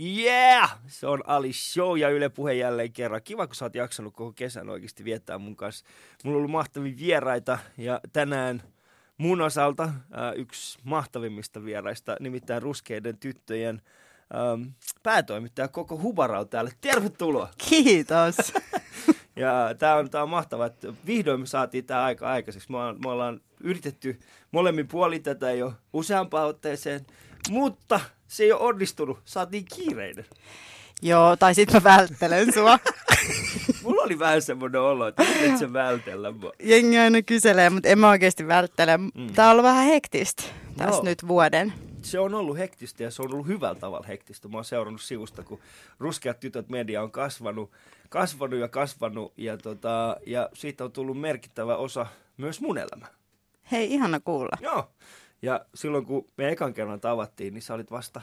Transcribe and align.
Yeah! 0.00 0.78
Se 0.86 1.06
on 1.06 1.22
Ali 1.26 1.52
Show 1.52 1.98
ja 1.98 2.08
Yle 2.08 2.28
Puhe 2.28 2.54
jälleen 2.54 2.92
kerran. 2.92 3.20
Kiva, 3.24 3.46
kun 3.46 3.54
sä 3.54 3.64
oot 3.64 3.74
jaksanut 3.74 4.14
koko 4.14 4.32
kesän 4.32 4.70
oikeasti 4.70 5.04
viettää 5.04 5.38
mun 5.38 5.56
kanssa. 5.56 5.84
Mulla 6.24 6.36
on 6.36 6.38
ollut 6.38 6.50
mahtavia 6.50 6.94
vieraita 6.98 7.58
ja 7.78 8.00
tänään 8.12 8.62
mun 9.18 9.40
osalta 9.40 9.82
äh, 9.82 9.92
yksi 10.36 10.78
mahtavimmista 10.84 11.64
vieraista, 11.64 12.16
nimittäin 12.20 12.62
Ruskeiden 12.62 13.18
tyttöjen 13.18 13.82
ähm, 14.34 14.68
päätoimittaja 15.02 15.68
koko 15.68 15.98
Hubarau 15.98 16.44
täällä. 16.44 16.70
Tervetuloa! 16.80 17.48
Kiitos! 17.68 18.36
ja 19.36 19.74
tää 19.78 19.96
on, 19.96 20.10
tää 20.10 20.22
on 20.22 20.28
mahtavaa, 20.28 20.66
että 20.66 20.94
vihdoin 21.06 21.40
me 21.40 21.46
saatiin 21.46 21.86
tää 21.86 22.04
aika 22.04 22.28
aikaiseksi. 22.30 22.72
Me, 22.72 22.78
me 23.04 23.10
ollaan 23.10 23.40
yritetty 23.60 24.20
molemmin 24.50 24.88
puolin 24.88 25.22
tätä 25.22 25.52
jo 25.52 25.72
useampaan 25.92 26.48
otteeseen, 26.48 27.06
mutta 27.50 28.00
se 28.28 28.44
ei 28.44 28.52
ole 28.52 28.60
onnistunut. 28.60 29.18
Saatiin 29.24 29.64
kiireinen. 29.76 30.26
Joo, 31.02 31.36
tai 31.36 31.54
sit 31.54 31.72
mä 31.72 31.84
välttelen 31.84 32.52
sua. 32.52 32.78
Mulla 33.82 34.02
oli 34.02 34.18
vähän 34.18 34.42
semmoinen 34.42 34.80
olo, 34.80 35.08
että 35.08 35.22
et 35.40 35.58
sä 35.58 35.72
vältellä 35.72 36.30
mua. 36.30 36.52
Jengi 36.62 36.98
aina 36.98 37.22
kyselee, 37.22 37.70
mutta 37.70 37.88
en 37.88 37.98
mä 37.98 38.08
oikeasti 38.08 38.46
välttele. 38.46 38.96
Mm. 38.96 39.10
Tää 39.34 39.46
on 39.46 39.52
ollut 39.52 39.64
vähän 39.64 39.86
hektistä 39.86 40.42
tässä 40.76 40.94
Joo. 40.94 41.04
nyt 41.04 41.28
vuoden. 41.28 41.72
Se 42.02 42.18
on 42.18 42.34
ollut 42.34 42.58
hektistä 42.58 43.02
ja 43.02 43.10
se 43.10 43.22
on 43.22 43.32
ollut 43.32 43.46
hyvällä 43.46 43.80
tavalla 43.80 44.06
hektistä. 44.06 44.48
Mä 44.48 44.56
oon 44.56 44.64
seurannut 44.64 45.02
sivusta, 45.02 45.42
kun 45.42 45.60
Ruskeat 45.98 46.40
tytöt 46.40 46.68
media 46.68 47.02
on 47.02 47.10
kasvanut, 47.10 47.70
kasvanut 48.08 48.58
ja 48.58 48.68
kasvanut 48.68 49.32
ja, 49.36 49.56
tota, 49.56 50.16
ja 50.26 50.48
siitä 50.52 50.84
on 50.84 50.92
tullut 50.92 51.20
merkittävä 51.20 51.76
osa 51.76 52.06
myös 52.36 52.60
mun 52.60 52.78
elämä. 52.78 53.06
Hei, 53.72 53.92
ihana 53.92 54.20
kuulla. 54.20 54.56
Joo. 54.60 54.90
Ja 55.42 55.66
silloin 55.74 56.06
kun 56.06 56.28
me 56.36 56.48
ekan 56.48 56.74
kerran 56.74 57.00
tavattiin, 57.00 57.54
niin 57.54 57.62
sä 57.62 57.74
olit 57.74 57.90
vasta, 57.90 58.20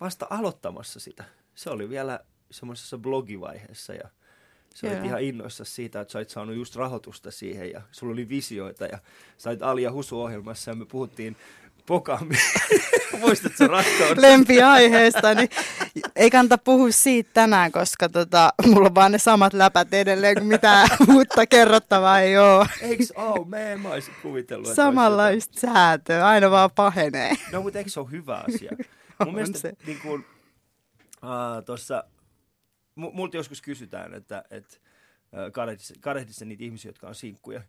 vasta 0.00 0.26
aloittamassa 0.30 1.00
sitä. 1.00 1.24
Se 1.54 1.70
oli 1.70 1.88
vielä 1.88 2.20
semmoisessa 2.50 2.98
blogivaiheessa 2.98 3.94
ja 3.94 4.08
sä 4.74 4.86
olit 4.86 5.04
ihan 5.04 5.22
innoissa 5.22 5.64
siitä, 5.64 6.00
että 6.00 6.12
sä 6.12 6.18
olit 6.18 6.30
saanut 6.30 6.56
just 6.56 6.76
rahoitusta 6.76 7.30
siihen 7.30 7.70
ja 7.70 7.82
sulla 7.92 8.12
oli 8.12 8.28
visioita 8.28 8.84
ja 8.84 8.98
sä 9.38 9.50
olit 9.50 9.62
Ali 9.62 9.82
ja 9.82 9.92
Husu 9.92 10.22
ohjelmassa 10.22 10.70
ja 10.70 10.74
me 10.74 10.86
puhuttiin 10.86 11.36
pokaammin. 11.86 12.38
Muistatko 13.20 13.66
rakkaudesta? 13.66 14.22
Lempiaiheesta, 14.22 15.34
niin 15.34 15.48
ei 16.16 16.30
kannata 16.30 16.58
puhua 16.58 16.90
siitä 16.90 17.30
tänään, 17.34 17.72
koska 17.72 18.08
tota, 18.08 18.52
mulla 18.66 18.86
on 18.88 18.94
vaan 18.94 19.12
ne 19.12 19.18
samat 19.18 19.52
läpät 19.52 19.94
edelleen, 19.94 20.34
kun 20.38 20.46
mitään 20.46 20.88
uutta 21.14 21.46
kerrottavaa 21.46 22.20
ei 22.20 22.38
ole. 22.38 22.66
Eiks 22.80 23.12
oo? 23.16 23.44
Mä 23.44 23.58
en 23.58 23.80
mä 23.80 23.88
olisin 23.88 24.14
kuvitellut. 24.22 24.74
Samanlaista 24.74 25.60
säätöä, 25.60 26.26
aina 26.26 26.50
vaan 26.50 26.70
pahenee. 26.74 27.28
olisi. 27.28 27.42
No 27.52 27.62
mutta 27.62 27.78
eikö 27.78 27.90
se 27.90 28.00
ole 28.00 28.10
hyvä 28.10 28.44
asia? 28.48 28.70
On 29.20 29.26
Mun 29.26 29.34
mielestä 29.34 29.58
se. 29.58 29.72
niin 29.86 29.98
kuin, 29.98 30.24
tuossa, 31.66 32.04
mu- 33.00 33.12
multa 33.12 33.36
joskus 33.36 33.62
kysytään, 33.62 34.14
että, 34.14 34.44
että 34.50 34.76
uh, 35.32 35.52
kadehdissa, 35.52 35.94
kadehdissa 36.00 36.44
niitä 36.44 36.64
ihmisiä, 36.64 36.88
jotka 36.88 37.08
on 37.08 37.14
sinkkuja. 37.14 37.62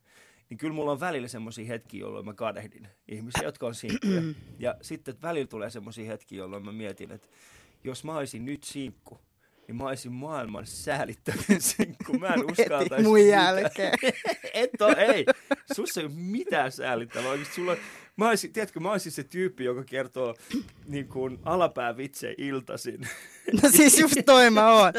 Niin 0.49 0.57
kyllä 0.57 0.73
mulla 0.73 0.91
on 0.91 0.99
välillä 0.99 1.27
semmoisia 1.27 1.65
hetkiä, 1.65 1.99
jolloin 1.99 2.25
mä 2.25 2.33
kadehdin 2.33 2.87
ihmisiä, 3.07 3.43
jotka 3.43 3.67
on 3.67 3.75
sinkkuja. 3.75 4.21
ja 4.59 4.75
sitten 4.81 5.15
välillä 5.21 5.47
tulee 5.47 5.69
semmoisia 5.69 6.05
hetkiä, 6.05 6.37
jolloin 6.37 6.65
mä 6.65 6.71
mietin, 6.71 7.11
että 7.11 7.27
jos 7.83 8.03
mä 8.03 8.17
olisin 8.17 8.45
nyt 8.45 8.63
sinkku, 8.63 9.19
niin 9.67 9.75
mä 9.75 9.83
olisin 9.83 10.11
maailman 10.11 10.65
säälittävin 10.65 11.61
sinkku. 11.77 12.13
Mä 12.19 12.27
en 12.27 12.51
uskaltaisi 12.51 13.03
mun 13.03 13.13
mitään. 13.19 13.55
jälkeen. 13.55 13.93
Et 14.53 14.81
ole, 14.81 14.93
ei. 14.93 15.25
Sussa 15.75 16.01
ei 16.01 16.05
ole 16.05 16.15
mitään 16.15 16.71
säälittävää. 16.71 17.29
Oikeasti 17.31 17.55
sulla, 17.55 17.77
mä 18.17 18.27
olisin, 18.29 18.53
tiedätkö, 18.53 18.79
mä 18.79 18.91
olisin 18.91 19.11
se 19.11 19.23
tyyppi, 19.23 19.63
joka 19.63 19.83
kertoo 19.83 20.35
niin 20.87 21.07
kuin 21.07 21.39
alapäävitsejä 21.43 22.33
iltaisin. 22.37 22.99
No 23.63 23.69
siis 23.69 23.99
just 23.99 24.15
toi 24.25 24.49
mä 24.49 24.71
oon. 24.71 24.93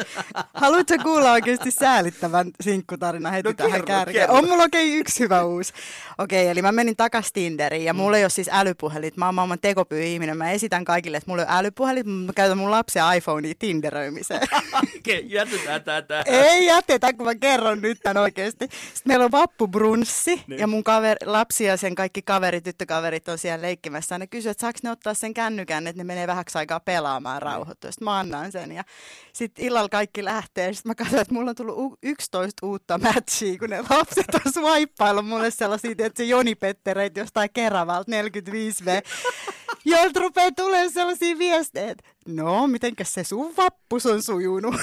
Haluatko 0.53 0.93
kuulla 1.03 1.31
oikeasti 1.31 1.71
säälittävän 1.71 2.51
sinkkutarinan 2.61 3.33
heti 3.33 3.49
No 3.49 3.53
tähän 3.53 3.71
kerro, 3.71 3.85
kärkeen? 3.87 4.15
kerro. 4.27 4.35
On 4.35 4.47
mulla 4.47 4.63
okei 4.63 4.87
okay, 4.89 4.99
yksi 4.99 5.19
hyvä 5.19 5.43
uusi. 5.43 5.73
Okei, 6.17 6.41
okay, 6.43 6.51
eli 6.51 6.61
mä 6.61 6.71
menin 6.71 6.95
takas 6.95 7.31
Tinderiin 7.33 7.85
ja 7.85 7.93
mulla 7.93 8.17
ei 8.17 8.23
ole 8.23 8.29
siis 8.29 8.49
älypuhelit. 8.53 9.17
Mä 9.17 9.25
oon 9.25 9.35
maailman 9.35 9.59
tekopyy-ihminen. 9.59 10.37
Mä 10.37 10.51
esitän 10.51 10.85
kaikille, 10.85 11.17
että 11.17 11.31
mulla 11.31 11.41
ole 11.43 11.51
älypuhelit, 11.57 12.05
mutta 12.05 12.25
mä 12.25 12.33
käytän 12.33 12.57
mun 12.57 12.71
lapsia 12.71 13.13
iPhonea 13.13 13.53
Tinderöimiseen. 13.59 14.41
Okei, 14.97 15.25
jätetään 15.29 15.83
tää 15.83 16.01
tähän. 16.01 16.23
ei 16.27 16.65
jätetä, 16.65 17.13
kun 17.13 17.25
mä 17.25 17.35
kerron 17.35 17.81
nyt 17.81 17.97
tämän 18.03 18.17
oikeasti. 18.23 18.65
Sitten 18.65 19.01
meillä 19.05 19.25
on 19.25 19.31
vappubrunssi 19.31 20.35
Niin. 20.35 20.43
niin. 20.47 20.59
ja 20.59 20.67
mun 20.67 20.83
kaveri, 20.83 21.25
lapsi 21.25 21.63
ja 21.63 21.77
sen 21.77 21.95
kaikki 21.95 22.21
kaverit, 22.21 22.63
tyttökaverit 22.63 23.27
on 23.27 23.37
siellä 23.37 23.61
leikkimässä. 23.61 24.17
Ne 24.19 24.27
kysyvät, 24.27 24.51
että 24.51 24.61
saako 24.61 24.79
ne 24.83 24.91
ottaa 24.91 25.13
sen 25.13 25.33
kännykän, 25.33 25.76
että 25.87 25.97
ne 25.99 26.03
menee 26.03 26.27
vähäksi 26.27 26.57
aikaa 26.57 26.79
pelaamaan 26.79 27.41
rauhoittua. 27.41 27.91
Sitten 27.91 28.05
mä 28.05 28.19
annan 28.19 28.51
sen 28.51 28.71
ja 28.71 28.83
sitten 29.33 29.65
illalla 29.65 29.89
kaikki 29.89 30.23
lähtee. 30.25 30.73
Sitten 30.73 30.89
mä 30.89 30.95
katsoin, 30.95 31.21
että 31.21 31.33
mulla 31.33 31.49
on 31.49 31.55
tullut 31.55 31.77
u- 31.77 31.97
11 32.03 32.65
uutta 32.65 32.97
matchia, 32.97 33.57
kun 33.59 33.69
ne 33.69 33.81
lapset 33.89 34.35
on 34.45 34.53
swipeillut 34.53 35.27
mulle 35.27 35.51
sellaisia, 35.51 35.91
että 35.91 36.11
se 36.17 36.23
Joni 36.23 36.55
Pettereitä 36.55 37.19
jostain 37.19 37.49
Keravalta 37.53 38.11
45V. 38.11 39.01
Joilta 39.85 40.19
rupeaa 40.19 40.51
tulemaan 40.51 40.91
sellaisia 40.91 41.37
viestejä, 41.37 41.91
että 41.91 42.03
no, 42.27 42.67
mitenkäs 42.67 43.13
se 43.13 43.23
sun 43.23 43.53
vappus 43.57 44.05
on 44.05 44.23
sujunut? 44.23 44.75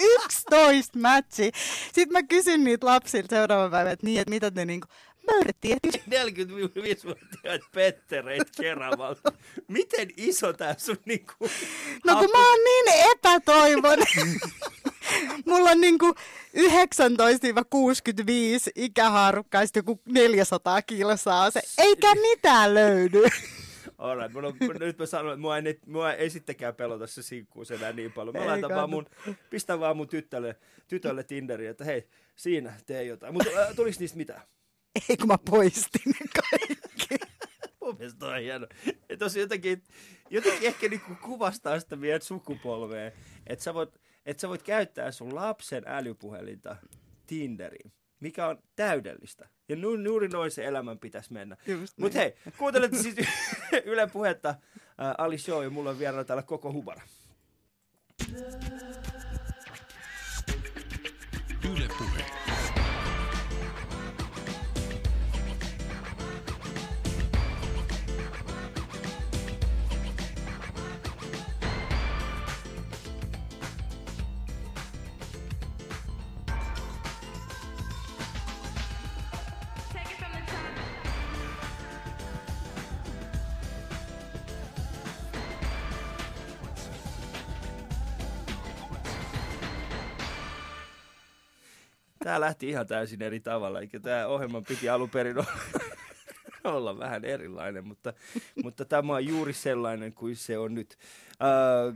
11 0.00 0.98
matchi. 0.98 1.50
Sitten 1.92 2.12
mä 2.12 2.22
kysyn 2.22 2.64
niitä 2.64 2.86
lapsilta 2.86 3.36
seuraavan 3.36 3.70
päivän, 3.70 3.92
että, 3.92 4.06
niin, 4.06 4.20
että 4.20 4.30
mitä 4.30 4.50
te 4.50 4.64
niinku, 4.64 4.88
että 5.48 5.68
45-vuotiaat 6.10 7.60
pettereit 7.72 8.50
Keravalta. 8.60 9.32
Miten 9.68 10.08
iso 10.16 10.52
tää 10.52 10.74
sun 10.78 10.96
niinku... 11.04 11.34
No 12.04 12.16
kun 12.16 12.30
mä 12.30 12.48
oon 12.48 12.58
niin 12.64 13.10
epätoivonen. 13.10 14.06
Mulla 15.46 15.70
on 15.70 15.80
niinku 15.80 16.14
19-65 16.56 16.60
ikähaarukka 18.74 19.58
ja 19.58 19.66
sit 19.66 19.76
joku 19.76 20.00
400 20.04 20.82
kilsaa 20.82 21.50
se. 21.50 21.60
Eikä 21.78 22.14
mitään 22.14 22.74
löydy. 22.74 23.22
Alright, 23.98 24.32
mun 24.32 24.44
on, 24.44 24.54
nyt 24.80 24.98
mä 24.98 25.06
sanon, 25.06 25.32
että 25.32 25.40
mua 25.40 25.58
ei, 25.58 25.78
mua 25.86 26.12
ei 26.12 26.30
sittenkään 26.30 26.74
pelota 26.74 27.06
se 27.06 27.22
sinkkuus 27.22 27.70
enää 27.70 27.92
niin 27.92 28.12
paljon. 28.12 28.36
Mä 28.36 28.42
Ei 28.42 28.48
laitan 28.48 28.70
vaan 28.70 28.90
mun, 28.90 29.06
pistän 29.50 29.80
vaan 29.80 29.96
mun 29.96 30.08
tytölle, 30.08 30.56
tytölle 30.88 31.24
Tinderiin, 31.24 31.70
että 31.70 31.84
hei, 31.84 32.08
siinä 32.36 32.72
tee 32.86 33.04
jotain. 33.04 33.32
Mutta 33.32 33.50
äh, 33.62 33.76
tuliko 33.76 33.96
niistä 34.00 34.16
mitään? 34.16 34.42
Ei 35.08 35.16
kun 35.16 35.28
mä 35.28 35.38
poistin 35.50 36.02
ne 36.06 36.26
kaikki. 36.40 37.26
Mun 37.80 37.96
mielestä 37.98 38.26
on 38.26 38.40
hieno. 38.40 38.66
Tosi 39.18 39.40
jotenkin, 39.40 39.82
jotenkin 40.30 40.68
ehkä 40.68 40.88
niinku 40.88 41.12
kuvastaa 41.22 41.80
sitä 41.80 41.96
meidän 41.96 42.22
sukupolvea, 42.22 43.10
että 43.46 43.64
sä, 43.64 43.74
voit, 43.74 44.00
että 44.26 44.40
sä 44.40 44.48
voit 44.48 44.62
käyttää 44.62 45.10
sun 45.10 45.34
lapsen 45.34 45.82
älypuhelinta 45.86 46.76
Tinderiin, 47.26 47.92
mikä 48.20 48.46
on 48.46 48.58
täydellistä. 48.76 49.48
Ja 49.68 49.76
nu, 49.76 49.94
juuri 49.94 50.28
noin 50.28 50.50
se 50.50 50.64
elämän 50.64 50.98
pitäisi 50.98 51.32
mennä. 51.32 51.56
Mutta 51.96 52.18
niin. 52.18 52.34
hei, 52.44 52.52
kuuntelette 52.58 52.96
siis 52.96 53.16
Yle 53.84 54.06
Puhetta, 54.06 54.54
Ali 55.18 55.38
Show 55.38 55.64
ja 55.64 55.70
mulla 55.70 55.90
on 55.90 55.98
vieraana 55.98 56.24
täällä 56.24 56.42
koko 56.42 56.72
hubara. 56.72 57.02
Tää 92.34 92.40
lähti 92.40 92.68
ihan 92.68 92.86
täysin 92.86 93.22
eri 93.22 93.40
tavalla, 93.40 93.80
eikä 93.80 94.00
tämä 94.00 94.26
ohjelma 94.26 94.62
piti 94.62 94.88
alun 94.88 95.10
perin 95.10 95.38
olla, 95.38 95.52
olla 96.76 96.98
vähän 96.98 97.24
erilainen, 97.24 97.86
mutta, 97.86 98.12
mutta 98.62 98.84
tämä 98.84 99.12
on 99.12 99.26
juuri 99.26 99.52
sellainen 99.52 100.12
kuin 100.12 100.36
se 100.36 100.58
on 100.58 100.74
nyt. 100.74 100.98
Uh, 101.30 101.94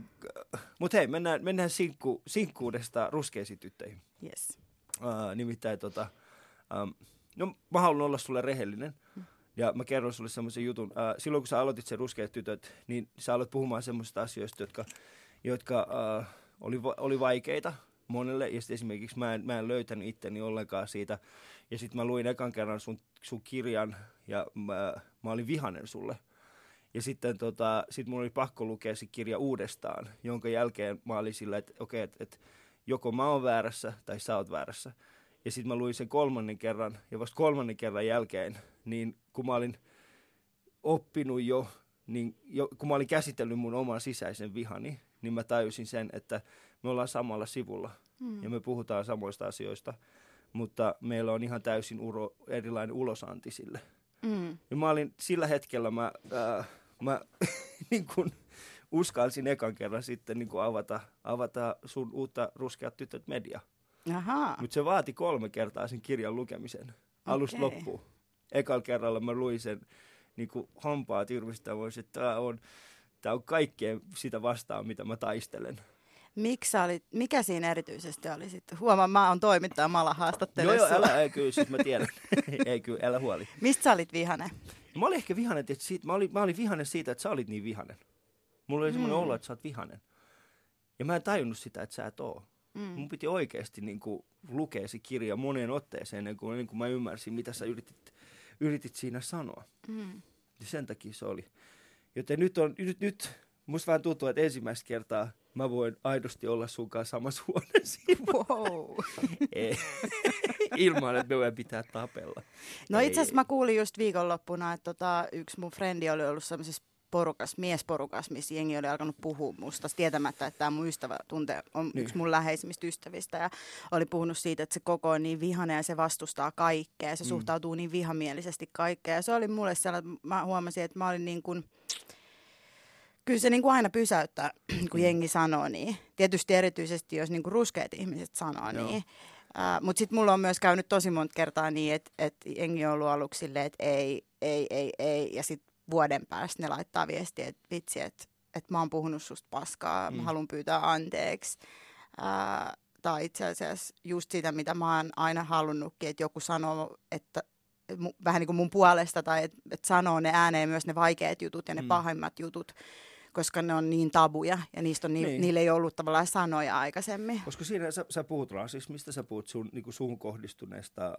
mutta 0.79 0.97
hei, 0.97 1.07
mennään, 1.07 1.43
mennään 1.43 1.69
sinkku, 1.69 2.21
sinkkuudesta 2.27 3.09
ruskeisiin 3.11 3.59
tyttöihin. 3.59 4.01
Yes. 4.23 4.59
Uh, 5.01 5.35
nimittäin 5.35 5.79
tota, 5.79 6.07
um, 6.81 6.93
no 7.35 7.55
mä 7.69 7.81
haluan 7.81 8.05
olla 8.05 8.17
sulle 8.17 8.41
rehellinen. 8.41 8.93
Ja 9.57 9.73
mä 9.75 9.83
kerron 9.83 10.13
sulle 10.13 10.29
semmoisen 10.29 10.65
jutun. 10.65 10.87
Uh, 10.91 11.15
silloin 11.17 11.41
kun 11.41 11.47
sä 11.47 11.59
aloitit 11.59 11.87
se 11.87 11.95
ruskeat 11.95 12.31
tytöt, 12.31 12.73
niin 12.87 13.09
sä 13.17 13.33
aloit 13.33 13.49
puhumaan 13.49 13.83
semmoisista 13.83 14.21
asioista, 14.21 14.63
jotka, 14.63 14.85
jotka 15.43 15.87
uh, 16.19 16.25
oli, 16.61 16.79
oli 16.97 17.19
vaikeita 17.19 17.73
monelle. 18.09 18.49
Ja 18.49 18.61
sitten 18.61 18.73
esimerkiksi 18.73 19.19
mä 19.19 19.33
en, 19.33 19.45
mä 19.45 19.59
en 19.59 19.67
löytänyt 19.67 20.07
itteni 20.07 20.41
ollenkaan 20.41 20.87
siitä. 20.87 21.19
Ja 21.71 21.77
sitten 21.77 21.97
mä 21.97 22.05
luin 22.05 22.27
ekan 22.27 22.51
kerran 22.51 22.79
sun, 22.79 22.99
sun 23.21 23.41
kirjan 23.41 23.95
ja 24.27 24.47
mä, 24.53 24.93
mä 25.23 25.31
olin 25.31 25.47
vihanen 25.47 25.87
sulle. 25.87 26.17
Ja 26.93 27.01
sitten 27.01 27.37
tota, 27.37 27.85
sit 27.89 28.07
mun 28.07 28.19
oli 28.19 28.29
pakko 28.29 28.65
lukea 28.65 28.95
se 28.95 29.05
kirja 29.05 29.37
uudestaan, 29.37 30.09
jonka 30.23 30.49
jälkeen 30.49 31.01
mä 31.05 31.17
olin 31.17 31.33
sillä, 31.33 31.57
että 31.57 31.73
okei, 31.79 32.01
että 32.01 32.17
et, 32.23 32.39
joko 32.87 33.11
mä 33.11 33.29
oon 33.29 33.43
väärässä 33.43 33.93
tai 34.05 34.19
sä 34.19 34.37
oot 34.37 34.51
väärässä. 34.51 34.91
Ja 35.45 35.51
sitten 35.51 35.67
mä 35.67 35.75
luin 35.75 35.93
sen 35.93 36.09
kolmannen 36.09 36.57
kerran, 36.57 36.97
ja 37.11 37.19
vasta 37.19 37.35
kolmannen 37.35 37.77
kerran 37.77 38.05
jälkeen, 38.05 38.57
niin 38.85 39.17
kun 39.33 39.45
mä 39.45 39.55
olin 39.55 39.77
oppinut 40.83 41.41
jo, 41.41 41.67
niin 42.07 42.35
jo, 42.43 42.69
kun 42.77 42.89
mä 42.89 42.95
olin 42.95 43.07
käsitellyt 43.07 43.59
mun 43.59 43.73
oman 43.73 44.01
sisäisen 44.01 44.53
vihani, 44.53 45.01
niin 45.21 45.33
mä 45.33 45.43
tajusin 45.43 45.87
sen, 45.87 46.09
että 46.13 46.41
me 46.83 46.89
ollaan 46.89 47.07
samalla 47.07 47.45
sivulla 47.45 47.91
Mm. 48.19 48.43
ja 48.43 48.49
me 48.49 48.59
puhutaan 48.59 49.05
samoista 49.05 49.47
asioista, 49.47 49.93
mutta 50.53 50.95
meillä 51.01 51.31
on 51.31 51.43
ihan 51.43 51.61
täysin 51.61 51.99
uro, 51.99 52.35
erilainen 52.47 52.95
ulosanti 52.95 53.51
sille. 53.51 53.81
Mm. 54.21 54.57
Ja 54.69 54.75
mä 54.75 54.89
olin 54.89 55.13
sillä 55.19 55.47
hetkellä, 55.47 55.91
mä, 55.91 56.11
äh, 56.33 56.67
mä 57.01 57.21
niin 57.91 58.05
kun 58.15 58.31
uskalsin 58.91 59.47
ekan 59.47 59.75
kerran 59.75 60.03
sitten 60.03 60.39
niin 60.39 60.49
kun 60.49 60.63
avata, 60.63 60.99
avata 61.23 61.75
sun 61.85 62.09
uutta 62.13 62.51
Ruskeat 62.55 62.97
tytöt 62.97 63.27
media. 63.27 63.59
Mutta 64.61 64.73
se 64.73 64.85
vaati 64.85 65.13
kolme 65.13 65.49
kertaa 65.49 65.87
sen 65.87 66.01
kirjan 66.01 66.35
lukemisen, 66.35 66.93
alusta 67.25 67.57
Okei. 67.57 67.77
loppuun. 67.77 68.01
Ekalla 68.51 68.81
kerralla 68.81 69.19
mä 69.19 69.33
luin 69.33 69.59
sen 69.59 69.81
niin 70.35 70.47
kuin 70.49 70.69
hampaa 70.77 71.25
voisi, 71.75 71.99
että 71.99 72.19
tämä 72.19 72.37
on, 72.37 72.59
tää 73.21 73.33
on 73.33 73.43
kaikkea 73.43 73.99
sitä 74.15 74.41
vastaan, 74.41 74.87
mitä 74.87 75.03
mä 75.03 75.17
taistelen. 75.17 75.75
Miksi 76.39 76.71
sä 76.71 76.83
olit, 76.83 77.03
mikä 77.13 77.43
siinä 77.43 77.71
erityisesti 77.71 78.29
oli 78.29 78.49
sitten? 78.49 78.79
Huomaan, 78.79 79.11
mä 79.11 79.29
oon 79.29 79.39
toimittaja, 79.39 79.87
mä 79.87 79.99
alan 80.01 80.15
Joo, 80.17 80.19
haastattelemaan 80.19 80.77
joo, 80.77 80.87
sua. 80.87 80.97
älä, 80.97 81.21
ei, 81.21 81.29
kyllä, 81.29 81.51
siis 81.51 81.69
mä 81.69 81.77
tiedän. 81.83 82.07
ei 82.65 82.81
kyllä, 82.81 82.99
älä 83.03 83.19
huoli. 83.19 83.47
Mistä 83.61 83.83
sä 83.83 83.91
olit 83.91 84.13
vihane? 84.13 84.51
Mä 84.97 85.05
olin 85.05 85.17
ehkä 85.17 85.35
vihanen, 85.35 85.65
että 85.69 85.83
siitä, 85.83 86.07
mä, 86.07 86.13
olin, 86.13 86.29
mä 86.33 86.41
olin 86.41 86.57
vihanen 86.57 86.85
siitä, 86.85 87.11
että 87.11 87.21
sä 87.21 87.29
olit 87.29 87.47
niin 87.47 87.63
vihanen. 87.63 87.97
Mulla 88.67 88.85
oli 88.85 88.91
semmoinen 88.91 89.17
Mm. 89.17 89.23
olo, 89.23 89.35
että 89.35 89.47
sä 89.47 89.53
oot 89.53 89.63
vihanen. 89.63 90.01
Ja 90.99 91.05
mä 91.05 91.15
en 91.15 91.23
tajunnut 91.23 91.57
sitä, 91.57 91.81
että 91.81 91.95
sä 91.95 92.05
et 92.05 92.19
oo. 92.19 92.43
Mm. 92.73 92.81
Mun 92.81 93.09
piti 93.09 93.27
oikeasti 93.27 93.81
niin 93.81 93.99
kuin, 93.99 94.25
lukea 94.49 94.87
se 94.87 94.99
kirja 94.99 95.35
moneen 95.35 95.69
otteeseen 95.71 96.17
ennen 96.17 96.37
kuin, 96.37 96.51
ennen 96.53 96.67
kuin 96.67 96.77
mä 96.77 96.87
ymmärsin, 96.87 97.33
mitä 97.33 97.53
sä 97.53 97.65
yritit, 97.65 98.13
yritit 98.59 98.95
siinä 98.95 99.21
sanoa. 99.21 99.63
Mm. 99.87 100.21
Ja 100.59 100.65
sen 100.65 100.85
takia 100.85 101.13
se 101.13 101.25
oli. 101.25 101.45
Joten 102.15 102.39
nyt 102.39 102.57
on, 102.57 102.75
nyt, 102.77 102.99
nyt 102.99 103.31
musta 103.65 103.87
vähän 103.87 104.01
tuntuu, 104.01 104.27
että 104.27 104.41
ensimmäistä 104.41 104.87
kertaa 104.87 105.31
mä 105.53 105.69
voin 105.69 105.97
aidosti 106.03 106.47
olla 106.47 106.67
sun 106.67 106.89
kanssa 106.89 107.17
samassa 107.17 107.43
huoneessa 107.47 108.01
Wow. 108.33 108.95
Ilman, 110.77 111.15
että 111.15 111.29
me 111.29 111.35
voidaan 111.37 111.55
pitää 111.55 111.83
tapella. 111.93 112.41
No 112.89 112.99
itse 112.99 113.21
asiassa 113.21 113.35
mä 113.35 113.45
kuulin 113.45 113.75
just 113.77 113.97
viikonloppuna, 113.97 114.73
että 114.73 114.83
tota, 114.83 115.25
yksi 115.31 115.59
mun 115.59 115.71
frendi 115.71 116.09
oli 116.09 116.25
ollut 116.25 116.43
semmoisessa 116.43 116.83
porukas, 117.11 117.57
miesporukas, 117.57 118.29
missä 118.29 118.53
jengi 118.53 118.77
oli 118.77 118.87
alkanut 118.87 119.15
puhua 119.21 119.53
musta 119.59 119.87
tietämättä, 119.95 120.47
että 120.47 120.57
tämä 120.57 120.69
mun 120.71 120.87
ystävä 120.87 121.17
tuntee, 121.27 121.63
on 121.73 121.85
Niin. 121.93 122.01
yksi 122.03 122.17
mun 122.17 122.31
läheisimmistä 122.31 122.87
ystävistä 122.87 123.37
ja 123.37 123.49
oli 123.91 124.05
puhunut 124.05 124.37
siitä, 124.37 124.63
että 124.63 124.73
se 124.73 124.79
koko 124.79 125.09
on 125.09 125.23
niin 125.23 125.39
vihainen 125.39 125.75
ja 125.77 125.83
se 125.83 125.97
vastustaa 125.97 126.51
kaikkea 126.51 127.09
ja 127.09 127.15
se 127.15 127.23
Mm. 127.23 127.27
mm. 127.27 127.29
suhtautuu 127.29 127.75
niin 127.75 127.91
vihamielisesti 127.91 128.69
kaikkea 128.71 129.15
ja 129.15 129.21
se 129.21 129.33
oli 129.33 129.47
mulle 129.47 129.75
sellainen, 129.75 130.13
että 130.13 130.27
mä 130.27 130.45
huomasin, 130.45 130.83
että 130.83 130.99
mä 130.99 131.09
olin 131.09 131.25
niin 131.25 131.41
kuin, 131.41 131.65
kyllä 133.29 133.39
se 133.39 133.49
niin 133.49 133.61
kuin 133.61 133.73
aina 133.73 133.89
pysäyttää, 133.89 134.51
kun 134.91 134.99
Mm. 134.99 135.03
jengi 135.03 135.27
sanoo 135.27 135.67
niin. 135.67 135.97
Tietysti 136.15 136.53
erityisesti, 136.53 137.15
jos 137.15 137.29
niin 137.29 137.43
kuin 137.43 137.51
ruskeat 137.51 137.93
ihmiset 137.93 138.35
sanoo 138.35 138.71
Joo. 138.71 138.87
niin. 138.87 139.03
Mutta 139.81 139.99
sitten 139.99 140.15
mulla 140.15 140.33
on 140.33 140.39
myös 140.39 140.59
käynyt 140.59 140.89
tosi 140.89 141.11
monta 141.11 141.33
kertaa 141.35 141.71
niin, 141.71 141.93
että 141.93 142.11
et 142.19 142.35
jengi 142.57 142.85
on 142.85 142.93
ollut 142.93 143.07
aluksi 143.07 143.39
silleen, 143.39 143.65
että 143.65 143.83
ei, 143.83 144.25
ei, 144.41 144.67
ei, 144.69 144.91
ei. 144.99 145.29
Ja 145.33 145.43
sitten 145.43 145.75
vuoden 145.91 146.25
päästä 146.25 146.63
ne 146.63 146.69
laittaa 146.69 147.07
viestiä, 147.07 147.47
että 147.47 147.67
vitsi, 147.71 148.01
että 148.01 148.23
et 148.55 148.69
mä 148.69 148.79
oon 148.79 148.89
puhunut 148.89 149.23
susta 149.23 149.47
paskaa, 149.49 150.11
mm. 150.11 150.17
Mä 150.17 150.23
haluan 150.23 150.47
pyytää 150.47 150.91
anteeksi. 150.91 151.59
Tai 153.01 153.25
itse 153.25 153.45
asiassa 153.45 153.95
just 154.03 154.31
sitä, 154.31 154.51
mitä 154.51 154.73
mä 154.73 154.97
oon 154.97 155.09
aina 155.15 155.43
halunnutkin, 155.43 156.09
että 156.09 156.23
joku 156.23 156.39
sanoo, 156.39 156.97
että 157.11 157.43
vähän 158.25 158.39
niin 158.39 158.47
kuin 158.47 158.55
mun 158.55 158.69
puolesta, 158.69 159.23
tai 159.23 159.43
että 159.43 159.57
et 159.71 159.85
sanoo 159.85 160.19
ne 160.19 160.31
ääneen 160.33 160.69
myös 160.69 160.85
ne 160.85 160.95
vaikeat 160.95 161.41
jutut 161.41 161.67
ja 161.67 161.75
ne 161.75 161.81
mm. 161.81 161.87
pahimmat 161.87 162.39
jutut, 162.39 162.71
koska 163.31 163.61
ne 163.61 163.73
on 163.73 163.89
niin 163.89 164.11
tabuja 164.11 164.57
ja 164.75 164.81
niistä 164.81 165.07
on 165.07 165.13
niin, 165.13 165.27
Niin. 165.27 165.41
niillä 165.41 165.59
ei 165.59 165.69
ollut 165.69 165.95
tavallaan 165.95 166.27
sanoja 166.27 166.79
aikaisemmin. 166.79 167.41
Koska 167.45 167.63
siinä 167.65 167.91
sä, 167.91 168.05
sä 168.09 168.23
puhut 168.23 168.51
rasismista, 168.51 169.11
sä 169.11 169.23
puhut 169.23 169.47
sun, 169.47 169.69
niin 169.71 169.85
suhun 169.89 170.19
kohdistuneesta 170.19 171.01
ää, 171.05 171.15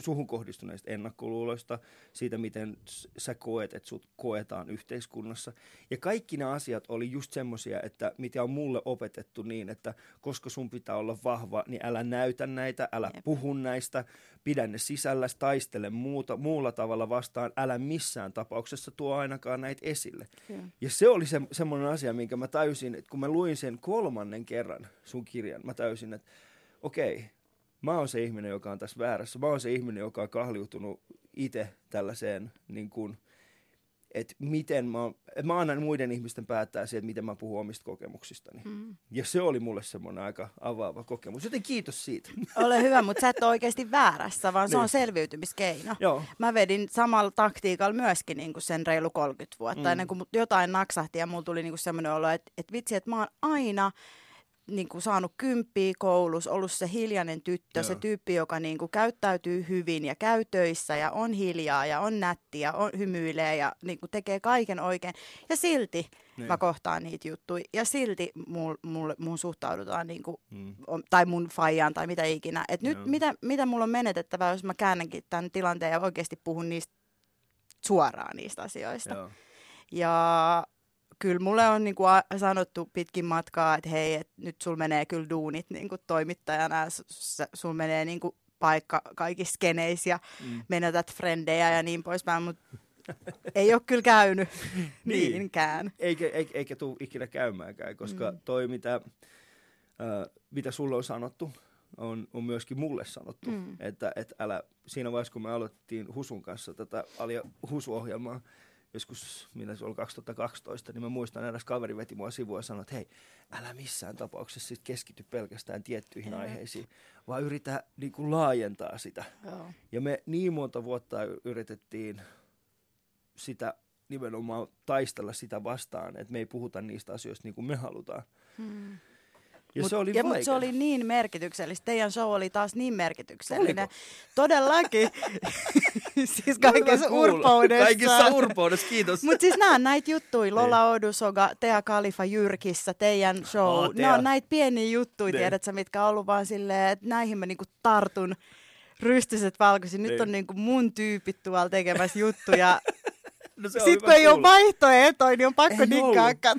suhun 0.00 0.26
kohdistuneista 0.26 0.90
ennakkoluuloista, 0.90 1.78
siitä 2.12 2.38
miten 2.38 2.76
sä 3.18 3.34
koet, 3.34 3.74
että 3.74 3.88
sut 3.88 4.08
koetaan 4.16 4.70
yhteiskunnassa. 4.70 5.52
Ja 5.90 5.96
kaikki 5.96 6.36
nämä 6.36 6.50
asiat 6.50 6.84
oli 6.88 7.10
just 7.10 7.32
semmoisia, 7.32 7.80
että 7.82 8.12
mitä 8.18 8.42
on 8.42 8.50
mulle 8.50 8.82
opetettu 8.84 9.42
niin, 9.42 9.68
että 9.68 9.94
koska 10.20 10.50
sun 10.50 10.70
pitää 10.70 10.96
olla 10.96 11.18
vahva, 11.24 11.64
niin 11.68 11.86
älä 11.86 12.04
näytä 12.04 12.46
näitä, 12.46 12.88
älä 12.92 13.10
Jep. 13.14 13.24
puhu 13.24 13.54
näistä, 13.54 14.04
pidä 14.44 14.66
ne 14.66 14.78
sisällä, 14.78 15.26
taistele 15.38 15.90
muuta, 15.90 16.36
muulla 16.36 16.72
tavalla 16.72 17.08
vastaan, 17.08 17.52
älä 17.56 17.78
missään 17.78 18.32
tapauksessa 18.32 18.90
tuo 18.90 19.14
ainakaan 19.14 19.60
näitä 19.60 19.80
esille. 19.84 20.26
Kyllä. 20.46 20.62
Ja 20.80 20.90
se 20.90 21.08
oli 21.08 21.26
se, 21.26 21.40
semmoinen 21.52 21.88
asia, 21.88 22.12
minkä 22.12 22.36
mä 22.36 22.48
tajusin, 22.48 22.94
että 22.94 23.10
kun 23.10 23.20
mä 23.20 23.28
luin 23.28 23.56
sen 23.56 23.78
kolmannen 23.78 24.44
kerran 24.44 24.86
sun 25.04 25.24
kirjan, 25.24 25.60
mä 25.64 25.74
tajusin, 25.74 26.14
että 26.14 26.30
okei, 26.82 27.30
mä 27.82 27.98
oon 27.98 28.08
se 28.08 28.22
ihminen, 28.24 28.50
joka 28.50 28.70
on 28.72 28.78
tässä 28.78 28.98
väärässä. 28.98 29.38
Mä 29.38 29.46
oon 29.46 29.60
se 29.60 29.72
ihminen, 29.72 30.00
joka 30.00 30.22
on 30.22 30.28
kahliutunut 30.28 31.00
itse 31.36 31.68
tällaiseen, 31.90 32.52
niin 32.68 32.90
kuin, 32.90 33.18
että 34.14 34.34
miten 34.38 34.86
mä, 34.86 34.98
että 35.28 35.42
mä 35.42 35.60
annan 35.60 35.82
muiden 35.82 36.12
ihmisten 36.12 36.46
päättää 36.46 36.86
siitä, 36.86 37.06
miten 37.06 37.24
mä 37.24 37.36
puhun 37.36 37.60
omista 37.60 37.84
kokemuksistani. 37.84 38.62
Mm. 38.64 38.96
Ja 39.10 39.24
se 39.24 39.40
oli 39.40 39.60
mulle 39.60 39.82
semmoinen 39.82 40.24
aika 40.24 40.48
avaava 40.60 41.04
kokemus. 41.04 41.44
Joten 41.44 41.62
kiitos 41.62 42.04
siitä. 42.04 42.30
Ole 42.56 42.82
hyvä, 42.82 43.02
mutta 43.02 43.20
sä 43.20 43.28
et 43.28 43.42
ole 43.42 43.48
oikeasti 43.50 43.90
väärässä, 43.90 44.52
vaan 44.52 44.68
se 44.68 44.74
Niin. 44.76 44.82
on 44.82 44.88
selviytymiskeino. 44.88 45.96
Joo. 46.00 46.22
Mä 46.38 46.54
vedin 46.54 46.88
samalla 46.88 47.30
taktiikalla 47.30 47.92
myöskin 47.94 48.36
niin 48.36 48.52
kuin 48.52 48.62
sen 48.62 48.86
reilu 48.86 49.10
30 49.10 49.56
vuotta, 49.60 49.80
Mm. 49.82 49.86
ennen 49.92 50.06
kuin 50.06 50.22
jotain 50.32 50.72
naksahti 50.72 51.18
ja 51.18 51.26
mulla 51.26 51.42
tuli 51.42 51.62
niin 51.62 51.72
kuin 51.72 51.78
semmoinen 51.78 52.12
olo, 52.12 52.28
että, 52.28 52.52
että 52.58 52.72
vitsi, 52.72 52.94
että 52.94 53.10
mä 53.10 53.18
oon 53.18 53.28
aina 53.42 53.90
niin 54.70 54.88
kuin 54.88 55.02
saanut 55.02 55.32
kymppiä 55.36 55.92
koulussa, 55.98 56.50
ollut 56.52 56.72
se 56.72 56.90
hiljainen 56.92 57.42
tyttö, 57.42 57.78
Joo. 57.80 57.84
se 57.84 57.94
tyyppi, 57.94 58.34
joka 58.34 58.60
niin 58.60 58.78
kuin 58.78 58.90
käyttäytyy 58.90 59.66
hyvin 59.68 60.04
ja 60.04 60.14
käy 60.14 60.44
töissä 60.50 60.96
ja 60.96 61.10
on 61.10 61.32
hiljaa 61.32 61.86
ja 61.86 62.00
on 62.00 62.20
nätti 62.20 62.60
ja 62.60 62.72
on, 62.72 62.90
hymyilee 62.98 63.56
ja 63.56 63.72
niin 63.82 64.00
kuin 64.00 64.10
tekee 64.10 64.40
kaiken 64.40 64.80
oikein. 64.80 65.14
Ja 65.48 65.56
silti 65.56 66.06
Niin. 66.36 66.48
mä 66.48 66.56
kohtaan 66.58 67.02
niitä 67.02 67.28
juttuja 67.28 67.64
ja 67.74 67.84
silti 67.84 68.30
mul, 68.46 68.74
mul, 68.82 69.12
mun 69.18 69.38
suhtaudutaan 69.38 70.06
niin 70.06 70.22
kuin 70.22 70.36
Mm. 70.50 70.74
tai 71.10 71.26
mun 71.26 71.48
faijaan 71.48 71.94
tai 71.94 72.06
mitä 72.06 72.24
ikinä. 72.24 72.64
Et 72.68 72.82
nyt 72.82 72.98
Joo. 72.98 73.06
mitä, 73.06 73.34
mitä 73.42 73.66
mulla 73.66 73.84
on 73.84 73.90
menetettävää, 73.90 74.52
jos 74.52 74.64
mä 74.64 74.74
käännänkin 74.74 75.22
tämän 75.30 75.50
tilanteen 75.50 75.92
ja 75.92 76.00
oikeasti 76.00 76.36
puhun 76.44 76.68
niistä 76.68 76.92
suoraan 77.86 78.36
niistä 78.36 78.62
asioista. 78.62 79.14
Joo. 79.14 79.30
Ja 79.92 80.66
kyllä 81.20 81.38
mulle 81.38 81.68
on 81.68 81.84
niinku 81.84 82.04
a- 82.04 82.22
sanottu 82.36 82.90
pitkin 82.92 83.24
matkaa, 83.24 83.74
että 83.74 83.88
hei, 83.90 84.14
et 84.14 84.28
nyt 84.36 84.56
sul 84.62 84.76
menee 84.76 85.06
kyllä 85.06 85.30
duunit 85.30 85.66
toimittajana, 86.06 86.76
ja 86.84 86.90
s- 86.90 87.04
s- 87.10 87.42
sul 87.54 87.72
menee 87.72 88.04
niinku 88.04 88.36
paikka 88.58 89.02
kaikissa 89.16 89.52
skeneissä 89.54 90.10
ja 90.10 90.18
Mm. 90.44 90.62
menetät 90.68 91.12
frendejä 91.14 91.70
ja 91.70 91.82
niin 91.82 92.02
poispäin, 92.02 92.42
mutta 92.42 92.62
ei 93.54 93.74
ole 93.74 93.82
kyllä 93.86 94.02
käynyt 94.02 94.48
Niin. 95.04 95.32
niinkään. 95.32 95.92
eikä, 95.98 96.28
eikä, 96.28 96.58
eikä 96.58 96.76
tule 96.76 96.96
ikinä 97.00 97.26
käymäänkään, 97.26 97.96
koska 97.96 98.30
mm. 98.30 98.38
Toi, 98.44 98.68
mitä, 98.68 98.94
äh, 98.94 100.30
mitä 100.50 100.70
sulle 100.70 100.96
on 100.96 101.04
sanottu, 101.04 101.52
on, 101.96 102.28
on 102.32 102.44
myöskin 102.44 102.78
mulle 102.80 103.04
sanottu. 103.04 103.50
Mm. 103.50 103.76
Että 103.80 104.12
et 104.16 104.32
älä, 104.38 104.62
siinä 104.86 105.12
vaiheessa, 105.12 105.32
kun 105.32 105.42
me 105.42 105.50
aloitettiin 105.52 106.14
Husun 106.14 106.42
kanssa 106.42 106.74
tätä 106.74 107.04
Alia 107.18 107.42
Husu-ohjelmaa, 107.70 108.40
joskus, 108.94 109.48
mitä 109.54 109.76
se 109.76 109.84
oli 109.84 109.94
2012, 109.94 110.92
niin 110.92 111.02
mä 111.02 111.08
muistan, 111.08 111.44
eräs 111.44 111.64
kaveri 111.64 111.96
veti 111.96 112.14
mua 112.14 112.30
sivua 112.30 112.58
ja 112.58 112.62
sanoi, 112.62 112.82
että 112.82 112.94
hei, 112.94 113.08
älä 113.50 113.74
missään 113.74 114.16
tapauksessa 114.16 114.68
sit 114.68 114.80
keskity 114.84 115.26
pelkästään 115.30 115.82
tiettyihin 115.82 116.32
Joo. 116.32 116.40
aiheisiin, 116.40 116.88
vaan 117.28 117.42
yritä 117.42 117.84
niin 117.96 118.12
kuin 118.12 118.30
laajentaa 118.30 118.98
sitä. 118.98 119.24
Joo. 119.44 119.72
Ja 119.92 120.00
me 120.00 120.22
niin 120.26 120.52
monta 120.52 120.84
vuotta 120.84 121.18
yritettiin 121.44 122.22
sitä 123.36 123.74
nimenomaan 124.08 124.66
taistella 124.86 125.32
sitä 125.32 125.64
vastaan, 125.64 126.16
että 126.16 126.32
me 126.32 126.38
ei 126.38 126.46
puhuta 126.46 126.82
niistä 126.82 127.12
asioista 127.12 127.48
niin 127.48 127.54
kuin 127.54 127.64
me 127.64 127.76
halutaan. 127.76 128.22
Hmm. 128.58 128.98
Ja 129.74 129.82
Mut, 129.82 129.90
se 129.90 129.96
oli 129.96 130.10
ja, 130.14 130.24
mut 130.24 130.36
se 130.42 130.52
oli 130.52 130.72
niin 130.72 131.06
merkityksellistä. 131.06 131.84
Teidän 131.84 132.12
show 132.12 132.32
oli 132.34 132.50
taas 132.50 132.74
niin 132.74 132.94
merkityksellinen. 132.94 133.78
Oliko? 133.78 133.94
Todellakin. 134.34 135.10
siis 136.44 136.58
kaikessa 136.58 137.08
urpoudessa. 137.10 137.84
Kaikissa 137.84 138.26
urpoudessa, 138.26 138.86
kiitos. 138.88 139.22
Mutta 139.22 139.40
siis 139.40 139.56
nämä 139.56 139.74
on 139.74 139.82
näitä 139.82 140.10
juttuja, 140.10 140.54
Lola 140.54 140.90
Odusoga, 140.90 141.50
Tea 141.60 141.82
Kalifa 141.82 142.24
Jyrkissä, 142.24 142.94
teidän 142.94 143.44
show. 143.44 143.62
Oo, 143.68 143.92
ne 143.94 144.12
on 144.12 144.24
näitä 144.24 144.46
pieniä 144.50 144.90
juttuja, 144.90 145.32
Ne. 145.32 145.38
tiedätkö, 145.38 145.72
mitkä 145.72 146.02
on 146.04 146.08
ollut 146.10 146.26
vaan 146.26 146.46
silleen, 146.46 146.90
että 146.90 147.06
näihin 147.08 147.38
mä 147.38 147.46
niinku 147.46 147.64
tartun 147.82 148.34
rystyset 149.00 149.54
valkoisin. 149.58 150.02
Nyt 150.02 150.10
Niin. 150.12 150.22
on 150.22 150.32
niinku 150.32 150.54
mun 150.54 150.92
tyypit 150.92 151.42
tuolla 151.42 151.68
tekemässä 151.68 152.18
juttuja. 152.18 152.80
No 153.62 153.68
se 153.68 153.80
Sitten 153.80 154.00
kun 154.00 154.12
ei 154.12 154.26
ole 154.26 154.34
kuulla. 154.34 154.48
vaihtoehtoja, 154.48 155.36
niin 155.36 155.46
on 155.46 155.54
pakko 155.54 155.82
dikkaa. 155.90 156.54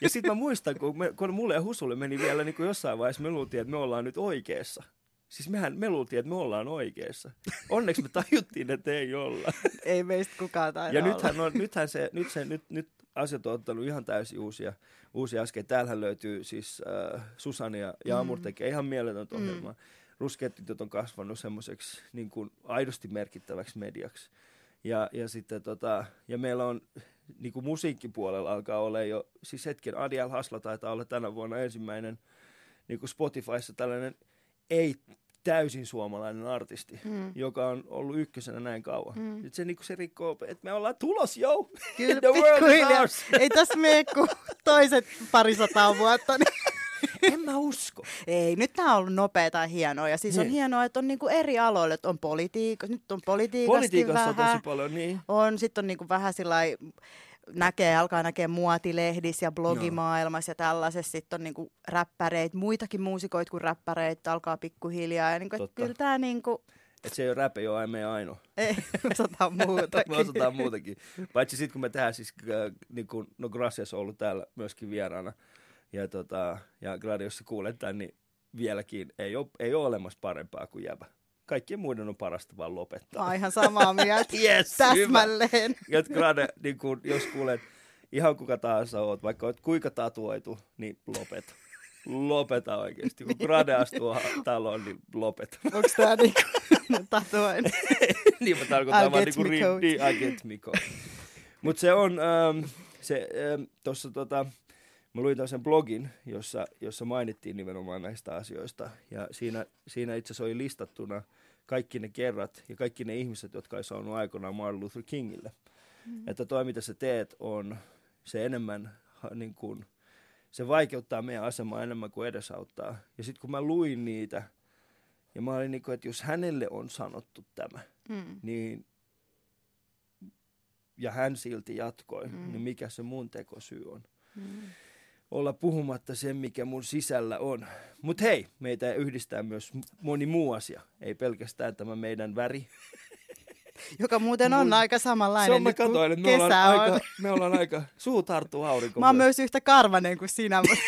Ja 0.00 0.08
sitten 0.08 0.30
mä 0.30 0.34
muistan, 0.34 0.78
kun, 0.78 0.98
me, 0.98 1.12
kun 1.16 1.34
mulle 1.34 1.54
ja 1.54 1.62
Husulle 1.62 1.96
meni 1.96 2.18
vielä 2.18 2.44
niin 2.44 2.54
kuin 2.54 2.66
jossain 2.66 2.98
vaiheessa, 2.98 3.22
me 3.22 3.30
luultiin, 3.30 3.60
että 3.60 3.70
me 3.70 3.76
ollaan 3.76 4.04
nyt 4.04 4.18
oikeassa. 4.18 4.82
Siis 5.28 5.48
mehän, 5.48 5.76
me 5.78 5.90
luultiin, 5.90 6.18
että 6.20 6.28
me 6.28 6.34
ollaan 6.34 6.68
oikeassa. 6.68 7.30
Onneksi 7.68 8.02
me 8.02 8.08
tajuttiin, 8.08 8.70
että 8.70 8.92
ei 8.92 9.14
olla. 9.14 9.52
Ei 9.84 10.02
meistä 10.02 10.34
kukaan 10.38 10.74
taida 10.74 10.98
Ja 10.98 11.04
olla. 11.04 11.14
nythän, 11.14 11.40
on, 11.40 11.52
nythän 11.54 11.88
se, 11.88 12.10
nyt, 12.12 12.30
se, 12.30 12.44
nyt, 12.44 12.62
nyt 12.68 12.88
asiat 13.14 13.46
on 13.46 13.52
ottanut 13.52 13.84
ihan 13.84 14.04
täysin 14.04 14.38
uusia, 14.38 14.72
uusia 15.14 15.42
askeita. 15.42 15.68
Täällähän 15.68 16.00
löytyy 16.00 16.44
siis 16.44 16.82
äh, 17.14 17.22
Susani 17.36 17.80
ja 17.80 17.94
Jaamur 18.04 18.38
Mm. 18.38 18.42
tekee 18.42 18.68
ihan 18.68 18.84
mieletöntä 18.84 19.34
ohjelmaa. 19.36 19.74
Ruskeat 20.18 20.54
tytöt 20.54 20.80
on 20.80 20.90
kasvanut 20.90 21.38
semmoiseksi 21.38 22.02
niin 22.12 22.30
kuin 22.30 22.50
aidosti 22.64 23.08
merkittäväksi 23.08 23.78
mediaksi. 23.78 24.30
Ja, 24.84 25.08
ja, 25.12 25.28
sitten, 25.28 25.62
tota, 25.62 26.04
ja 26.28 26.38
meillä 26.38 26.66
on 26.66 26.80
niin 27.38 27.52
kuin 27.52 27.64
musiikkipuolella 27.64 28.52
alkaa 28.52 28.80
olla 28.80 29.02
jo, 29.02 29.26
siis 29.42 29.66
hetken 29.66 29.96
Adiel 29.96 30.28
Hasla 30.28 30.60
taitaa 30.60 30.92
olla 30.92 31.04
tänä 31.04 31.34
vuonna 31.34 31.58
ensimmäinen 31.58 32.18
niin 32.88 32.98
kuin 33.00 33.08
Spotifyssa 33.10 33.72
tällainen 33.76 34.14
ei 34.70 34.94
täysin 35.44 35.86
suomalainen 35.86 36.46
artisti, 36.46 37.00
Mm. 37.04 37.32
joka 37.34 37.68
on 37.68 37.84
ollut 37.86 38.18
ykkösenä 38.18 38.60
näin 38.60 38.82
kauan. 38.82 39.18
Mm. 39.18 39.22
Mm. 39.24 39.50
Se, 39.52 39.64
niin 39.64 39.76
se 39.80 39.94
rikkoo, 39.94 40.36
että 40.46 40.60
me 40.62 40.72
ollaan 40.72 40.96
tulos, 40.98 41.36
jo! 41.36 41.70
Kyllä 41.96 42.20
The 42.20 42.28
world 42.28 42.72
is 42.72 42.98
ours. 42.98 43.24
Ei 43.40 43.48
tässä 43.48 43.76
mene 43.78 44.04
kuin 44.14 44.28
toiset 44.64 45.04
parisataa 45.32 45.98
vuotta. 45.98 46.38
Niin. 46.38 46.54
En 47.32 47.40
mä 47.40 47.56
usko. 47.58 48.02
Ei, 48.26 48.56
nyt 48.56 48.72
tämä 48.72 48.92
on 48.92 48.98
ollut 48.98 49.14
nopeaa 49.14 49.50
ja 49.54 49.66
hienoa. 49.66 50.08
Ja 50.08 50.18
siis 50.18 50.38
on 50.38 50.42
Niin. 50.44 50.52
hienoa, 50.52 50.84
että 50.84 50.98
on 51.00 51.08
niinku 51.08 51.28
eri 51.28 51.58
aloille, 51.58 51.94
että 51.94 52.08
on 52.08 52.18
politiikka, 52.18 52.86
nyt 52.86 53.12
on 53.12 53.20
politiikasta 53.26 53.76
Politiikassa 53.78 54.24
on 54.28 54.36
vähän. 54.36 54.52
tosi 54.52 54.62
paljon, 54.64 54.94
niin. 54.94 55.20
On, 55.28 55.58
sitten 55.58 55.82
on 55.82 55.86
niinku 55.86 56.08
vähän 56.08 56.32
sillä 56.32 56.56
näkee, 57.54 57.96
alkaa 57.96 58.22
näkee 58.22 58.48
muotilehdissä 58.48 59.46
ja 59.46 59.52
blogimaailmassa 59.52 60.50
ja 60.50 60.54
tällaisessa. 60.54 61.12
Sitten 61.12 61.40
on 61.40 61.44
niinku 61.44 61.72
räppäreitä, 61.88 62.56
muitakin 62.56 63.00
muusikoita 63.02 63.50
kuin 63.50 63.60
räppäreitä 63.60 64.32
alkaa 64.32 64.56
pikkuhiljaa. 64.56 65.30
Ja 65.30 65.38
niinku, 65.38 65.68
kyllä 65.74 65.94
tämä 65.94 66.18
niinku, 66.18 66.64
Että 67.04 67.16
se 67.16 67.22
ei 67.22 67.28
ole 67.28 67.34
rap, 67.34 67.58
ei 67.58 67.68
ole 67.68 67.86
meidän 67.86 68.10
ainoa. 68.10 68.36
ei, 68.56 68.76
osataan 69.12 69.52
muuta. 69.66 70.02
Me 70.08 70.16
osataan 70.16 70.56
muutakin. 70.56 70.96
Paitsi 71.32 71.56
sitten 71.56 71.72
kun 71.72 71.80
me 71.80 71.88
tehdään 71.88 72.14
siis, 72.14 72.32
äh, 72.42 72.72
niin 72.88 73.06
kun, 73.06 73.26
no 73.38 73.48
Gracias 73.48 73.94
on 73.94 74.00
ollut 74.00 74.18
täällä 74.18 74.46
myöskin 74.56 74.90
vieraana. 74.90 75.32
Ja, 75.92 76.08
tota, 76.08 76.58
ja 76.80 76.98
Gladius 76.98 77.36
sä 77.36 77.44
kuulet 77.44 77.78
tämän, 77.78 77.98
niin 77.98 78.14
vieläkin 78.56 79.12
ei 79.18 79.36
ole, 79.36 79.46
ei 79.58 79.74
ole 79.74 79.86
olemassa 79.86 80.18
parempaa 80.20 80.66
kuin 80.66 80.84
jäbä. 80.84 81.06
Kaikkien 81.46 81.80
muiden 81.80 82.08
on 82.08 82.16
parasta 82.16 82.56
vaan 82.56 82.72
Mä 82.72 82.74
lopettaa. 82.74 83.24
oon 83.24 83.34
ihan 83.34 83.52
samaa 83.52 83.92
mieltä. 83.94 84.36
Yes, 84.42 84.76
Täsmälleen. 84.76 85.74
Ja 85.88 86.02
Grade, 86.02 86.48
niin 86.62 86.78
kun, 86.78 87.00
jos 87.04 87.26
kuulet 87.26 87.60
ihan 88.12 88.36
kuka 88.36 88.58
tahansa 88.58 89.00
oot, 89.00 89.22
vaikka 89.22 89.46
oot 89.46 89.60
kuinka 89.60 89.90
tatuoitu, 89.90 90.58
niin 90.76 90.98
lopeta. 91.06 91.54
Lopeta 92.06 92.76
oikeasti. 92.76 93.24
Kun 93.24 93.36
Grade 93.40 93.74
astuu 93.74 94.16
taloon, 94.44 94.84
niin 94.84 94.98
lopeta. 95.14 95.58
Onko 95.64 95.88
tämä 95.96 96.16
niinku 96.16 96.40
tatuoin? 97.10 97.64
niin 98.40 98.58
mä 98.58 98.64
tarkoitan 98.64 99.12
vaan 99.12 99.24
niinku 99.24 99.42
ri- 99.44 100.10
I 100.10 100.18
get 100.18 100.44
me 100.44 100.58
coat. 100.58 100.76
Mut 101.62 101.78
se 101.78 101.92
on, 101.92 102.18
ähm, 102.20 102.64
se 103.00 103.28
ähm, 103.52 103.62
tossa 103.84 104.10
tota, 104.10 104.46
mä 105.12 105.22
luin 105.22 105.36
tämmöisen 105.36 105.62
blogin, 105.62 106.08
jossa, 106.26 106.64
jossa 106.80 107.04
mainittiin 107.04 107.56
nimenomaan 107.56 108.02
näistä 108.02 108.36
asioista. 108.36 108.90
Ja 109.10 109.28
siinä, 109.30 109.66
siinä 109.88 110.14
itse 110.14 110.32
asiassa 110.32 110.44
oli 110.44 110.58
listattuna 110.58 111.22
kaikki 111.66 111.98
ne 111.98 112.08
kerrat 112.08 112.64
ja 112.68 112.76
kaikki 112.76 113.04
ne 113.04 113.16
ihmiset, 113.16 113.54
jotka 113.54 113.76
ei 113.76 113.84
saanut 113.84 114.14
aikoinaan 114.14 114.54
Martin 114.54 114.80
Luther 114.80 115.02
Kingille. 115.02 115.52
Mm. 116.06 116.28
Että 116.28 116.44
toi, 116.44 116.64
mitä 116.64 116.80
sä 116.80 116.94
teet, 116.94 117.34
on 117.38 117.76
se 118.24 118.46
enemmän 118.46 118.90
niin 119.34 119.54
kuin, 119.54 119.86
se 120.50 120.68
vaikeuttaa 120.68 121.22
meidän 121.22 121.44
asemaa 121.44 121.82
enemmän 121.82 122.10
kuin 122.10 122.28
edesauttaa. 122.28 122.98
Ja 123.18 123.24
sitten 123.24 123.40
kun 123.40 123.50
mä 123.50 123.60
luin 123.62 124.04
niitä, 124.04 124.42
ja 125.34 125.42
mä 125.42 125.54
olin 125.56 125.70
niin 125.70 125.82
kuin, 125.82 125.94
että 125.94 126.08
jos 126.08 126.22
hänelle 126.22 126.66
on 126.70 126.88
sanottu 126.90 127.44
tämä, 127.54 127.80
Mm. 128.08 128.40
niin 128.42 128.86
ja 130.96 131.10
hän 131.12 131.36
silti 131.36 131.76
jatkoi, 131.76 132.26
Mm. 132.28 132.34
mm. 132.38 132.52
niin 132.52 132.62
mikä 132.62 132.88
se 132.88 133.02
mun 133.02 133.30
tekosyy 133.30 133.92
on? 133.92 134.02
Mm. 134.36 134.62
Olla 135.30 135.52
puhumatta 135.52 136.14
sen, 136.14 136.36
mikä 136.36 136.64
mun 136.64 136.84
sisällä 136.84 137.38
on. 137.38 137.66
Mutta 138.02 138.24
hei, 138.24 138.46
meitä 138.60 138.94
yhdistää 138.94 139.42
myös 139.42 139.70
moni 140.00 140.26
muu 140.26 140.52
asia. 140.52 140.80
Ei 141.00 141.14
pelkästään 141.14 141.76
tämä 141.76 141.96
meidän 141.96 142.34
väri. 142.34 142.66
Joka 143.98 144.18
muuten 144.18 144.54
on 144.54 144.66
Mun- 144.68 144.74
aika 144.74 144.98
Se 144.98 145.02
samanlainen 145.02 145.56
on, 145.56 145.62
mä 145.62 145.72
katoin, 145.72 146.12
että 146.12 146.22
me 146.22 146.28
kesä 146.32 146.44
ollaan, 146.44 146.74
on. 146.74 146.80
aika, 146.80 147.06
me 147.22 147.30
ollaan 147.30 147.58
aika, 147.58 147.82
suu 147.96 148.22
tarttuu 148.22 148.62
aurinko. 148.62 149.00
Mä 149.00 149.06
oon 149.06 149.16
myös 149.16 149.38
yhtä 149.38 149.60
karvanen 149.60 150.18
kuin 150.18 150.28
sinä, 150.28 150.62
mutta 150.62 150.84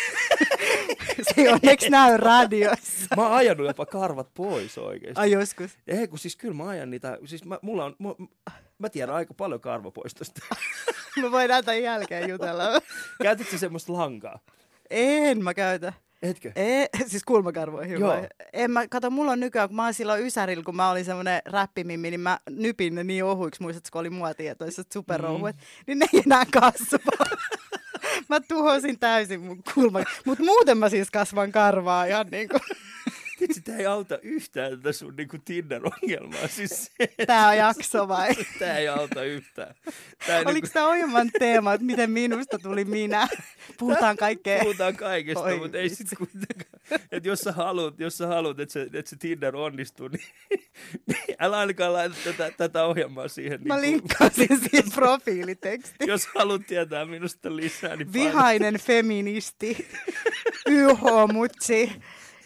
se 1.35 1.41
ei 1.41 1.47
onneksi 1.47 1.89
näy 1.89 2.17
radiossa. 2.17 3.15
Mä 3.15 3.21
oon 3.27 3.37
ajanut 3.37 3.67
jopa 3.67 3.85
karvat 3.85 4.33
pois 4.33 4.77
oikeesti. 4.77 5.21
Ai 5.21 5.31
joskus. 5.31 5.71
Ei, 5.87 6.07
kun 6.07 6.19
siis 6.19 6.35
kyllä 6.35 6.53
mä 6.53 6.67
ajan 6.67 6.89
niitä, 6.89 7.17
siis 7.25 7.45
mä, 7.45 7.59
mulla 7.61 7.85
on, 7.85 7.95
mä, 7.99 8.09
mä 8.83 8.89
tiedän 8.89 9.15
aika 9.15 9.33
paljon 9.33 9.61
karvapoistosta. 9.61 10.41
Me 11.21 11.31
voidaan 11.31 11.65
tämän 11.65 11.81
jälkeen 11.81 12.29
jutella. 12.29 12.63
Käytätkö 13.23 13.51
sä 13.51 13.57
semmoista 13.57 13.93
lankaa? 13.93 14.39
En 14.89 15.43
mä 15.43 15.53
käytä. 15.53 15.93
Etkö? 16.21 16.51
Ei, 16.55 16.87
siis 17.07 17.23
kulmakarvoihin 17.23 17.99
Joo. 17.99 18.09
vai? 18.09 18.27
En 18.53 18.71
mä, 18.71 18.87
kato, 18.87 19.09
mulla 19.09 19.31
on 19.31 19.39
nykyään, 19.39 19.69
kun 19.69 19.75
mä 19.75 19.83
oon 19.83 19.93
silloin 19.93 20.25
Ysärillä, 20.25 20.63
kun 20.63 20.75
mä 20.75 20.89
olin 20.89 21.05
semmoinen 21.05 21.41
räppimimmi, 21.45 22.09
niin 22.09 22.19
mä 22.19 22.39
nypin 22.49 22.95
ne 22.95 23.03
niin 23.03 23.23
ohuiksi, 23.23 23.61
muistatko, 23.61 23.89
kun 23.91 23.99
oli 23.99 24.09
muotietoiset 24.09 24.91
superrouhuet, 24.91 25.55
mm. 25.55 25.61
niin 25.87 25.99
ne 25.99 26.05
ei 26.13 26.21
enää 26.25 26.43
kasva. 26.53 27.25
mä 28.29 28.39
tuhosin 28.39 28.99
täysin 28.99 29.41
mun 29.41 29.63
kulma. 29.73 29.99
Mutta 30.25 30.43
muuten 30.43 30.77
mä 30.77 30.89
siis 30.89 31.11
kasvan 31.11 31.51
karvaa 31.51 32.05
ihan 32.05 32.27
niin 32.31 32.49
kuin, 32.49 32.61
Vitsi, 33.41 33.61
tää 33.61 33.77
ei 33.77 33.85
auta 33.85 34.17
yhtään 34.17 34.71
tätä 34.71 34.91
sun 34.91 35.15
niinku 35.15 35.37
Tinder-ongelmaa. 35.45 36.47
Siis 36.47 36.91
se, 36.97 37.25
tää 37.27 37.47
on 37.47 37.57
jakso 37.57 38.07
vai? 38.07 38.29
tää 38.59 38.77
ei 38.77 38.87
auta 38.87 39.23
yhtään. 39.23 39.75
Tää 40.27 40.37
ei 40.37 40.41
Oliko 40.41 40.53
niinku, 40.53 40.69
tämä 40.73 40.87
ohjelman 40.87 41.29
teema, 41.39 41.73
että 41.73 41.85
miten 41.85 42.11
minusta 42.11 42.59
tuli 42.59 42.85
minä? 42.85 43.27
Puhutaan 43.79 44.17
kaikkea. 44.17 44.59
puhutaan 44.63 44.95
kaikesta, 44.95 45.43
Oi 45.43 45.57
mutta 45.59 45.77
ei 45.77 45.89
sit 45.89 46.07
kuitenkaan. 46.17 47.01
Että 47.11 47.29
jos 47.29 47.39
sä 47.39 47.51
haluat, 47.51 47.99
jos 47.99 48.17
sä 48.17 48.27
haluat 48.27 48.59
että, 48.59 48.73
se, 48.73 48.81
että 48.81 49.09
se 49.09 49.15
Tinder 49.15 49.55
onnistuu, 49.55 50.07
niin, 50.07 50.25
niin 51.07 51.35
älä 51.39 51.57
ainakaan 51.57 51.93
laita 51.93 52.15
tätä, 52.23 52.51
tätä 52.57 52.83
ohjelmaa 52.85 53.27
siihen. 53.27 53.59
Mä 53.67 53.77
niinku- 53.77 54.07
linkkasin 54.07 54.59
siihen 54.59 54.91
profiilitekstiin. 54.95 56.07
Jos 56.07 56.27
haluat 56.35 56.67
tietää 56.67 57.05
minusta 57.05 57.55
lisää, 57.55 57.95
niin 57.95 58.13
Vihainen 58.13 58.79
feministi, 58.79 59.87
YH-mutsi 60.69 61.91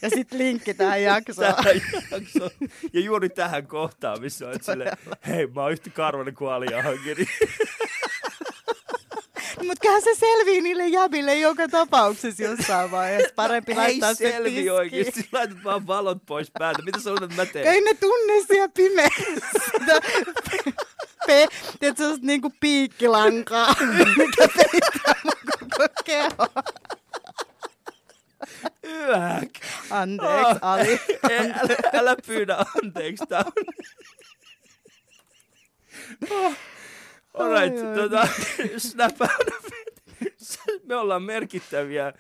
ja 0.01 0.10
sitten 0.10 0.39
linkki 0.39 0.74
tähän 0.74 1.04
jaksoon. 1.13 1.56
tähän 1.56 1.82
jaksoon. 2.12 2.51
Ja 2.94 3.00
juuri 3.01 3.30
tähän 3.30 3.68
kohtaan, 3.68 4.22
missä 4.22 4.48
on 4.48 4.56
silleen, 4.62 4.98
hei, 5.27 5.48
mä 5.48 5.62
oon 5.62 5.72
yhtä 5.72 5.89
karvanen 5.89 6.34
kuin 6.36 6.51
Alia 6.51 6.84
Hankeri. 6.84 7.25
Mutta 9.68 9.82
kyllähän 9.82 10.01
se 10.01 10.16
selvii 10.16 10.62
niille 10.62 10.88
jäbille 10.88 11.36
joka 11.36 11.68
tapauksessa 11.68 12.44
jossain 12.44 12.92
vaiheessa. 12.92 13.34
Parempi 13.36 13.72
Ei 13.72 13.77
laittaa 13.77 14.13
se 14.13 14.32
selvi 14.32 14.70
oikeesti. 14.70 15.30
Laitat 15.32 15.58
vaan 15.63 15.88
valot 15.88 16.18
pois 16.25 16.51
päältä. 16.60 16.82
Mitä 16.82 17.00
sä 17.00 17.12
että 17.12 17.36
mä 17.36 17.46
teen? 17.46 17.68
Ei 17.68 17.82
ne 17.82 17.94
tunne 17.94 18.34
siellä 18.48 18.70
pimeässä. 18.70 19.58
Pe, 21.27 21.48
tiedätkö, 21.80 22.04
sellaista 22.04 22.25
niinku 22.25 22.54
piikkilankaa, 22.60 23.75
mikä 24.18 24.48
peittää 24.56 25.16
mun 25.24 25.34
koko 25.70 25.88
keho. 26.06 26.48
Yäk. 28.84 29.50
Anteeksi, 29.90 30.36
Oh. 30.52 30.58
Ali. 30.62 31.00
Ei, 31.30 31.40
älä, 31.40 31.76
älä 31.94 32.16
pyydä 32.28 32.58
anteeksi. 32.84 33.26
Tää 33.26 33.44
on... 33.46 33.54
Oh. 36.30 36.54
Alright, 37.34 37.78
Ai, 37.80 37.88
ai. 37.88 37.96
tota, 37.96 38.28
snap 38.78 39.22
out 39.22 39.48
of 39.60 39.66
it. 39.66 40.04
Me 40.88 40.96
ollaan 40.96 41.24
merkittäviä 41.24 42.14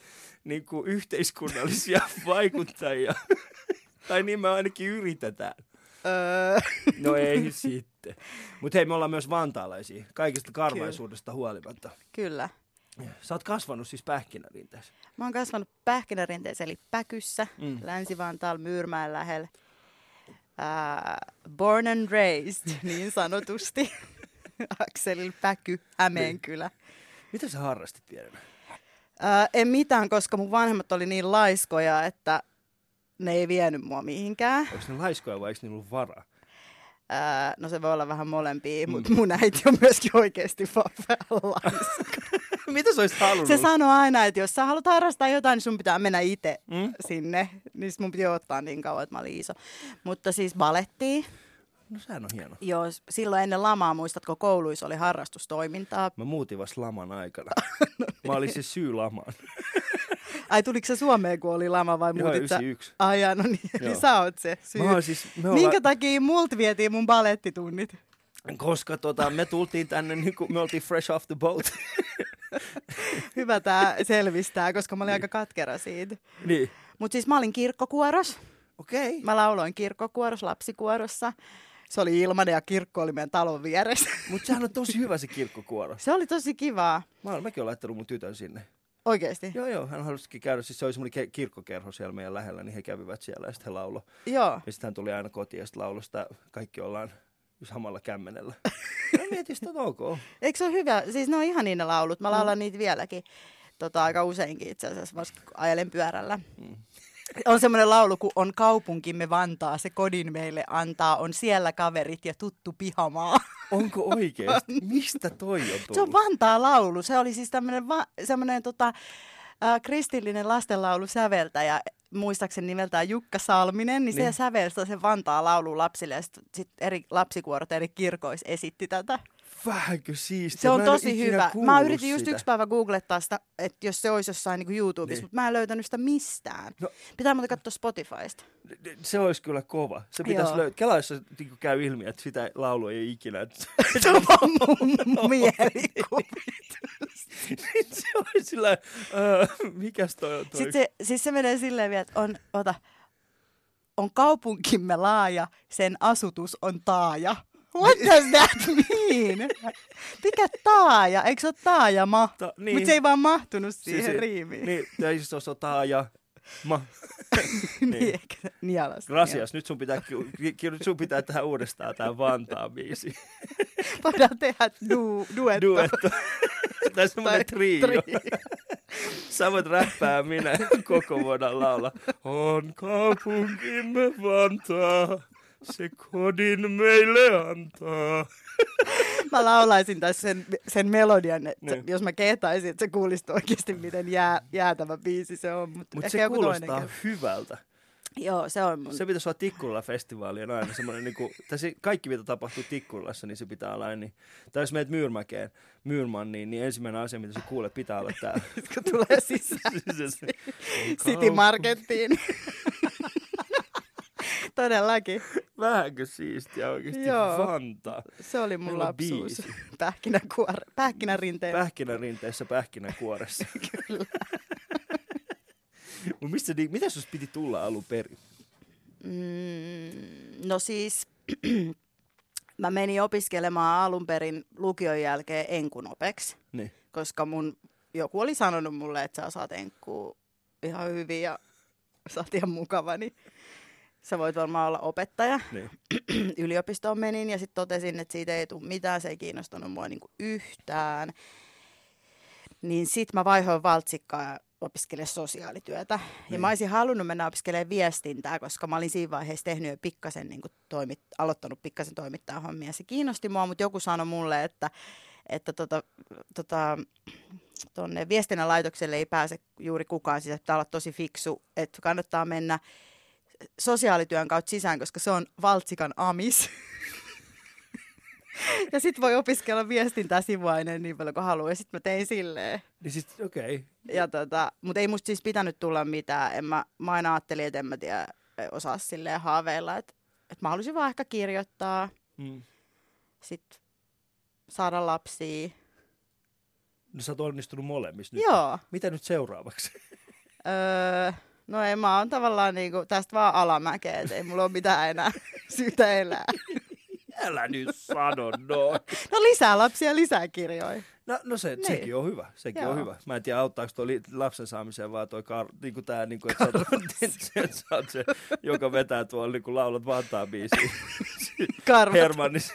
niin 0.43 0.65
kuin 0.65 0.87
yhteiskunnallisia 0.87 2.01
vaikuttajia. 2.25 3.13
tai 4.07 4.23
niin 4.23 4.39
me 4.39 4.49
ainakin 4.49 4.87
yritetään. 4.87 5.53
Öö, 6.05 6.59
No 6.97 7.15
ei 7.15 7.51
sitten. 7.51 8.15
Mutta 8.61 8.77
hei, 8.77 8.85
me 8.85 8.93
ollaan 8.93 9.11
myös 9.11 9.29
vantaalaisia, 9.29 10.05
kaikista 10.13 10.51
karvaisuudesta 10.51 11.33
huolimatta. 11.33 11.89
kyllä. 12.11 12.49
Sä 13.21 13.35
oot 13.35 13.43
kasvanut 13.43 13.87
siis 13.87 14.03
pähkinärinteessä. 14.03 14.93
Mä 15.17 15.25
oon 15.25 15.33
kasvanut 15.33 15.69
pähkinärinteessä 15.85 16.63
eli 16.63 16.79
Päkyssä, 16.91 17.47
Mm. 17.57 17.77
Länsi-Vantaalla, 17.81 18.59
Myyrmäen 18.61 19.13
lähellä. 19.13 19.47
Uh, 20.29 21.51
born 21.57 21.87
and 21.87 22.09
raised, 22.11 22.71
niin 22.83 23.11
sanotusti. 23.11 23.91
Akselilla 24.89 25.33
Päky, 25.41 25.79
Hämeenkylä. 25.97 26.71
Mitä 27.33 27.49
sä 27.49 27.59
harrastit 27.59 28.05
pienenä? 28.05 28.39
Uh, 29.23 29.49
en 29.53 29.67
mitään, 29.67 30.09
koska 30.09 30.37
mun 30.37 30.51
vanhemmat 30.51 30.91
oli 30.91 31.05
niin 31.05 31.31
laiskoja, 31.31 32.03
että 32.05 32.43
ne 33.19 33.31
ei 33.33 33.47
vienyt 33.47 33.81
mua 33.81 34.01
mihinkään. 34.01 34.67
Onko 34.73 34.85
ne 34.87 34.97
laiskoja 34.97 35.39
vai 35.39 35.49
eikö 35.51 35.59
niillä 35.61 35.75
ollut 35.75 35.91
varaa? 35.91 36.23
Ää, 37.09 37.53
no 37.57 37.69
se 37.69 37.81
voi 37.81 37.93
olla 37.93 38.07
vähän 38.07 38.27
molempia, 38.27 38.87
mm. 38.87 38.91
mutta 38.91 39.13
mun 39.13 39.31
äiti 39.31 39.61
on 39.65 39.77
myöskin 39.81 40.11
oikeasti 40.13 40.69
vaan 40.75 40.91
laiska. 41.43 42.21
Mitä 42.73 42.93
sä 42.95 43.01
olisit 43.01 43.19
halunnut? 43.19 43.47
Se 43.47 43.57
sanoo 43.57 43.89
aina, 43.91 44.25
että 44.25 44.39
jos 44.39 44.55
sä 44.55 44.65
haluat 44.65 44.85
harrastaa 44.85 45.27
jotain, 45.27 45.55
niin 45.57 45.61
sun 45.61 45.77
pitää 45.77 45.99
mennä 45.99 46.19
itse 46.19 46.57
Mm? 46.71 46.93
sinne. 47.07 47.49
Niin 47.73 47.91
mun 47.99 48.11
piti 48.11 48.25
ottaa 48.25 48.61
niin 48.61 48.81
kauan, 48.81 49.03
että 49.03 49.15
mä 49.15 49.19
olin 49.19 49.39
iso. 49.39 49.53
Mutta 50.03 50.31
siis 50.31 50.55
balettiin. 50.55 51.25
No 51.89 51.99
sehän 51.99 52.23
on 52.23 52.29
hieno. 52.33 52.55
Joo, 52.61 52.83
silloin 53.09 53.43
ennen 53.43 53.63
lamaa, 53.63 53.93
muistatko, 53.93 54.35
kouluissa 54.35 54.85
oli 54.85 54.95
harrastustoimintaa. 54.95 56.11
Mä 56.17 56.23
muutin 56.25 56.57
vasta 56.57 56.81
laman 56.81 57.11
aikana. 57.11 57.51
Mä 58.27 58.33
olin 58.33 58.53
se 58.53 58.61
syy 58.61 58.93
lamaan. 58.93 59.33
Ai 60.49 60.63
tuliko 60.63 60.85
se 60.85 60.95
Suomeen, 60.95 61.39
kun 61.39 61.55
oli 61.55 61.69
lama 61.69 61.99
vai 61.99 62.13
Joo, 62.15 62.27
muutit 62.31 62.49
sä? 62.49 62.55
91. 62.55 62.93
Ai 62.99 63.21
jaa, 63.21 63.35
no 63.35 63.43
niin, 63.43 63.59
Joo. 63.81 63.91
eli 63.91 63.99
sä 63.99 64.21
oot 64.21 64.37
se 64.39 64.57
syy. 64.63 64.81
Mä 64.83 65.01
siis, 65.01 65.25
me 65.43 65.49
Minkä 65.49 65.69
olla, 65.69 65.81
takia 65.81 66.21
multa 66.21 66.57
vietiin 66.57 66.91
mun 66.91 67.05
balettitunnit? 67.05 67.95
Koska 68.57 68.97
tota, 68.97 69.29
me 69.29 69.45
tultiin 69.45 69.87
tänne, 69.87 70.15
niin 70.15 70.35
kuin, 70.35 70.53
me 70.53 70.59
oltiin 70.59 70.83
fresh 70.83 71.11
off 71.11 71.27
the 71.27 71.35
boat. 71.35 71.73
Hyvä 73.35 73.59
tää 73.59 74.03
selvistää, 74.03 74.73
koska 74.73 74.95
mä 74.95 75.03
olin 75.03 75.13
aika 75.13 75.27
katkera 75.27 75.77
siitä. 75.77 76.15
niin. 76.45 76.69
Mutta 76.99 77.13
siis 77.13 77.27
mä 77.27 77.37
olin 77.37 77.53
kirkkokuoros. 77.53 78.37
Okei. 78.77 79.09
Okay. 79.09 79.21
Mä 79.21 79.35
lauloin 79.35 79.73
kirkkokuoros 79.73 80.43
lapsikuorossa. 80.43 81.33
Se 81.89 82.01
oli 82.01 82.21
ilmanen 82.21 82.51
ja 82.51 82.61
kirkko 82.61 83.01
oli 83.01 83.11
meidän 83.11 83.29
talon 83.29 83.63
vieressä. 83.63 84.09
Mutta 84.31 84.47
sehän 84.47 84.63
on 84.63 84.71
tosi 84.71 84.97
hyvä 84.97 85.17
se 85.17 85.27
kirkkokuoro. 85.27 85.95
Se 85.99 86.13
oli 86.13 86.27
tosi 86.27 86.53
kivaa. 86.53 87.03
Mä 87.23 87.31
oon, 87.31 87.43
mäkin 87.43 87.61
olen 87.61 87.67
laittanut 87.67 87.97
mun 87.97 88.05
tytön 88.05 88.35
sinne. 88.35 88.67
Oikeesti? 89.05 89.51
Joo, 89.53 89.67
joo, 89.67 89.87
hän 89.87 90.05
halusikin 90.05 90.41
käydä. 90.41 90.61
Siis 90.61 90.79
se 90.79 90.85
oli 90.85 90.93
semmoinen 90.93 91.23
ke- 91.23 91.29
kirkkokerho 91.31 91.91
siellä 91.91 92.13
meidän 92.13 92.33
lähellä, 92.33 92.63
niin 92.63 92.73
he 92.73 92.81
kävivät 92.81 93.21
siellä 93.21 93.47
ja 93.47 93.53
sitten 93.53 93.65
he 93.65 93.71
laulo. 93.71 94.05
Joo. 94.25 94.61
Ja 94.65 94.71
sitten 94.71 94.87
hän 94.87 94.93
tuli 94.93 95.11
aina 95.11 95.29
kotiin 95.29 95.59
ja 95.59 95.65
sitten 95.65 95.83
laulosta 95.83 96.25
kaikki 96.51 96.81
ollaan 96.81 97.11
samalla 97.63 97.99
kämmenellä. 97.99 98.53
Mä 99.17 99.23
mietin 99.31 99.55
sitä, 99.55 99.69
että 99.69 99.81
ok. 99.81 100.17
Eikö 100.41 100.57
se 100.57 100.65
ole 100.65 100.73
hyvä? 100.73 101.03
Siis 101.11 101.29
ne 101.29 101.37
on 101.37 101.43
ihan 101.43 101.65
niin 101.65 101.77
ne 101.77 101.83
laulut. 101.83 102.19
Mm. 102.19 102.23
Mä 102.23 102.31
laulan 102.31 102.59
niitä 102.59 102.77
vieläkin. 102.77 103.23
Tota, 103.79 104.03
aika 104.03 104.23
useinkin 104.23 104.67
itse 104.67 104.87
asiassa, 104.87 105.15
kun 105.15 105.53
ajelen 105.57 105.91
pyörällä. 105.91 106.39
Mm. 106.57 106.75
On 107.45 107.59
semmoinen 107.59 107.89
laulu, 107.89 108.17
kun 108.17 108.31
on 108.35 108.53
kaupunkimme 108.55 109.29
Vantaa, 109.29 109.77
se 109.77 109.89
kodin 109.89 110.33
meille 110.33 110.63
antaa, 110.67 111.17
on 111.17 111.33
siellä 111.33 111.73
kaverit 111.73 112.25
ja 112.25 112.33
tuttu 112.33 112.75
pihamaa. 112.77 113.37
Onko 113.71 114.03
oikeesti? 114.15 114.79
Mistä 114.93 115.29
toi 115.29 115.61
on 115.61 115.67
tullut? 115.67 115.93
Se 115.93 116.01
on 116.01 116.13
Vantaa 116.13 116.61
laulu. 116.61 117.01
Se 117.01 117.17
oli 117.17 117.33
siis 117.33 117.49
tämmöinen 117.49 117.87
va- 117.87 118.07
semmoinen 118.23 118.63
tota, 118.63 118.87
äh, 119.63 119.81
kristillinen 119.81 120.47
lastenlaulu 120.47 121.07
säveltäjä, 121.07 121.81
muistaakseni 122.13 122.67
nimeltään 122.67 123.09
Jukka 123.09 123.39
Salminen, 123.39 124.05
niin, 124.05 124.15
Niin. 124.15 124.33
se 124.33 124.37
sävelsi 124.37 124.85
sen 124.85 125.01
Vantaa 125.01 125.43
laulu 125.43 125.77
lapsille 125.77 126.15
ja 126.15 126.21
sitten 126.21 126.43
sit 126.55 126.69
eri 126.81 127.05
lapsikuorot 127.11 127.71
eri 127.71 127.87
kirkoissa 127.87 128.45
esitti 128.49 128.87
tätä. 128.87 129.19
Vähänkö 129.65 130.15
siistiä? 130.15 130.61
Se 130.61 130.69
on 130.69 130.81
tosi 130.81 131.17
hyvä. 131.25 131.51
Mä 131.65 131.81
yritin 131.81 132.09
just 132.09 132.19
sitä. 132.19 132.31
yksi 132.31 132.45
päivä 132.45 132.65
googlettaa 132.67 133.19
sitä, 133.19 133.39
että 133.59 133.87
jos 133.87 134.01
se 134.01 134.11
olisi 134.11 134.29
jossain 134.29 134.59
niin 134.59 134.77
YouTubessa, 134.77 135.13
Niin. 135.21 135.23
mutta 135.23 135.35
mä 135.35 135.47
en 135.47 135.53
löytänyt 135.53 135.85
sitä 135.85 135.97
mistään. 135.97 136.73
No. 136.81 136.89
Pitää 137.17 137.33
muuten 137.33 137.49
katsoa 137.49 137.71
Spotifysta. 137.71 138.43
Se 139.01 139.19
olisi 139.19 139.41
kyllä 139.41 139.61
kova. 139.61 140.01
Se 140.11 140.23
pitäisi 140.23 140.57
löytää. 140.57 140.75
Kela, 140.75 140.95
jos 140.95 141.07
se 141.07 141.21
niin 141.39 141.57
käy 141.59 141.83
ilmi, 141.83 142.05
että 142.05 142.21
sitä 142.21 142.51
laulua 142.55 142.91
ei 142.91 143.11
ikinä. 143.11 143.39
Se 144.01 144.09
on 144.11 144.21
vaan 144.29 144.49
mun 144.59 145.29
mielikuva. 145.29 146.21
se 147.91 148.07
oli 148.15 148.43
sillä, 148.43 148.71
äh, 148.71 148.77
mikäs 149.73 150.15
toi 150.15 150.39
on 150.39 150.45
toi? 150.45 150.57
Sitten 150.57 150.73
se, 150.73 150.91
siis 151.03 151.23
se 151.23 151.31
menee 151.31 151.57
silleen 151.57 151.89
vielä, 151.89 152.01
että 152.01 152.19
on, 152.19 152.35
ota, 152.53 152.75
on 153.97 154.11
kaupunkimme 154.13 154.95
laaja, 154.95 155.47
sen 155.69 155.95
asutus 155.99 156.57
on 156.61 156.81
taaja. 156.85 157.35
What 157.81 157.97
does 158.05 158.23
that 158.31 158.67
mean? 158.67 159.49
Mikä 160.23 160.47
taaja? 160.63 161.23
Eikö 161.23 161.41
se 161.41 161.47
ole 161.47 161.55
taajama? 161.63 162.29
Ta- 162.37 162.53
Niin. 162.57 162.75
Mutta 162.77 162.87
se 162.87 162.93
ei 162.93 163.03
vaan 163.03 163.19
mahtunut 163.19 163.75
siihen 163.75 164.05
se- 164.05 164.19
riimiin. 164.19 164.65
Niin, 164.65 164.85
siis 164.99 165.29
se 165.29 165.35
osaa 165.35 165.85
ja 165.85 166.05
ma. 166.63 166.81
niin. 167.81 167.89
niin. 167.91 168.13
ehkä 168.13 168.49
nialas. 168.61 169.09
Rasias, 169.09 169.53
nyt 169.53 169.65
sun 169.65 169.77
pitää, 169.77 170.01
ki- 170.01 170.53
ki- 170.53 170.71
nyt 170.71 170.83
sun 170.83 170.97
pitää 170.97 171.21
tehdä 171.21 171.43
uudestaan 171.43 171.95
tämä 171.95 172.17
Vantaa 172.17 172.69
biisi. 172.69 173.13
Voidaan 174.03 174.37
tehdä 174.39 174.67
du- 174.85 175.35
duetto. 175.35 175.67
Duetto. 175.67 176.09
tai 176.95 177.09
semmoinen 177.09 177.45
trio. 177.45 177.87
trio. 177.87 178.01
Sä 179.29 179.51
voit 179.51 179.65
räppää, 179.65 180.23
minä 180.23 180.57
koko 180.83 181.23
voidaan 181.23 181.59
laulaa. 181.59 181.91
On 182.23 182.73
kaupunkimme 182.75 184.01
Vantaa, 184.21 185.21
se 185.63 185.89
kodin 186.11 186.71
meille 186.71 187.49
antaa. 187.49 188.25
Mä 189.31 189.45
laulaisin 189.45 189.99
tässä 189.99 190.21
sen, 190.21 190.45
sen 190.67 190.87
melodian, 190.87 191.47
että 191.47 191.65
Niin. 191.75 191.83
jos 191.87 192.01
mä 192.01 192.11
kehtaisin, 192.13 192.69
että 192.69 192.85
se 192.85 192.89
kuulisi 192.91 193.23
oikeasti, 193.31 193.73
miten 193.73 194.11
jää, 194.11 194.41
jäätävä 194.53 194.97
biisi 194.97 195.37
se 195.37 195.53
on. 195.53 195.69
Mutta 195.69 195.97
Mutta 195.97 196.09
se 196.09 196.27
kuulostaa 196.27 196.83
hyvältä. 197.03 197.57
Joo, 198.17 198.49
se 198.49 198.63
on 198.63 198.79
mun. 198.79 198.93
Se 198.97 199.05
pitäisi 199.05 199.29
olla 199.29 199.37
Tikkurilla 199.39 199.81
festivaalien 199.81 200.51
aina 200.51 200.73
semmoinen, 200.73 201.03
niinku, 201.03 201.31
tai 201.49 201.59
se, 201.59 201.73
kaikki 201.81 202.09
mitä 202.09 202.23
tapahtuu 202.23 202.63
Tikkurilassa, 202.69 203.27
niin 203.27 203.37
se 203.37 203.45
pitää 203.45 203.73
olla. 203.73 203.95
Niin, 203.95 204.13
tai 204.51 204.63
jos 204.63 204.73
meet 204.73 204.89
Myyrmäkeen, 204.89 205.49
Myyrmanniin, 205.83 206.49
niin 206.49 206.63
ensimmäinen 206.63 207.01
asia, 207.01 207.19
mitä 207.19 207.33
sä 207.33 207.39
kuulet, 207.49 207.73
pitää 207.73 207.99
olla 207.99 208.11
tää. 208.21 208.41
kun 208.73 208.83
tulee 208.91 209.19
sisään 209.19 209.73
City 211.03 211.31
Markettiin. 211.31 212.11
Todellakin. 214.55 215.21
Vähänkö 215.59 216.05
siistiä 216.05 216.69
oikeasti 216.71 217.05
Joo. 217.05 217.37
Vantaa. 217.37 218.01
Se 218.21 218.39
oli 218.39 218.57
mun 218.57 218.65
Meillä 218.65 218.83
lapsuus. 218.85 219.41
Pähkinäkuore, 219.77 220.65
pähkinärinteen. 220.75 221.53
Pähkinärinteessä 221.53 222.45
pähkinäkuoressa. 222.45 223.45
Kyllä. 223.87 224.05
Mut 226.21 226.31
mistä, 226.31 226.53
mitä 226.69 226.89
sus 226.89 227.05
piti 227.05 227.27
tulla 227.27 227.65
alun 227.65 227.83
perin? 227.83 228.17
Mm, 229.03 230.47
no 230.47 230.59
siis, 230.59 231.07
mä 232.57 232.71
menin 232.71 233.01
opiskelemaan 233.01 233.85
alun 233.85 234.05
perin 234.07 234.45
lukion 234.57 235.01
jälkeen 235.01 235.45
enkunopeksi, 235.49 236.35
Niin. 236.51 236.71
koska 236.91 237.25
mun, 237.25 237.57
joku 237.93 238.19
oli 238.19 238.35
sanonut 238.35 238.75
mulle, 238.75 239.03
että 239.03 239.21
sä 239.21 239.29
saat 239.29 239.51
enkkuu 239.51 240.17
ihan 240.63 240.89
hyvin 240.91 241.21
ja 241.21 241.39
sä 242.09 242.19
oot 242.19 242.33
ihan 242.35 242.49
mukava, 242.49 242.97
niin 242.97 243.15
sä 244.09 244.17
voit 244.17 244.35
varmaan 244.35 244.67
olla 244.67 244.79
opettaja. 244.79 245.39
niin. 245.51 245.69
yliopistoon 246.45 246.99
menin 246.99 247.29
ja 247.29 247.37
sitten 247.37 247.55
totesin, 247.55 247.99
että 247.99 248.11
siitä 248.11 248.35
ei 248.35 248.47
tule 248.47 248.67
mitään, 248.67 249.01
se 249.01 249.09
ei 249.09 249.17
kiinnostanut 249.17 249.71
mua 249.71 249.87
niinku 249.87 250.11
yhtään. 250.19 251.09
Niin 252.61 252.85
sitten 252.85 253.19
mä 253.19 253.25
vaihoin 253.25 253.63
valtsikkaa 253.63 254.23
ja 254.23 254.39
opiskelemaan 254.61 255.07
sosiaalityötä. 255.07 255.93
Ja 255.93 255.99
Niin. 256.29 256.41
mä 256.41 256.47
olisin 256.47 256.69
halunnut 256.69 257.07
mennä 257.07 257.27
opiskelemaan 257.27 257.69
viestintää, 257.69 258.39
koska 258.39 258.67
mä 258.67 258.77
olin 258.77 258.89
siinä 258.89 259.11
vaiheessa 259.11 259.43
tehnyt 259.43 259.71
jo 259.71 259.77
pikkasen, 259.81 260.29
niin 260.29 260.41
toimit, 260.69 260.99
aloittanut 261.17 261.59
pikkasen 261.63 261.95
toimittaa 261.95 262.39
hommia. 262.39 262.73
Se 262.73 262.83
kiinnosti 262.83 263.29
mua, 263.29 263.47
mutta 263.47 263.63
joku 263.63 263.79
sanoi 263.79 264.05
mulle, 264.05 264.43
että, 264.43 264.69
että 265.29 265.53
tota, 265.53 265.83
tota, 266.35 266.77
tonne 267.73 268.09
viestinnän 268.09 268.47
laitokselle 268.47 268.95
ei 268.95 269.05
pääse 269.05 269.39
juuri 269.59 269.85
kukaan, 269.85 270.21
siis 270.21 270.39
pitää 270.39 270.55
olla 270.55 270.65
tosi 270.65 270.91
fiksu, 270.91 271.41
että 271.57 271.79
kannattaa 271.81 272.25
mennä 272.25 272.59
sosiaalityön 273.59 274.27
kautta 274.27 274.49
sisään, 274.49 274.79
koska 274.79 274.99
se 274.99 275.11
on 275.11 275.25
valtsikan 275.41 275.93
amis. 275.97 276.49
ja 278.73 278.79
sitten 278.79 279.01
voi 279.01 279.15
opiskella 279.15 279.69
viestintää 279.69 280.21
sivuaineen 280.21 280.83
niin 280.83 280.97
paljon 280.97 281.13
kuin 281.13 281.23
haluaa. 281.23 281.49
Ja 281.51 281.55
sitten 281.55 281.77
mä 281.77 281.81
tein 281.81 282.05
silleen. 282.05 282.61
Niin 282.79 282.91
sit, 282.91 283.07
okei. 283.25 283.55
Okay. 283.55 283.95
Ja 283.95 284.07
tota, 284.07 284.51
mutta 284.61 284.79
ei 284.79 284.87
musta 284.87 285.05
siis 285.07 285.21
pitänyt 285.21 285.59
tulla 285.59 285.85
mitään. 285.85 286.33
En 286.35 286.45
mä, 286.45 286.65
mä 286.77 286.91
aina 286.91 287.13
ajattelin, 287.13 287.45
että 287.45 287.59
en 287.59 287.65
mä 287.65 287.77
tiedä, 287.77 288.07
osaa 288.51 288.77
silleen 288.77 289.21
haaveilla. 289.21 289.77
Että, 289.77 289.93
että 290.21 290.45
mä 290.45 290.49
halusin 290.49 290.73
vaan 290.75 290.89
ehkä 290.89 291.05
kirjoittaa, 291.05 291.89
Mm. 292.17 292.41
sitten 293.23 293.59
saada 294.49 294.85
lapsia. 294.85 295.49
No 296.93 297.01
sä 297.01 297.11
oot 297.11 297.21
onnistunut 297.21 297.65
molemmissa 297.65 298.15
nyt. 298.15 298.23
Joo. 298.25 298.59
Mitä 298.71 298.89
nyt 298.89 299.03
seuraavaksi? 299.03 299.71
Öö, 300.47 301.11
no 301.47 301.63
ei, 301.63 301.75
mä 301.75 301.97
oon 301.97 302.09
tavallaan 302.09 302.55
niinku 302.55 302.85
tästä 302.87 303.15
vaan 303.15 303.35
alamäkeä, 303.35 304.03
ei 304.11 304.23
mulla 304.23 304.43
ole 304.43 304.51
mitään 304.51 304.89
enää 304.89 305.11
syytä 305.57 305.93
elää. 305.99 306.25
Älä 307.25 307.47
nyt 307.47 307.69
sano 307.75 308.31
noin. 308.47 308.79
No 309.11 309.21
lisää 309.23 309.57
lapsia, 309.57 309.95
lisää 309.95 310.27
kirjoja. 310.27 310.81
No, 311.05 311.19
no 311.23 311.37
se, 311.37 311.55
Niin. 311.55 311.67
sekin 311.67 311.95
on 311.95 312.05
hyvä. 312.05 312.31
Sekin 312.35 312.61
on 312.61 312.67
Joo. 312.67 312.75
hyvä. 312.85 312.95
Mä 313.05 313.15
en 313.15 313.23
tiedä, 313.23 313.39
auttaako 313.39 313.71
tuo 313.75 313.85
lapsen 314.13 314.47
saamiseen 314.47 314.91
vaan 314.91 315.09
toi 315.09 315.21
kar- 315.21 315.55
niinku 315.61 315.81
tää, 315.81 316.05
niinku, 316.05 316.27
että 316.31 316.45
sä 317.17 317.41
sä 317.51 317.65
oot 317.71 317.89
se, 317.89 318.03
joka 318.43 318.71
vetää 318.71 319.05
tuolla 319.05 319.31
niinku 319.33 319.55
laulat 319.55 319.85
Vantaa 319.85 320.27
biisiä. 320.27 320.69
Karvat. 321.67 321.93
Hermannissa, 321.99 322.53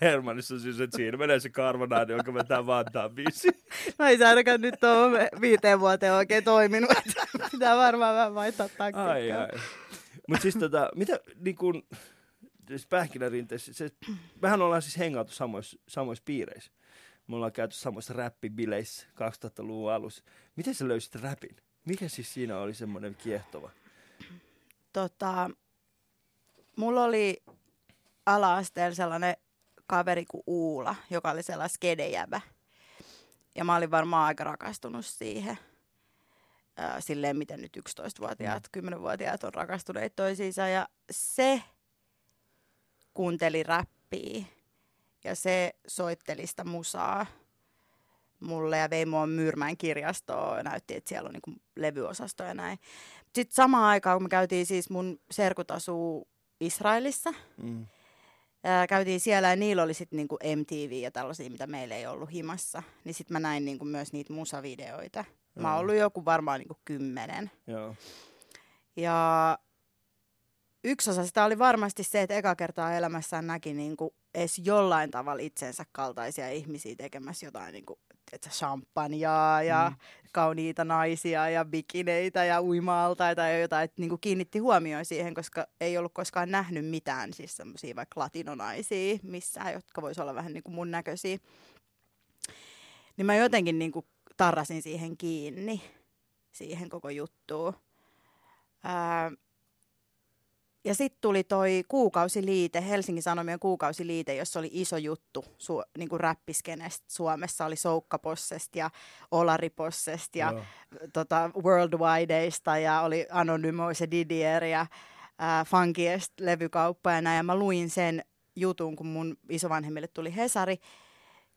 Hermannissa 0.00 0.54
on 0.54 0.60
siis, 0.60 0.80
että 0.80 0.96
siinä 0.96 1.16
menee 1.16 1.40
se 1.40 1.48
karvanainen, 1.48 2.16
joka 2.16 2.34
vetää 2.34 2.66
Vantaa 2.66 3.08
biisiä. 3.08 3.52
No 3.98 4.06
ei 4.06 4.18
se 4.18 4.26
ainakaan 4.26 4.60
nyt 4.60 4.84
ole 4.84 5.28
viiteen 5.40 5.80
vuoteen 5.80 6.12
oikein 6.12 6.44
toiminut. 6.44 6.90
Pitää 7.50 7.76
varmaan 7.76 8.14
vähän 8.14 8.34
vaihtaa 8.34 8.68
taktiikkaa. 8.68 9.10
Ai 9.10 9.32
ai. 9.32 9.48
Mut 10.28 10.40
siis 10.40 10.54
tota, 10.56 10.88
mitä 10.94 11.20
niin 11.40 11.56
kun, 11.56 11.82
siis 12.68 12.86
pähkinärinteessä, 12.86 13.72
se, 13.72 13.90
mehän 14.42 14.62
ollaan 14.62 14.82
siis 14.82 14.98
hengautu 14.98 15.32
samoissa, 15.32 15.78
samoissa 15.88 16.22
piireissä. 16.24 16.72
Me 17.26 17.36
ollaan 17.36 17.52
käyty 17.52 17.74
samoissa 17.74 18.14
räppibileissä 18.14 19.06
2000-luvun 19.14 19.92
alussa. 19.92 20.24
Miten 20.56 20.74
sä 20.74 20.88
löysit 20.88 21.14
räpin? 21.14 21.56
Mikä 21.84 22.08
siis 22.08 22.34
siinä 22.34 22.58
oli 22.58 22.74
semmoinen 22.74 23.14
kiehtova? 23.14 23.70
Tota, 24.92 25.50
mulla 26.76 27.04
oli 27.04 27.42
ala-asteella 28.26 28.94
sellainen 28.94 29.36
kaveri 29.86 30.24
kuin 30.24 30.42
Uula, 30.46 30.96
joka 31.10 31.30
oli 31.30 31.42
sellainen 31.42 31.74
skedejävä. 31.74 32.40
Ja 33.54 33.64
mä 33.64 33.76
olin 33.76 33.90
varmaan 33.90 34.26
aika 34.26 34.44
rakastunut 34.44 35.06
siihen. 35.06 35.58
Silleen, 36.98 37.36
miten 37.36 37.62
nyt 37.62 37.76
11-vuotiaat, 37.76 38.68
10-vuotiaat 38.78 39.44
on 39.44 39.54
rakastuneet 39.54 40.16
toisiinsa. 40.16 40.68
Ja 40.68 40.88
se 41.10 41.62
kuunteli 43.14 43.62
räppiä 43.62 44.44
ja 45.24 45.34
se 45.34 45.74
soitteli 45.86 46.46
sitä 46.46 46.64
musaa 46.64 47.26
mulle 48.40 48.78
ja 48.78 48.90
vei 48.90 49.06
mua 49.06 49.26
Myyrmään 49.26 49.76
kirjastoon 49.76 50.56
ja 50.56 50.62
näytti, 50.62 50.94
että 50.96 51.08
siellä 51.08 51.26
on 51.26 51.32
niinku 51.32 51.52
levyosasto 51.76 52.44
ja 52.44 52.54
näin. 52.54 52.78
Sitten 53.34 53.54
samaan 53.54 53.84
aikaan, 53.84 54.16
kun 54.16 54.22
me 54.22 54.28
käytiin 54.28 54.66
siis 54.66 54.90
mun 54.90 55.20
serkut 55.30 55.70
asuu 55.70 56.28
Israelissa, 56.60 57.34
Mm. 57.62 57.86
ää, 58.64 58.86
käytiin 58.86 59.20
siellä 59.20 59.48
ja 59.50 59.56
niillä 59.56 59.82
oli 59.82 59.94
sitten 59.94 60.16
niinku 60.16 60.38
MTV 60.56 60.92
ja 60.92 61.10
tällaisia, 61.10 61.50
mitä 61.50 61.66
meillä 61.66 61.94
ei 61.94 62.06
ollut 62.06 62.32
himassa. 62.32 62.82
Niin 63.04 63.14
sitten 63.14 63.34
mä 63.34 63.40
näin 63.40 63.64
niinku 63.64 63.84
myös 63.84 64.12
niitä 64.12 64.32
musavideoita. 64.32 65.24
Mä 65.54 65.70
oon 65.72 65.80
ollut 65.80 65.96
joku 65.96 66.24
varmaan 66.24 66.60
niinku 66.60 66.78
kymmenen. 66.84 67.50
Joo. 67.66 67.94
Ja 68.96 69.58
yksi 70.84 71.10
osa 71.10 71.26
sitä 71.26 71.44
oli 71.44 71.58
varmasti 71.58 72.04
se, 72.04 72.22
että 72.22 72.34
eka 72.34 72.56
kertaa 72.56 72.96
elämässään 72.96 73.46
näki 73.46 73.74
niinku 73.74 74.14
edes 74.34 74.60
jollain 74.64 75.10
tavalla 75.10 75.42
itsensä 75.42 75.84
kaltaisia 75.92 76.50
ihmisiä 76.50 76.94
tekemässä 76.96 77.46
jotain 77.46 77.72
niinku, 77.72 77.98
että 78.32 78.50
champagnea 78.50 79.62
ja 79.62 79.90
mm. 79.90 79.96
kauniita 80.32 80.84
naisia 80.84 81.48
ja 81.48 81.64
bikineitä 81.64 82.44
ja 82.44 82.62
uima-altaita 82.62 83.42
ja 83.42 83.58
jotain, 83.58 83.84
että 83.84 84.02
niinku 84.02 84.18
kiinnitti 84.18 84.58
huomioon 84.58 85.04
siihen, 85.04 85.34
koska 85.34 85.66
ei 85.80 85.98
ollut 85.98 86.14
koskaan 86.14 86.50
nähnyt 86.50 86.86
mitään 86.86 87.32
siis 87.32 87.56
semmoisia 87.56 87.96
vaikka 87.96 88.20
latinonaisia 88.20 89.18
missään, 89.22 89.72
jotka 89.72 90.02
voisi 90.02 90.20
olla 90.20 90.34
vähän 90.34 90.52
niinku 90.52 90.70
mun 90.70 90.90
näköisiä. 90.90 91.38
Niin 93.16 93.26
mä 93.26 93.36
jotenkin 93.36 93.78
niinku 93.78 94.06
tarrasin 94.36 94.82
siihen 94.82 95.16
kiinni, 95.16 95.82
siihen 96.52 96.88
koko 96.88 97.10
juttuun. 97.10 97.74
Ää, 98.84 99.32
ja 100.84 100.94
sitten 100.94 101.18
tuli 101.20 101.44
toi 101.44 101.84
kuukausiliite, 101.88 102.88
Helsingin 102.88 103.22
Sanomien 103.22 103.58
kuukausiliite, 103.60 104.34
jossa 104.34 104.58
oli 104.58 104.68
iso 104.72 104.96
juttu 104.96 105.44
su- 105.44 105.90
niin 105.98 106.08
kuin 106.08 106.20
räppiskenestä 106.20 107.06
Suomessa. 107.08 107.64
Oli 107.64 107.76
Soukkapossesta 107.76 108.78
ja 108.78 108.90
Olaripossesta 109.30 110.38
ja 110.38 110.52
Joo. 110.52 110.62
tota, 111.12 111.50
Worldwideista 111.62 112.78
ja 112.78 113.00
oli 113.00 113.26
Anonymous 113.30 114.00
ja 114.00 114.10
Didier 114.10 114.64
ja 114.64 114.80
äh, 114.80 115.66
Funkiest 115.66 116.32
levykauppa 116.40 117.12
ja 117.12 117.20
näin. 117.20 117.36
Ja 117.36 117.42
mä 117.42 117.56
luin 117.56 117.90
sen 117.90 118.24
jutun, 118.56 118.96
kun 118.96 119.06
mun 119.06 119.36
isovanhemmille 119.48 120.08
tuli 120.08 120.36
Hesari. 120.36 120.76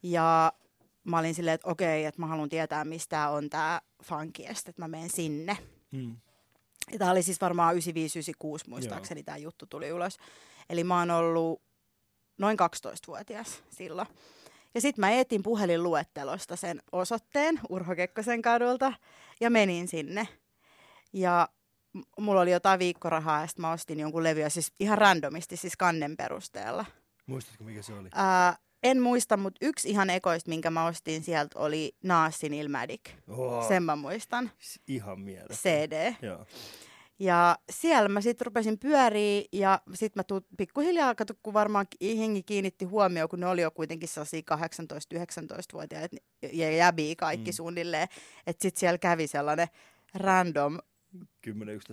Ja 0.04 0.54
mä 1.04 1.20
olin 1.20 1.36
silleen, 1.36 1.56
että 1.56 1.70
okei, 1.70 2.06
että 2.06 2.22
mä 2.22 2.28
haluan 2.28 2.50
tietää, 2.50 2.86
mistä 2.86 3.30
on 3.30 3.50
tämä 3.50 3.82
Funkiest, 4.04 4.70
että 4.70 4.82
mä 4.82 4.88
menen 4.88 5.10
sinne. 5.10 5.58
Mm. 5.92 6.18
Ja 6.92 7.00
Tämä 7.00 7.12
oli 7.12 7.24
siis 7.24 7.42
varmaan 7.42 7.76
95-96 7.76 7.80
muistaakseni 8.68 9.24
tämä 9.24 9.38
juttu 9.38 9.66
tuli 9.66 9.92
ulos. 9.94 10.18
Eli 10.70 10.84
mä 10.84 11.00
oon 11.00 11.12
ollut 11.12 11.62
noin 12.38 12.58
12-vuotias 12.60 13.64
silloin. 13.70 14.08
Ja 14.76 14.82
sitten 14.82 15.02
mä 15.02 15.12
etin 15.12 15.44
puhelinluettelosta 15.44 16.56
sen 16.56 16.82
osoitteen 16.92 17.60
Urho 17.70 17.96
Kekkosen 17.96 18.42
kadulta 18.42 18.94
ja 19.40 19.50
menin 19.50 19.88
sinne. 19.88 20.28
Ja 21.14 21.50
mulla 22.20 22.42
oli 22.42 22.52
jotain 22.52 22.80
viikkorahaa 22.80 23.42
ja 23.42 23.48
sitten 23.48 23.62
mä 23.62 23.72
ostin 23.72 24.00
jonkun 24.00 24.24
levyä 24.24 24.50
siis 24.50 24.74
ihan 24.80 24.98
randomisti, 24.98 25.58
siis 25.58 25.78
kannen 25.78 26.18
perusteella. 26.18 26.86
Muistatko, 27.26 27.64
mikä 27.64 27.82
se 27.82 27.94
oli? 27.94 28.10
Ää, 28.14 28.58
en 28.84 29.02
muista, 29.02 29.38
mutta 29.38 29.66
yksi 29.66 29.90
ihan 29.90 30.10
ekoista, 30.10 30.50
minkä 30.50 30.70
mä 30.70 30.86
ostin 30.86 31.24
sieltä, 31.24 31.60
oli 31.60 31.96
Naasin 32.04 32.54
Ilmatic. 32.54 33.02
Oh, 33.28 33.68
Sen 33.68 33.84
mä 33.84 33.96
muistan. 33.96 34.52
ihan 34.88 35.20
mielestä. 35.20 35.54
CD. 35.70 36.14
Joo. 36.22 36.46
Ja 37.20 37.58
siellä 37.70 38.10
mä 38.10 38.22
sitten 38.22 38.46
rupesin 38.46 38.80
pyöriä 38.80 39.42
ja 39.52 39.82
sitten 39.94 40.20
mä 40.20 40.24
tuut 40.24 40.46
pikkuhiljaa, 40.58 41.16
kato, 41.16 41.34
kun 41.44 41.54
varmaan 41.54 41.88
hengi 42.02 42.44
kiinnitti 42.44 42.86
huomioon, 42.86 43.30
kun 43.30 43.40
ne 43.40 43.48
oli 43.48 43.62
jo 43.62 43.72
kuitenkin 43.72 44.10
sellaisia 44.10 44.42
18-19-vuotiaita 44.42 46.16
ja 46.54 46.72
jäbiä 46.72 47.16
kaikki 47.18 47.52
Mm. 47.52 47.56
suunnilleen. 47.56 48.08
Että 48.48 48.62
sitten 48.62 48.80
siellä 48.80 48.98
kävi 48.98 49.28
sellainen 49.28 49.68
random 50.14 50.78
10-11 50.78 50.82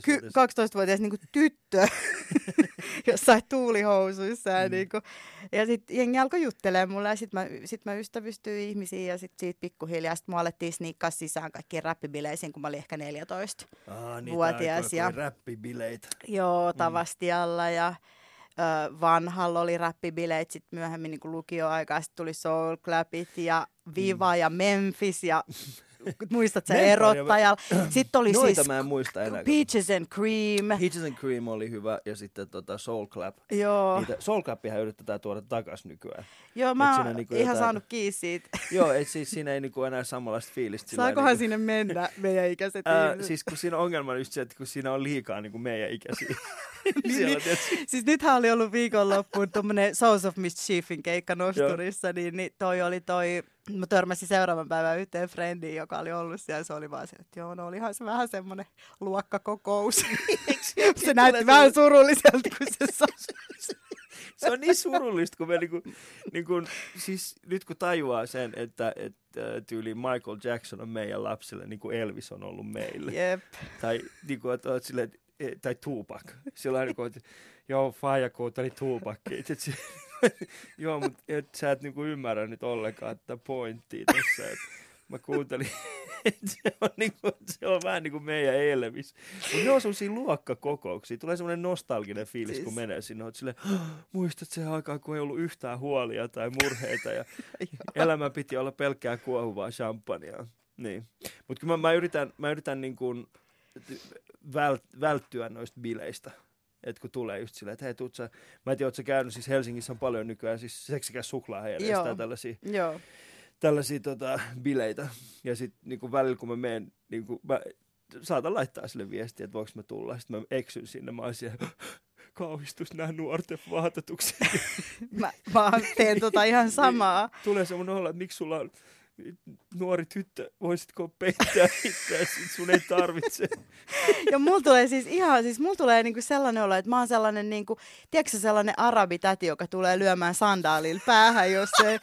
ky- 0.04 0.12
vuotias. 0.12 0.32
12-vuotias 0.70 1.00
niin 1.00 1.12
tyttö 1.32 1.86
jossain 3.06 3.42
tuulihousuissa. 3.48 4.50
Ja, 4.50 4.58
Mm. 4.60 4.64
mm. 4.66 4.70
niin 4.76 4.88
kuin, 4.88 5.02
ja 5.52 5.66
sitten 5.66 5.96
jengi 5.96 6.18
alkoi 6.18 6.42
juttelemaan 6.42 6.90
mulle 6.90 7.08
ja 7.08 7.16
sitten 7.16 7.40
mä, 7.40 7.48
sit 7.64 7.84
mä 7.84 7.94
ystävystyin 7.94 8.68
ihmisiin 8.68 9.06
ja 9.08 9.18
sitten 9.18 9.36
siitä 9.46 9.60
pikkuhiljaa 9.60 10.14
sit 10.16 10.28
mua 10.28 10.40
alettiin 10.40 10.72
sniikkaa 10.72 11.10
sisään 11.10 11.52
kaikkiin 11.52 11.82
räppibileisiin, 11.82 12.52
kun 12.52 12.60
mä 12.62 12.68
olin 12.68 12.78
ehkä 12.78 12.96
14. 12.96 13.66
Aa, 13.88 14.20
niitä 14.20 14.34
vuotias 14.36 14.84
aikoja, 14.84 15.04
kun 15.10 15.14
ja- 15.20 15.24
räppibileitä. 15.24 16.08
Joo, 16.28 16.72
Tavastialla 16.72 17.70
ja 17.70 17.94
ö, 18.58 19.00
vanhalla 19.00 19.60
oli 19.60 19.78
räppibileet, 19.78 20.50
sitten 20.50 20.78
myöhemmin 20.78 21.10
niin 21.10 21.20
lukioaikaa, 21.32 22.00
sitten 22.00 22.16
tuli 22.16 22.34
Soul 22.34 22.76
Clapit 22.76 23.28
ja 23.38 23.66
Viva 23.96 24.36
ja 24.36 24.50
Memphis 24.50 25.24
ja 25.24 25.44
muistat 26.30 26.66
sä 26.66 26.74
erottajalla. 26.74 27.56
Sitten 27.90 28.20
oli 28.20 28.32
Noita 28.32 28.54
siis 28.54 28.68
mä 28.68 28.78
en 28.78 28.86
muista 28.86 29.22
enää. 29.22 29.42
Peaches 29.44 29.90
and 29.90 30.06
Cream. 30.06 30.78
Peaches 30.80 31.02
and 31.04 31.14
Cream 31.14 31.48
oli 31.48 31.70
hyvä 31.70 31.98
ja 32.04 32.16
sitten 32.16 32.48
tota 32.48 32.78
Soul 32.78 33.06
Clap. 33.06 33.36
Joo, 33.52 33.98
Niitä, 34.00 34.16
Soul 34.18 34.42
Clappihän 34.42 34.80
yritetään 34.80 35.20
tuoda 35.20 35.42
takas 35.42 35.84
nykyään. 35.84 36.24
Joo 36.54 36.74
mä 36.74 36.94
siinä 36.94 37.06
oon 37.08 37.16
niinku 37.16 37.34
ihan 37.34 37.42
jotain- 37.46 37.58
saanut 37.64 37.84
kiinni 37.88 38.12
siitä. 38.12 38.48
Joo, 38.70 38.92
et 38.92 39.08
siis 39.08 39.30
siinä 39.30 39.54
ei 39.54 39.60
niinku 39.60 39.84
enää 39.84 40.04
samanlaista 40.04 40.52
fiilistä. 40.54 40.96
Saakohan 40.96 41.28
niinku- 41.28 41.38
sinne 41.38 41.56
mennä 41.56 42.08
meidän 42.22 42.50
ikäiset 42.50 42.86
ihmiset? 42.86 43.26
siis 43.26 43.44
kun 43.44 43.56
siinä 43.56 43.76
ongelma 43.76 44.12
on 44.12 44.18
just 44.18 44.32
se, 44.32 44.40
että 44.40 44.54
kun 44.56 44.66
siinä 44.66 44.92
on 44.92 45.02
liikaa 45.02 45.40
niin 45.40 45.52
kuin 45.52 45.62
meidän 45.62 45.90
ikäisiä. 45.90 46.28
Niin, 47.04 47.26
niin. 47.26 47.42
tietysti, 47.42 47.84
Siis 47.86 48.04
nythän 48.06 48.36
oli 48.36 48.50
ollut 48.50 48.72
viikonloppuun 48.72 49.50
tuommoinen 49.50 49.94
Souls 49.94 50.24
of 50.24 50.36
Mischiefin 50.36 51.02
keikka 51.02 51.34
Nosturissa, 51.34 52.12
niin, 52.12 52.36
niin 52.36 52.50
toi 52.58 52.82
oli 52.82 53.00
toi, 53.00 53.42
mä 53.72 53.86
törmäsin 53.86 54.28
seuraavan 54.28 54.68
päivän 54.68 54.98
yhteen 54.98 55.28
friendiin, 55.28 55.76
joka 55.76 55.98
oli 55.98 56.12
ollut 56.12 56.40
siellä, 56.40 56.64
se 56.64 56.74
oli 56.74 56.90
vaan 56.90 57.06
se, 57.06 57.16
että 57.16 57.40
joo, 57.40 57.54
no 57.54 57.66
olihan 57.66 57.94
se 57.94 58.04
vähän 58.04 58.28
semmoinen 58.36 58.66
luokkakokous. 59.00 60.04
se 60.96 61.14
näytti 61.14 61.46
vähän 61.46 61.74
surulliselta, 61.74 62.48
kun 62.58 62.66
se 62.78 62.92
sanoi. 62.98 63.76
se 64.36 64.50
on 64.50 64.60
niin 64.60 64.74
surullista, 64.74 65.36
kun 65.36 65.48
me 65.48 65.58
niinku, 65.58 65.82
niinku, 66.32 66.62
siis 66.96 67.34
nyt 67.46 67.64
kun 67.64 67.76
tajuaa 67.76 68.26
sen, 68.26 68.52
että, 68.56 68.92
että 68.96 69.60
tyyli 69.66 69.94
Michael 69.94 70.38
Jackson 70.44 70.80
on 70.80 70.88
meidän 70.88 71.24
lapsille, 71.24 71.66
niin 71.66 71.80
kuin 71.80 71.96
Elvis 71.96 72.32
on 72.32 72.44
ollut 72.44 72.72
meille. 72.72 73.12
Jep. 73.12 73.42
Tai 73.80 74.00
niin 74.28 74.40
kuin, 74.40 74.54
että 74.54 74.70
oot 74.70 74.84
silleen, 74.84 75.12
eh, 75.40 75.52
tai 75.62 75.74
Tupac. 75.74 76.32
Sillä 76.54 76.84
niin 76.84 76.96
kuin, 76.96 77.06
että 77.06 77.20
joo, 77.68 77.92
faija 77.92 78.30
kuunteli 78.30 78.70
Tupackia. 78.70 79.42
Joo, 80.78 81.00
mutta 81.00 81.22
et, 81.28 81.54
sä 81.54 81.70
et 81.70 81.82
niinku 81.82 82.04
ymmärrä 82.04 82.46
nyt 82.46 82.62
ollenkaan 82.62 83.18
tätä 83.18 83.36
pointtia 83.46 84.04
tässä. 84.04 84.50
Et 84.50 84.58
mä 85.08 85.18
kuuntelin, 85.18 85.66
että 86.24 86.46
se 86.46 86.76
on, 86.80 86.88
niinku, 86.96 87.30
se 87.46 87.66
on 87.66 87.80
vähän 87.84 88.02
niin 88.02 88.12
kuin 88.12 88.22
meidän 88.24 88.54
Elvis. 88.54 89.14
Mutta 89.42 89.56
ne 89.64 89.70
on 89.70 89.80
sellaisia 89.80 90.10
luokkakokouksia. 90.10 91.18
Tulee 91.18 91.36
semmoinen 91.36 91.62
nostalginen 91.62 92.26
fiilis, 92.26 92.54
siis... 92.56 92.64
kun 92.64 92.74
menee 92.74 93.00
sinne. 93.00 93.24
Oot 93.24 93.34
silleen, 93.36 93.56
"Hah, 93.58 93.80
muistat 94.12 94.48
se 94.50 94.64
aikaa, 94.66 94.98
kun 94.98 95.14
ei 95.14 95.20
ollut 95.20 95.38
yhtään 95.38 95.78
huolia 95.78 96.28
tai 96.28 96.50
murheita. 96.62 97.12
Ja 97.12 97.24
elämä 98.04 98.30
piti 98.30 98.56
olla 98.56 98.72
pelkkää 98.72 99.16
kuohuvaa 99.16 99.70
champagnea. 99.70 100.46
Niin. 100.76 101.06
Mutta 101.48 101.66
mä, 101.66 101.76
mä 101.76 101.92
yritän, 101.92 102.32
mä 102.38 102.50
yritän 102.50 102.80
niin 102.80 102.96
kuin 102.96 103.26
vält, 104.54 104.82
välttyä 105.00 105.48
noista 105.48 105.80
bileistä. 105.80 106.30
Et 106.84 106.98
kun 106.98 107.10
tulee 107.10 107.40
just 107.40 107.54
silleen, 107.54 107.72
että 107.72 107.84
hei, 107.84 107.94
tuut 107.94 108.14
sä, 108.14 108.30
mä 108.66 108.72
en 108.72 108.78
tiedä, 108.78 108.86
ootko 108.86 108.96
sä 108.96 109.02
käynyt, 109.02 109.34
siis 109.34 109.48
Helsingissä 109.48 109.92
on 109.92 109.98
paljon 109.98 110.26
nykyään 110.26 110.58
siis 110.58 110.86
seksikäs 110.86 111.30
Joo. 111.90 112.04
tai 112.04 112.16
tällaisia, 112.16 112.54
Joo. 112.62 113.00
tällaisia 113.60 114.00
tota, 114.00 114.40
bileitä. 114.60 115.08
Ja 115.44 115.56
sitten 115.56 115.80
niin 115.84 116.12
välillä, 116.12 116.36
kun 116.36 116.48
mä 116.48 116.56
menen, 116.56 116.92
niin 117.08 117.26
kuin, 117.26 117.40
mä 117.42 117.60
saatan 118.22 118.54
laittaa 118.54 118.88
sille 118.88 119.10
viestiä, 119.10 119.44
että 119.44 119.52
voiko 119.52 119.70
mä 119.74 119.82
tulla. 119.82 120.18
Sitten 120.18 120.36
mä 120.40 120.44
eksyn 120.50 120.86
sinne, 120.86 121.12
mä 121.12 121.22
oon 121.22 121.34
siellä, 121.34 121.56
kauhistus 122.34 122.94
nämä 122.94 123.12
nuorten 123.12 123.58
vaatetukset. 123.70 124.38
Mä, 125.20 125.32
mä 125.54 125.70
teen 125.96 126.20
tota 126.20 126.44
ihan 126.44 126.70
samaa. 126.70 127.30
tulee 127.44 127.64
semmoinen 127.64 127.94
olo, 127.94 128.08
että 128.08 128.18
miksi 128.18 128.36
sulla 128.36 128.60
on 128.60 128.70
nuori 129.74 130.06
tyttö, 130.06 130.50
voisitko 130.60 131.08
peittää 131.18 131.68
itseäsi, 131.84 132.48
sun 132.56 132.70
ei 132.70 132.80
tarvitse. 132.88 133.48
Ja 134.30 134.38
mulla 134.38 134.60
tulee 134.60 134.86
siis 134.86 135.06
ihan, 135.06 135.42
siis 135.42 135.60
mulla 135.60 135.76
tulee 135.76 136.02
niinku 136.02 136.20
sellainen 136.22 136.62
olo, 136.62 136.74
että 136.74 136.88
mä 136.88 136.98
oon 136.98 137.08
sellainen, 137.08 137.50
niinku, 137.50 137.78
tiedätkö 138.10 138.38
sellainen 138.38 138.78
arabitäti, 138.78 139.46
joka 139.46 139.66
tulee 139.66 139.98
lyömään 139.98 140.34
sandaalilla 140.34 141.02
päähän, 141.06 141.52
jos 141.52 141.70
se 141.82 142.00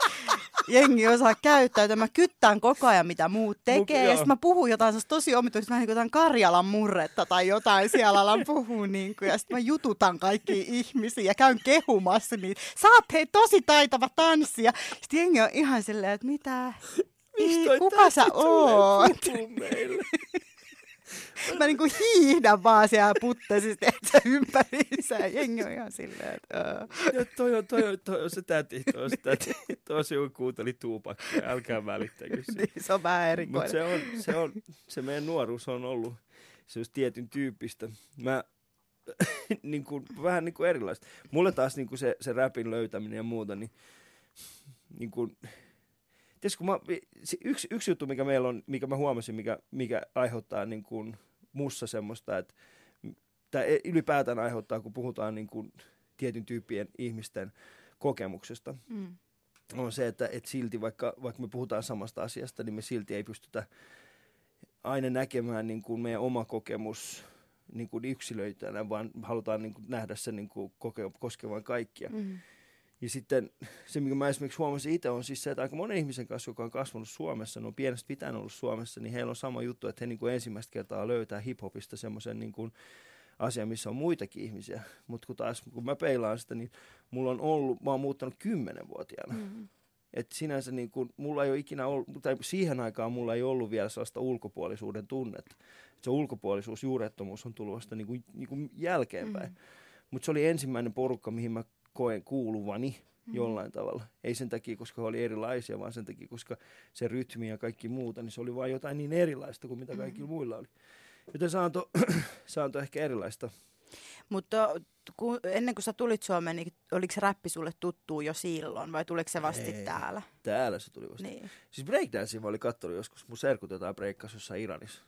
jengi 0.68 1.08
osaa 1.08 1.36
käyttäytyä. 1.42 1.96
Mä 1.96 2.08
kyttään 2.08 2.62
koko 2.62 2.88
ajan, 2.88 3.08
mitä 3.08 3.30
muut 3.30 3.58
tekee. 3.66 4.00
Mut 4.00 4.10
ja 4.10 4.12
sitten 4.12 4.28
mä 4.28 4.36
puhun 4.36 4.70
jotain 4.70 4.96
tosi 5.08 5.36
omituista, 5.36 5.70
vähän 5.70 5.80
niin 5.82 5.88
kuin 5.88 5.92
jotain 5.92 6.12
Karjalan 6.12 6.66
murretta 6.66 7.26
tai 7.26 7.48
jotain 7.48 7.90
siellä 7.90 8.20
alan 8.20 8.44
puhua. 8.46 8.88
Niin 8.88 9.16
kuin, 9.16 9.30
ja 9.30 9.38
sitten 9.38 9.56
mä 9.56 9.60
jututan 9.60 10.20
kaikki 10.20 10.66
ihmisiä 10.68 11.24
ja 11.24 11.36
käyn 11.36 11.60
kehumassa 11.64 12.38
niitä. 12.38 12.62
Sä 12.82 12.88
oot 12.88 13.06
hei 13.14 13.26
tosi 13.26 13.62
taitava 13.62 14.10
tanssia. 14.16 14.74
Sitten 15.02 15.20
jengi 15.20 15.42
on 15.42 15.50
ihan 15.54 15.84
silleen, 15.84 16.12
että 16.14 16.28
mitä? 16.28 16.74
Miksi 17.40 17.70
Ei, 17.70 17.80
kuka 17.80 18.10
sä 18.10 18.26
oot? 18.34 19.12
meille? 19.60 20.04
Mä 21.60 21.68
niinku 21.68 21.88
hiihdän 22.00 22.64
vaan 22.64 22.90
siellä 22.90 23.14
puttesista, 23.22 23.86
että 23.86 24.12
se 24.12 24.22
ympäriinsä. 24.26 25.16
Ja 25.16 25.28
jengi 25.28 25.64
on 25.64 25.72
ihan 25.72 25.92
silleen, 25.92 26.36
että... 26.36 26.88
Ja 27.14 27.26
toi 27.38 27.56
on, 27.56 27.68
toi 27.68 27.84
on, 27.84 28.00
toi 28.00 28.24
on 28.24 28.30
se 28.30 28.42
täti, 28.42 28.84
toi 28.94 29.04
on 29.04 29.10
se 29.10 29.18
täti. 29.18 29.52
Toi 29.86 29.98
on 29.98 30.06
se, 30.06 30.16
joka 30.16 30.36
kuunteli 30.36 30.74
tuupakkia, 30.74 31.42
älkää 31.44 31.86
välittäkö 31.86 32.36
siitä. 32.36 32.62
Niin, 32.62 32.84
se 32.84 32.94
on 32.94 33.04
vähän 33.04 33.28
erikoinen. 33.28 33.72
se 33.72 33.84
on, 33.84 34.02
se 34.20 34.36
on, 34.36 34.54
se 34.88 35.02
meidän 35.02 35.26
nuoruus 35.26 35.68
on 35.68 35.86
ollut 35.86 36.14
se 36.72 36.80
olisi 36.80 36.92
tietyn 36.94 37.30
tyyppistä. 37.30 37.90
Mä 38.18 38.44
niin 39.64 39.84
kuin, 39.84 40.06
vähän 40.24 40.46
niin 40.46 40.54
kuin 40.54 40.70
erilaista. 40.70 41.08
Mulle 41.32 41.52
taas 41.52 41.78
niin 41.78 41.88
kuin 41.88 42.00
se, 42.00 42.16
se 42.20 42.34
räpin 42.34 42.72
löytäminen 42.72 43.18
ja 43.18 43.24
muuta, 43.24 43.56
niin, 43.56 43.72
niin 45.00 45.12
kuin, 45.12 45.38
tiedätkö, 46.42 46.58
kun 46.58 46.68
mä, 46.68 46.80
se 47.24 47.38
yksi, 47.46 47.68
yksi 47.72 47.92
juttu, 47.92 48.08
mikä 48.08 48.24
meillä 48.24 48.48
on, 48.48 48.64
mikä 48.68 48.88
mä 48.88 48.96
huomasin, 48.96 49.36
mikä, 49.36 49.60
mikä 49.72 50.02
aiheuttaa 50.16 50.66
niin 50.66 50.84
kuin 50.84 51.18
mussa 51.54 51.88
semmoista, 51.88 52.38
että 52.38 52.54
tai 53.52 53.80
ylipäätään 53.86 54.40
aiheuttaa, 54.40 54.80
kun 54.80 54.94
puhutaan 54.94 55.36
niin 55.36 55.48
kuin 55.48 55.74
tietyn 56.18 56.46
tyyppien 56.46 56.88
ihmisten 56.98 57.52
kokemuksesta, 58.00 58.76
Mm. 58.90 59.16
on 59.78 59.92
se, 59.92 60.08
että, 60.08 60.30
että 60.32 60.50
silti 60.50 60.82
vaikka, 60.82 61.14
vaikka 61.24 61.42
me 61.42 61.48
puhutaan 61.48 61.84
samasta 61.84 62.24
asiasta, 62.24 62.64
niin 62.64 62.74
me 62.74 62.82
silti 62.82 63.16
ei 63.16 63.24
pystytä 63.24 63.64
aina 64.84 65.10
näkemään 65.10 65.68
niin 65.68 65.82
kuin 65.82 66.02
meidän 66.02 66.22
oma 66.22 66.46
kokemus 66.46 67.26
niin 67.74 67.90
kuin 67.90 68.06
yksilöitänä, 68.06 68.90
vaan 68.90 69.12
halutaan 69.22 69.62
niin 69.62 69.74
kuin 69.74 69.86
nähdä 69.88 70.16
se 70.16 70.32
niin 70.32 70.50
kuin 70.50 70.74
koskevan 71.20 71.64
kaikkia. 71.64 72.10
Mm. 72.10 72.38
Ja 73.02 73.10
sitten 73.10 73.50
se, 73.86 74.00
mikä 74.00 74.16
mä 74.16 74.30
esimerkiksi 74.30 74.58
huomasin 74.58 74.94
itse, 74.94 75.10
on 75.10 75.24
siis 75.24 75.44
se, 75.44 75.52
että 75.52 75.62
aika 75.62 75.76
monen 75.76 75.98
ihmisen 75.98 76.28
kanssa, 76.28 76.52
joka 76.52 76.64
on 76.64 76.72
kasvanut 76.72 77.10
Suomessa, 77.10 77.60
ne 77.60 77.68
on 77.68 77.76
pienestä 77.76 78.08
pitäen 78.08 78.36
ollut 78.36 78.54
Suomessa, 78.54 79.00
niin 79.00 79.14
heillä 79.14 79.30
on 79.30 79.36
sama 79.36 79.62
juttu, 79.62 79.88
että 79.88 80.02
he 80.02 80.08
niin 80.08 80.20
kuin 80.20 80.34
ensimmäistä 80.34 80.72
kertaa 80.72 81.08
löytää 81.08 81.40
hiphopista 81.40 81.98
semmoisen 81.98 82.40
niin 82.40 82.52
kuin 82.52 82.72
asia, 83.40 83.66
missä 83.66 83.90
on 83.90 83.96
muitakin 83.96 84.44
ihmisiä. 84.44 84.82
Mutta 85.08 85.26
kun 85.28 85.36
taas, 85.36 85.64
kun 85.74 85.86
mä 85.86 85.96
peilaan 85.96 86.40
sitä, 86.40 86.56
niin 86.56 86.72
mulla 87.12 87.32
on 87.32 87.42
ollut, 87.42 87.82
mä 87.82 87.92
oon 87.92 88.00
muuttanut 88.00 88.36
kymmenenvuotiaana. 88.40 89.34
Mm. 89.34 89.68
Et 90.14 90.32
sinänsä 90.32 90.72
niin 90.72 90.92
kun, 90.92 91.10
mulla 91.18 91.44
ei 91.44 91.52
ole 91.52 91.60
ikinä 91.60 91.88
ollut, 91.88 92.08
tai 92.22 92.38
siihen 92.42 92.80
aikaan 92.80 93.12
mulla 93.12 93.36
ei 93.36 93.44
ollut 93.44 93.72
vielä 93.72 93.90
sellaista 93.90 94.20
ulkopuolisuuden 94.20 95.08
tunnetta. 95.08 95.56
Et 95.98 96.04
se 96.04 96.10
ulkopuolisuus, 96.10 96.84
juurettomuus 96.84 97.46
on 97.46 97.54
tullut 97.54 97.76
vasta 97.76 97.96
niin 97.96 98.08
kuin, 98.08 98.24
niin 98.34 98.48
kuin 98.48 98.70
jälkeenpäin. 98.78 99.50
Mm. 99.50 99.56
Mutta 100.12 100.26
se 100.26 100.32
oli 100.32 100.46
ensimmäinen 100.46 100.94
porukka, 100.94 101.32
mihin 101.32 101.52
mä 101.52 101.64
koen 101.94 102.24
kuuluvani 102.24 103.02
jollain 103.34 103.72
tavalla. 103.72 104.04
Ei 104.24 104.36
sen 104.36 104.50
takia, 104.50 104.76
koska 104.78 105.02
he 105.02 105.08
oli 105.08 105.24
erilaisia, 105.24 105.80
vaan 105.80 105.94
sen 105.94 106.06
takia, 106.06 106.28
koska 106.28 106.58
se 106.94 107.08
rytmi 107.08 107.50
ja 107.50 107.58
kaikki 107.58 107.90
muuta, 107.90 108.22
niin 108.22 108.32
se 108.32 108.42
oli 108.42 108.56
vain 108.56 108.72
jotain 108.72 108.98
niin 108.98 109.14
erilaista 109.14 109.68
kuin 109.68 109.80
mitä 109.80 109.98
kaikilla 109.98 110.28
muilla 110.28 110.58
oli. 110.58 110.68
Joten 111.34 111.50
se 111.50 111.58
antoi 112.60 112.82
ehkä 112.84 113.04
erilaista. 113.04 113.50
Mutta 114.30 114.82
kun, 115.18 115.40
ennen 115.44 115.76
kuin 115.76 115.84
sä 115.84 115.94
tulit 115.94 116.24
Suomeen, 116.24 116.56
niin 116.56 116.74
oliko 116.92 117.14
se 117.14 117.22
räppi 117.22 117.50
sulle 117.50 117.72
tuttu 117.80 118.22
jo 118.22 118.34
silloin 118.34 118.92
vai 118.92 119.06
tuliko 119.06 119.30
se 119.30 119.42
vasta 119.42 119.66
sit 119.66 119.76
Ei. 119.76 119.86
täällä? 119.86 120.22
Täällä 120.44 120.80
se 120.80 120.92
tuli 120.92 121.10
vasta. 121.10 121.28
Niin. 121.28 121.50
Siis 121.72 121.86
breakdancea 121.88 122.42
mä 122.42 122.48
olin 122.48 122.60
kattonut 122.60 122.98
joskus, 122.98 123.28
mun 123.28 123.38
serkut 123.38 123.72
jotain 123.72 123.96
breikkasi 123.96 124.36
jossain 124.36 124.62
Iranissa. 124.62 125.04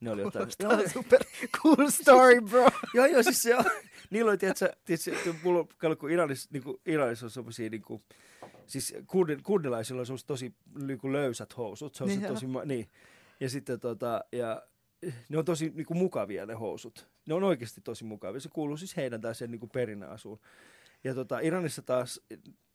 Ne 0.00 0.10
oli 0.10 0.22
jotain... 0.22 0.48
Kuulostaa 0.60 0.88
super 0.88 1.20
cool 1.62 1.90
story, 1.90 2.40
bro. 2.40 2.68
Joo, 2.94 3.06
joo, 3.06 3.22
siis 3.22 3.42
se 3.42 3.56
on. 3.56 3.64
Niillä 4.10 4.28
oli, 4.28 4.38
tiedätkö, 4.38 4.72
tiedätkö 4.84 5.34
mulla 5.42 5.60
on, 5.82 5.96
kun 5.96 6.10
Iranissa, 6.10 6.48
niin 6.52 6.62
kuin, 6.62 6.80
Iranissa 6.86 7.26
on 7.26 7.30
semmosia, 7.30 7.70
niin 7.70 7.82
kuin, 7.82 8.02
siis 8.66 8.94
kurdi, 9.06 9.36
kurdilaisilla 9.36 10.00
on 10.00 10.06
semmoset 10.06 10.26
tosi 10.26 10.54
niin 10.82 10.98
kuin 10.98 11.12
löysät 11.12 11.56
housut. 11.56 11.94
Se 11.94 12.04
on 12.04 12.08
Niin 12.08 12.20
se 12.20 12.26
tosi, 12.28 12.46
ma- 12.46 12.64
niin. 12.64 12.88
Ja 13.40 13.50
sitten 13.50 13.80
tota, 13.80 14.24
ja 14.32 14.62
ne 15.28 15.38
on 15.38 15.44
tosi 15.44 15.72
niin 15.74 15.86
kuin, 15.86 15.98
mukavia 15.98 16.46
ne 16.46 16.54
housut. 16.54 17.08
Ne 17.26 17.34
on 17.34 17.44
oikeasti 17.44 17.80
tosi 17.80 18.04
mukavia. 18.04 18.40
Se 18.40 18.48
kuuluu 18.48 18.76
siis 18.76 18.96
heidän 18.96 19.20
tai 19.20 19.34
sen 19.34 19.50
niin 19.50 19.60
kuin 19.60 19.70
perinneasuun. 19.70 20.40
Ja 21.04 21.14
tota, 21.14 21.40
Iranissa 21.40 21.82
taas 21.82 22.20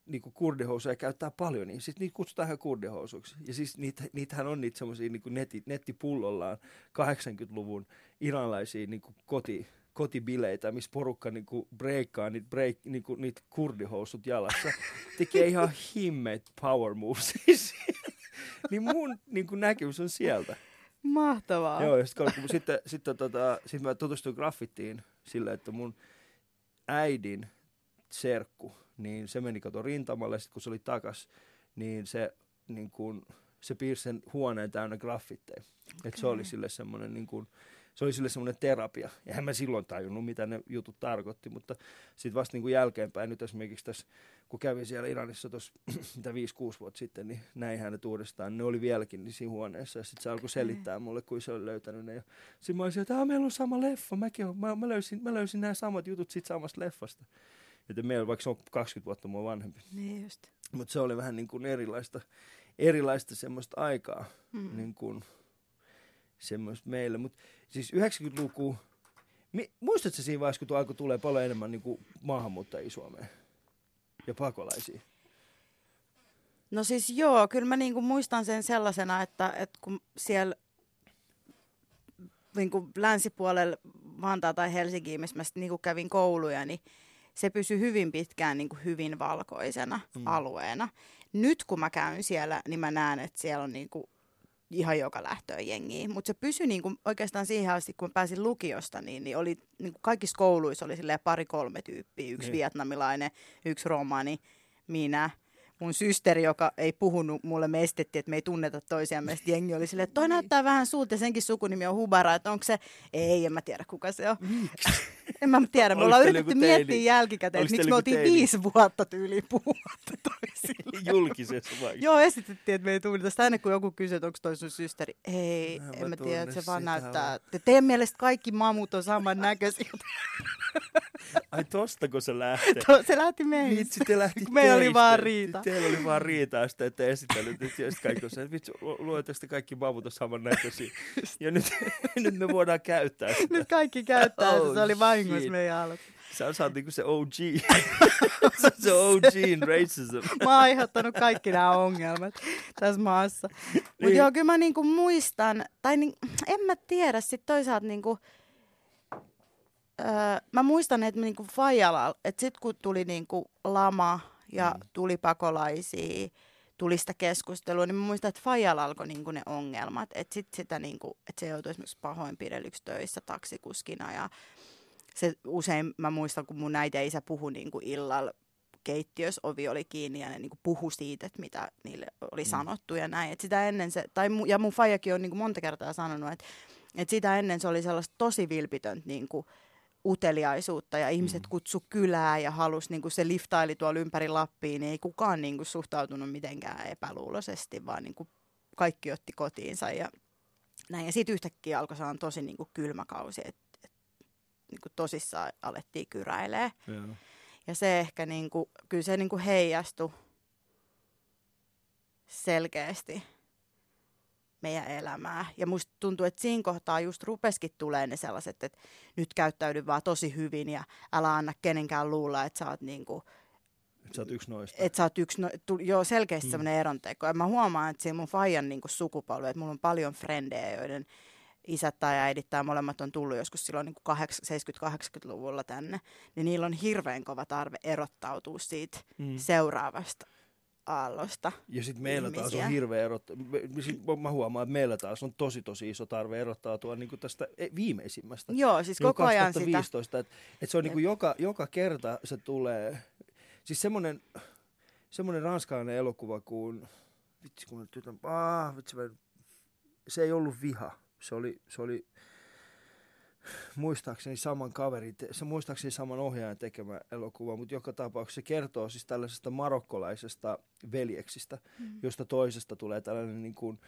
niin 0.05 0.21
kuin 0.21 0.33
kurdihousuja 0.33 0.95
käyttää 0.95 1.31
paljon, 1.31 1.67
niin 1.67 1.81
sitten 1.81 2.01
niitä 2.01 2.15
kutsutaan 2.15 2.47
ihan 2.47 2.57
kurdihousuiksi. 2.57 3.35
Ja 3.47 3.53
siis 3.53 3.77
niitä, 3.77 4.03
niitähän 4.13 4.47
on 4.47 4.61
niitä 4.61 4.77
semmoisia 4.77 5.09
niin 5.09 5.21
netti, 5.29 5.63
nettipullollaan 5.65 6.57
80-luvun 6.99 7.85
iranlaisia 8.21 8.87
niin 8.87 9.01
kuin 9.01 9.15
koti, 9.25 9.67
kotibileitä, 9.93 10.71
missä 10.71 10.89
porukka 10.93 11.31
niin 11.31 11.45
kuin 11.45 11.67
breikkaa 11.77 12.29
niitä, 12.29 12.47
break, 12.49 12.77
niin 12.85 13.03
kuin, 13.03 13.21
niitä 13.21 13.41
kurdihousut 13.49 14.25
jalassa. 14.25 14.71
Tekee 15.17 15.47
ihan 15.47 15.71
himmeet 15.95 16.51
power 16.61 16.93
moves. 16.93 17.33
niin 18.71 18.83
mun 18.83 19.17
niin 19.25 19.47
kuin 19.47 19.59
näkemys 19.59 19.99
on 19.99 20.09
sieltä. 20.09 20.55
Mahtavaa. 21.03 21.83
Joo, 21.83 21.97
ja 21.97 22.05
sit, 22.05 22.17
kun, 22.17 22.49
sitten, 22.51 22.79
sitten 22.85 23.17
tota, 23.17 23.59
sit 23.65 23.81
mä 23.81 23.95
tutustuin 23.95 24.35
graffittiin 24.35 25.01
sillä, 25.23 25.53
että 25.53 25.71
mun 25.71 25.95
äidin 26.87 27.47
serkku, 28.09 28.75
niin 28.97 29.27
se 29.27 29.41
meni 29.41 29.59
kato 29.59 29.81
rintamalle, 29.81 30.39
sitten 30.39 30.53
kun 30.53 30.61
se 30.61 30.69
oli 30.69 30.79
takas, 30.79 31.29
niin 31.75 32.07
se, 32.07 32.33
niin 32.67 32.91
kun, 32.91 33.25
se 33.61 33.75
piirsi 33.75 34.03
sen 34.03 34.23
huoneen 34.33 34.71
täynnä 34.71 34.97
graffitteja. 34.97 35.63
Okay. 35.99 36.09
Et 36.09 36.17
se 36.17 36.27
oli 36.27 36.45
sille 36.45 36.69
semmoinen 36.69 37.13
niin 37.13 37.27
kun, 37.27 37.47
se 37.95 38.05
oli 38.05 38.13
sille 38.13 38.29
semmoinen 38.29 38.57
terapia. 38.59 39.09
Ja 39.25 39.35
en 39.35 39.43
mä 39.43 39.53
silloin 39.53 39.85
tajunnut, 39.85 40.25
mitä 40.25 40.45
ne 40.45 40.59
jutut 40.69 40.99
tarkoitti, 40.99 41.49
mutta 41.49 41.75
sitten 42.15 42.33
vasta 42.33 42.55
niin 42.57 42.61
kuin 42.61 42.71
jälkeenpäin, 42.71 43.29
nyt 43.29 43.41
esimerkiksi 43.41 43.85
tässä, 43.85 44.07
kun 44.49 44.59
kävin 44.59 44.85
siellä 44.85 45.07
Iranissa 45.07 45.49
tuossa 45.49 45.73
mitä 46.17 46.31
5-6 46.31 46.33
vuotta 46.79 46.97
sitten, 46.97 47.27
niin 47.27 47.39
näin 47.55 47.79
hänet 47.79 48.05
uudestaan. 48.05 48.57
Ne 48.57 48.63
oli 48.63 48.81
vieläkin 48.81 49.23
niin 49.23 49.33
siinä 49.33 49.51
huoneessa 49.51 49.99
ja 49.99 50.03
sitten 50.03 50.23
se 50.23 50.29
alkoi 50.29 50.49
selittää 50.49 50.99
mulle, 50.99 51.21
kuin 51.21 51.41
se 51.41 51.51
oli 51.51 51.65
löytänyt 51.65 52.05
ne. 52.05 52.23
Sitten 52.59 52.77
mä 52.77 52.83
olisin, 52.83 53.01
että 53.01 53.17
"Aa, 53.17 53.25
meillä 53.25 53.45
on 53.45 53.51
sama 53.51 53.81
leffa, 53.81 54.15
Mäkin 54.15 54.45
on, 54.45 54.57
mä, 54.57 54.75
mä, 54.75 54.89
löysin, 54.89 55.23
mä 55.23 55.33
löysin 55.33 55.61
nämä 55.61 55.73
samat 55.73 56.07
jutut 56.07 56.29
siitä 56.31 56.47
samasta 56.47 56.81
leffasta. 56.81 57.25
Joten 57.89 58.05
meillä, 58.05 58.27
vaikka 58.27 58.43
se 58.43 58.49
on 58.49 58.57
20 58.71 59.05
vuotta 59.05 59.27
mua 59.27 59.43
vanhempi. 59.43 59.81
Niin 59.93 60.23
just. 60.23 60.41
Mutta 60.71 60.91
se 60.91 60.99
oli 60.99 61.17
vähän 61.17 61.35
niin 61.35 61.47
kuin 61.47 61.65
erilaista, 61.65 62.21
erilaista 62.79 63.35
semmoista 63.35 63.81
aikaa, 63.81 64.25
Mm. 64.51 64.77
niin 64.77 64.93
kuin 64.93 65.23
semmoista 66.39 66.89
meille. 66.89 67.17
Mutta 67.17 67.39
siis 67.69 67.93
90-luku, 67.93 68.75
mi, 69.51 69.71
muistatko 69.79 70.21
siinä 70.21 70.39
vaiheessa, 70.39 70.59
kun 70.59 70.67
tuo 70.67 70.77
alkoi 70.77 70.95
tulee 70.95 71.17
paljon 71.17 71.43
enemmän 71.43 71.71
niin 71.71 71.81
kuin 71.81 72.05
maahanmuuttajia 72.21 72.89
Suomeen 72.89 73.29
ja 74.27 74.33
pakolaisia? 74.33 75.01
No 76.71 76.83
siis 76.83 77.09
joo, 77.09 77.47
kyllä 77.47 77.65
mä 77.67 77.77
niinku 77.77 78.01
muistan 78.01 78.45
sen 78.45 78.63
sellaisena, 78.63 79.21
että, 79.21 79.49
että 79.57 79.79
kun 79.81 79.99
siellä 80.17 80.55
niinku 82.55 82.89
länsipuolella 82.97 83.77
Vantaa 84.21 84.53
tai 84.53 84.73
Helsinkiä, 84.73 85.17
missä 85.17 85.35
mä 85.35 85.43
sit 85.43 85.55
niinku 85.55 85.77
kävin 85.77 86.09
kouluja, 86.09 86.65
niin 86.65 86.79
se 87.35 87.49
pysyi 87.49 87.79
hyvin 87.79 88.11
pitkään 88.11 88.57
niinku 88.57 88.77
hyvin 88.85 89.19
valkoisena 89.19 89.99
Mm. 90.15 90.21
mm. 90.21 90.27
alueena. 90.27 90.89
Nyt 91.33 91.63
kun 91.63 91.79
mä 91.79 91.89
käyn 91.89 92.23
siellä, 92.23 92.61
niin 92.67 92.79
mä 92.79 92.91
näen, 92.91 93.19
että 93.19 93.41
siellä 93.41 93.63
on 93.63 93.73
niinku 93.73 94.09
ihan 94.71 94.99
joka 94.99 95.23
lähtöön 95.23 95.67
jengiä. 95.67 96.07
Mutta 96.07 96.27
se 96.27 96.33
pysyi 96.33 96.67
niinku 96.67 96.93
oikeastaan 97.05 97.45
siihen 97.45 97.71
asti, 97.73 97.93
kun 97.93 98.11
pääsin 98.13 98.43
lukiosta, 98.43 99.01
niin, 99.01 99.23
niin 99.23 99.37
oli 99.37 99.57
niinku 99.81 99.99
kaikissa 100.01 100.37
kouluissa 100.37 100.85
oli 100.85 100.95
pari-kolme 101.23 101.81
tyyppiä. 101.81 102.31
Yksi 102.33 102.47
Niin. 102.47 102.57
vietnamilainen, 102.57 103.31
yksi 103.65 103.89
romani, 103.89 104.37
minä, 104.87 105.29
mun 105.79 105.93
systeri, 105.93 106.43
joka 106.43 106.71
ei 106.77 106.93
puhunut 106.93 107.43
mulle, 107.43 107.67
me 107.67 107.83
estettiin, 107.83 108.19
että 108.19 108.29
me 108.29 108.35
ei 108.35 108.41
tunneta 108.41 108.81
toisiamme. 108.81 109.35
Sitten 109.35 109.51
jengi 109.53 109.73
oli 109.73 109.87
silleen, 109.87 110.03
että 110.03 110.13
toi 110.13 110.27
näyttää 110.27 110.63
vähän 110.63 110.85
sulta 110.85 111.13
ja 111.13 111.17
senkin 111.17 111.41
sukunimi 111.43 111.85
on 111.85 111.95
Hubara, 111.95 112.35
että 112.35 112.51
onko 112.51 112.63
se, 112.63 112.79
ei, 113.13 113.45
en 113.45 113.53
mä 113.53 113.61
tiedä 113.61 113.83
kuka 113.87 114.11
se 114.11 114.29
on. 114.29 114.37
En 115.41 115.49
mä 115.49 115.61
tiedä, 115.71 115.95
me 115.95 116.03
ollaan 116.03 116.21
yritetty 116.21 116.55
miettiä 116.55 116.85
teini? 116.87 117.05
jälkikäteen, 117.05 117.61
että 117.63 117.71
miksi 117.71 117.89
me 117.89 117.95
oltiin 117.95 118.17
teini? 118.17 118.33
viisi 118.33 118.63
vuotta 118.63 119.05
tyyliin 119.05 119.43
puhumatta 119.49 120.13
toisille. 120.23 120.99
Julkisessa 121.13 121.71
vai? 121.81 121.93
Joo, 122.01 122.19
esitettiin, 122.19 122.75
että 122.75 122.85
me 122.85 122.91
ei 122.91 122.99
tunneta. 122.99 123.29
Sitä 123.29 123.43
aina 123.43 123.57
kun 123.59 123.71
joku 123.71 123.91
kysyy, 123.91 124.15
että 124.15 124.27
onko 124.27 124.39
toi 124.41 124.55
sun 124.55 124.71
systeri. 124.71 125.13
Ei, 125.27 125.79
Mä 125.79 125.91
en 125.91 126.09
mä 126.09 126.17
tiedä, 126.17 126.41
että 126.41 126.55
se 126.55 126.65
vaan 126.65 126.81
sitä 126.81 126.91
näyttää. 126.91 127.39
Te 127.51 127.59
teidän 127.65 127.83
mielestä 127.83 128.17
kaikki 128.17 128.51
mamut 128.51 128.93
on 128.93 129.03
samannäköisiä. 129.03 129.89
Ai 131.51 131.63
tostako 131.63 132.21
se 132.21 132.39
lähtee? 132.39 132.73
To, 132.87 133.03
se 133.07 133.17
lähti 133.17 133.43
meistä. 133.43 133.79
Vitsi, 133.79 133.99
te 133.99 134.19
lähti 134.19 134.45
Kun 134.45 134.53
meillä 134.53 134.75
oli 134.75 134.93
vaan 134.93 135.19
riita. 135.19 135.61
Teillä 135.63 135.87
oli 135.87 136.03
vaan 136.03 136.21
riita, 136.21 136.57
ja 136.57 136.67
sitten 136.67 136.87
ette 136.87 137.11
esitellyt. 137.11 137.61
Ja 137.61 137.67
sitten 137.67 137.93
kaikki 138.03 138.25
on 138.25 138.29
se, 138.29 138.41
että 138.41 138.51
vitsi, 138.51 138.71
lu- 138.81 138.97
luetteko 138.99 139.37
te 139.41 139.47
kaikki 139.47 139.75
bavut 139.75 140.05
on 140.05 140.11
samannäköisiä? 140.11 140.91
Ja 141.39 141.51
nyt, 141.51 141.65
nyt 142.15 142.37
me 142.37 142.47
voidaan 142.47 142.81
käyttää 142.81 143.33
sitä. 143.33 143.57
Nyt 143.57 143.67
kaikki 143.69 144.03
käyttää 144.03 144.51
Oh, 144.51 144.67
oh, 144.67 144.73
se 144.73 144.81
oli 144.81 144.99
vahingossa 145.17 145.51
meidän 145.51 145.77
alku. 145.77 146.03
Sä, 146.33 146.53
sä 146.53 146.63
oot 146.63 146.73
niinku 146.73 146.91
se 146.91 147.03
OG. 147.03 147.33
Sä 148.61 148.67
oot 148.67 148.73
se 148.79 148.93
OG 148.93 149.35
in 149.47 149.61
racism. 149.67 150.15
Mä 150.43 150.51
oon 150.53 150.61
aiheuttanut 150.63 151.15
kaikki 151.19 151.51
nämä 151.51 151.71
ongelmat 151.71 152.33
tässä 152.79 153.01
maassa. 153.01 153.49
Mutta 153.73 153.89
Niin. 154.01 154.15
joo, 154.17 154.31
kyllä 154.31 154.43
mä 154.43 154.57
niinku 154.57 154.83
muistan, 154.83 155.65
tai 155.81 155.97
niin, 155.97 156.13
en 156.47 156.59
mä 156.65 156.75
tiedä, 156.75 157.21
sit 157.21 157.45
toisaalta 157.45 157.87
niinku, 157.87 158.17
öö, 160.01 160.07
mä 160.51 160.63
muistan, 160.63 161.03
että 161.03 161.21
niinku 161.21 161.47
Fajala, 161.51 162.15
että 162.25 162.41
sit 162.41 162.57
kun 162.57 162.75
tuli 162.81 163.05
niinku 163.05 163.51
lama 163.63 164.19
ja 164.51 164.73
Mm. 164.77 164.87
tuli 164.93 165.17
pakolaisia, 165.17 166.27
tuli 166.77 166.97
sitä 166.97 167.13
keskustelua, 167.17 167.85
niin 167.85 167.95
mä 167.95 168.05
muistan, 168.05 168.29
että 168.29 168.41
Fajalla 168.43 168.83
alkoi 168.83 169.07
niinku 169.07 169.31
ne 169.31 169.41
ongelmat. 169.45 170.09
Että 170.15 170.33
sit 170.33 170.47
sitä 170.53 170.79
niinku, 170.79 171.17
että 171.29 171.39
se 171.39 171.47
joutui 171.47 171.69
esimerkiksi 171.69 171.97
pahoinpidellyksi 172.01 172.81
töissä 172.85 173.21
taksikuskina 173.25 174.13
ja 174.13 174.29
se 175.13 175.33
usein 175.47 175.93
mä 175.97 176.11
muistan, 176.11 176.45
kun 176.45 176.57
mun 176.57 176.75
äiti 176.75 176.97
ja 176.97 177.03
isä 177.03 177.21
puhui 177.21 177.51
niinku 177.51 177.79
illalla 177.83 178.31
keittiössä 178.83 179.39
ovi 179.43 179.67
oli 179.67 179.83
kiinni 179.85 180.19
ja 180.19 180.29
ne 180.29 180.39
niinku 180.39 180.59
puhu 180.63 180.89
siitä, 180.89 181.25
että 181.25 181.39
mitä 181.39 181.71
niille 181.83 182.05
oli 182.31 182.43
Mm. 182.43 182.49
sanottu 182.49 182.95
ja 182.95 183.07
näin. 183.07 183.31
Et 183.33 183.41
sitä 183.41 183.67
ennen 183.69 183.91
se, 183.91 184.03
tai 184.13 184.29
mu, 184.29 184.45
ja 184.45 184.59
mun 184.59 184.71
faijakin 184.71 185.13
on 185.13 185.21
niinku 185.21 185.37
monta 185.37 185.61
kertaa 185.61 185.93
sanonut, 185.93 186.31
että 186.31 186.45
et 186.95 187.09
sitä 187.09 187.39
ennen 187.39 187.59
se 187.59 187.67
oli 187.67 187.81
sellaista 187.81 188.15
tosi 188.17 188.49
vilpitöntä 188.49 189.03
niinku 189.05 189.45
uteliaisuutta 190.05 190.97
ja 190.97 191.09
ihmiset 191.09 191.43
Mm. 191.43 191.49
kutsu 191.49 191.83
kylää 191.89 192.37
ja 192.39 192.51
halusi, 192.51 192.89
niinku 192.89 193.09
se 193.09 193.27
liftaili 193.27 193.75
tuolla 193.75 193.99
ympäri 193.99 194.27
Lappiin, 194.27 194.81
niin 194.81 194.91
ei 194.91 194.99
kukaan 194.99 195.41
niinku 195.41 195.65
suhtautunut 195.65 196.31
mitenkään 196.31 196.87
epäluuloisesti, 196.87 197.85
vaan 197.85 198.03
niinku 198.03 198.27
kaikki 198.77 199.11
otti 199.11 199.31
kotiinsa 199.35 199.91
ja 199.91 200.09
näin. 200.89 201.05
Ja 201.05 201.11
sitten 201.11 201.33
yhtäkkiä 201.33 201.79
alkoi 201.79 201.97
saada 201.97 202.19
tosi 202.19 202.41
niinku 202.41 202.69
kylmä 202.73 203.05
kausi, 203.07 203.41
että 203.45 203.61
et, 204.73 204.75
niinku 204.75 204.89
tosissaan 204.95 205.51
alettiin 205.61 206.05
kyräilee. 206.09 206.71
Joo. 206.87 207.05
Ja 207.67 207.75
se 207.75 207.99
ehkä 207.99 208.25
niinku, 208.25 208.69
kyllä 208.89 209.03
se 209.03 209.17
niinku 209.17 209.37
heijastui 209.37 210.11
selkeästi 212.27 213.23
meidän 214.61 214.87
elämää. 214.87 215.45
Ja 215.57 215.67
musta 215.67 215.91
tuntuu, 215.99 216.25
että 216.25 216.41
siinä 216.41 216.63
kohtaa 216.63 216.99
just 216.99 217.23
rupeskin 217.23 217.69
tulee 217.77 218.07
ne 218.07 218.17
sellaiset, 218.17 218.63
että 218.63 218.77
nyt 219.15 219.33
käyttäydy 219.33 219.85
vaan 219.85 220.01
tosi 220.03 220.35
hyvin 220.35 220.69
ja 220.69 220.83
älä 221.13 221.35
anna 221.35 221.53
kenenkään 221.61 222.09
luulla, 222.09 222.43
että 222.43 222.59
sä 222.59 222.69
oot 222.69 222.81
niinku, 222.81 223.23
Et 224.05 224.13
sä 224.15 224.21
oot 224.21 224.31
yksi 224.31 224.49
noista. 224.49 224.77
että 224.83 224.97
sä 224.97 225.03
oot 225.03 225.17
yksi, 225.17 225.41
no, 225.41 225.49
tu, 225.65 225.77
joo, 225.77 226.03
selkeästi 226.03 226.47
Mm. 226.47 226.49
mm. 226.49 226.51
semmoinen 226.51 226.79
eronteko. 226.79 227.25
Ja 227.25 227.33
mä 227.33 227.45
huomaan, 227.45 227.89
että 227.89 228.03
siinä 228.03 228.13
mun 228.13 228.27
faijan 228.27 228.69
niinku 228.69 228.87
sukupolvi, 228.87 229.47
että 229.47 229.59
mulla 229.59 229.71
on 229.71 229.79
paljon 229.79 230.13
frendejä, 230.13 230.75
joiden 230.77 231.05
isät 231.67 231.99
tai 231.99 232.15
äidit 232.15 232.49
tai 232.49 232.63
molemmat 232.63 233.01
on 233.01 233.11
tullut 233.11 233.37
joskus 233.37 233.65
silloin 233.65 233.85
niin 233.85 233.95
70-80-luvulla 234.45 235.63
tänne, 235.63 235.99
niin 236.35 236.45
niillä 236.45 236.65
on 236.65 236.73
hirveän 236.73 237.23
kova 237.23 237.45
tarve 237.45 237.77
erottautua 237.83 238.59
siitä 238.59 238.97
Mm. 239.17 239.37
seuraavasta 239.37 240.25
aallosta. 240.85 241.51
Ja 241.69 241.83
sitten 241.83 242.03
meillä 242.03 242.31
taas 242.31 242.45
ihmisiä. 242.47 242.65
on 242.65 242.71
hirveä 242.71 243.05
erot. 243.05 243.23
mä 244.21 244.31
huomaan, 244.31 244.63
että 244.63 244.73
meillä 244.73 244.97
taas 244.97 245.23
on 245.23 245.33
tosi 245.33 245.61
tosi 245.61 245.89
iso 245.89 246.05
tarve 246.05 246.41
erottautua 246.41 246.95
niin 246.95 247.19
tästä 247.19 247.47
e- 247.57 247.69
viimeisimmästä. 247.75 248.53
Joo, 248.53 248.83
siis 248.83 248.99
Niin 248.99 249.07
koko 249.07 249.23
ajan 249.23 249.53
sitä. 249.53 249.59
2015, 249.59 250.19
että 250.19 250.33
et 250.61 250.69
se 250.69 250.77
on 250.77 250.83
niinku 250.83 250.99
Jep. 250.99 251.03
joka, 251.05 251.35
joka 251.37 251.67
kerta 251.67 252.19
se 252.23 252.37
tulee, 252.37 252.97
siis 253.63 253.81
semmoinen, 253.81 254.21
semmoinen 255.09 255.43
ranskalainen 255.43 255.95
elokuva 255.95 256.41
kuin, 256.41 256.87
vitsi 257.43 257.65
kun 257.67 257.79
nyt 257.79 258.07
aah, 258.23 258.75
vitsi, 258.75 258.95
se 260.07 260.23
ei 260.23 260.31
ollut 260.31 260.55
viha, 260.61 260.91
se 261.23 261.35
oli, 261.35 261.61
se 261.69 261.81
oli 261.81 262.05
muistaakseni 263.75 264.37
saman 264.37 264.73
kaverin, 264.73 265.15
se 265.31 265.45
muistaakseni 265.45 265.91
saman 265.91 266.19
ohjaajan 266.19 266.57
tekemä 266.57 267.01
elokuva, 267.11 267.55
mutta 267.57 267.73
joka 267.73 267.93
tapauksessa 267.93 268.35
se 268.35 268.41
kertoo 268.41 268.89
siis 268.89 269.05
tällaisesta 269.05 269.49
marokkolaisesta 269.51 270.59
veljeksistä, 270.91 271.57
Mm. 271.79 271.99
josta 272.03 272.25
toisesta 272.25 272.75
tulee 272.75 273.01
tällainen 273.01 273.41
niin 273.41 273.55
kuin, 273.55 273.79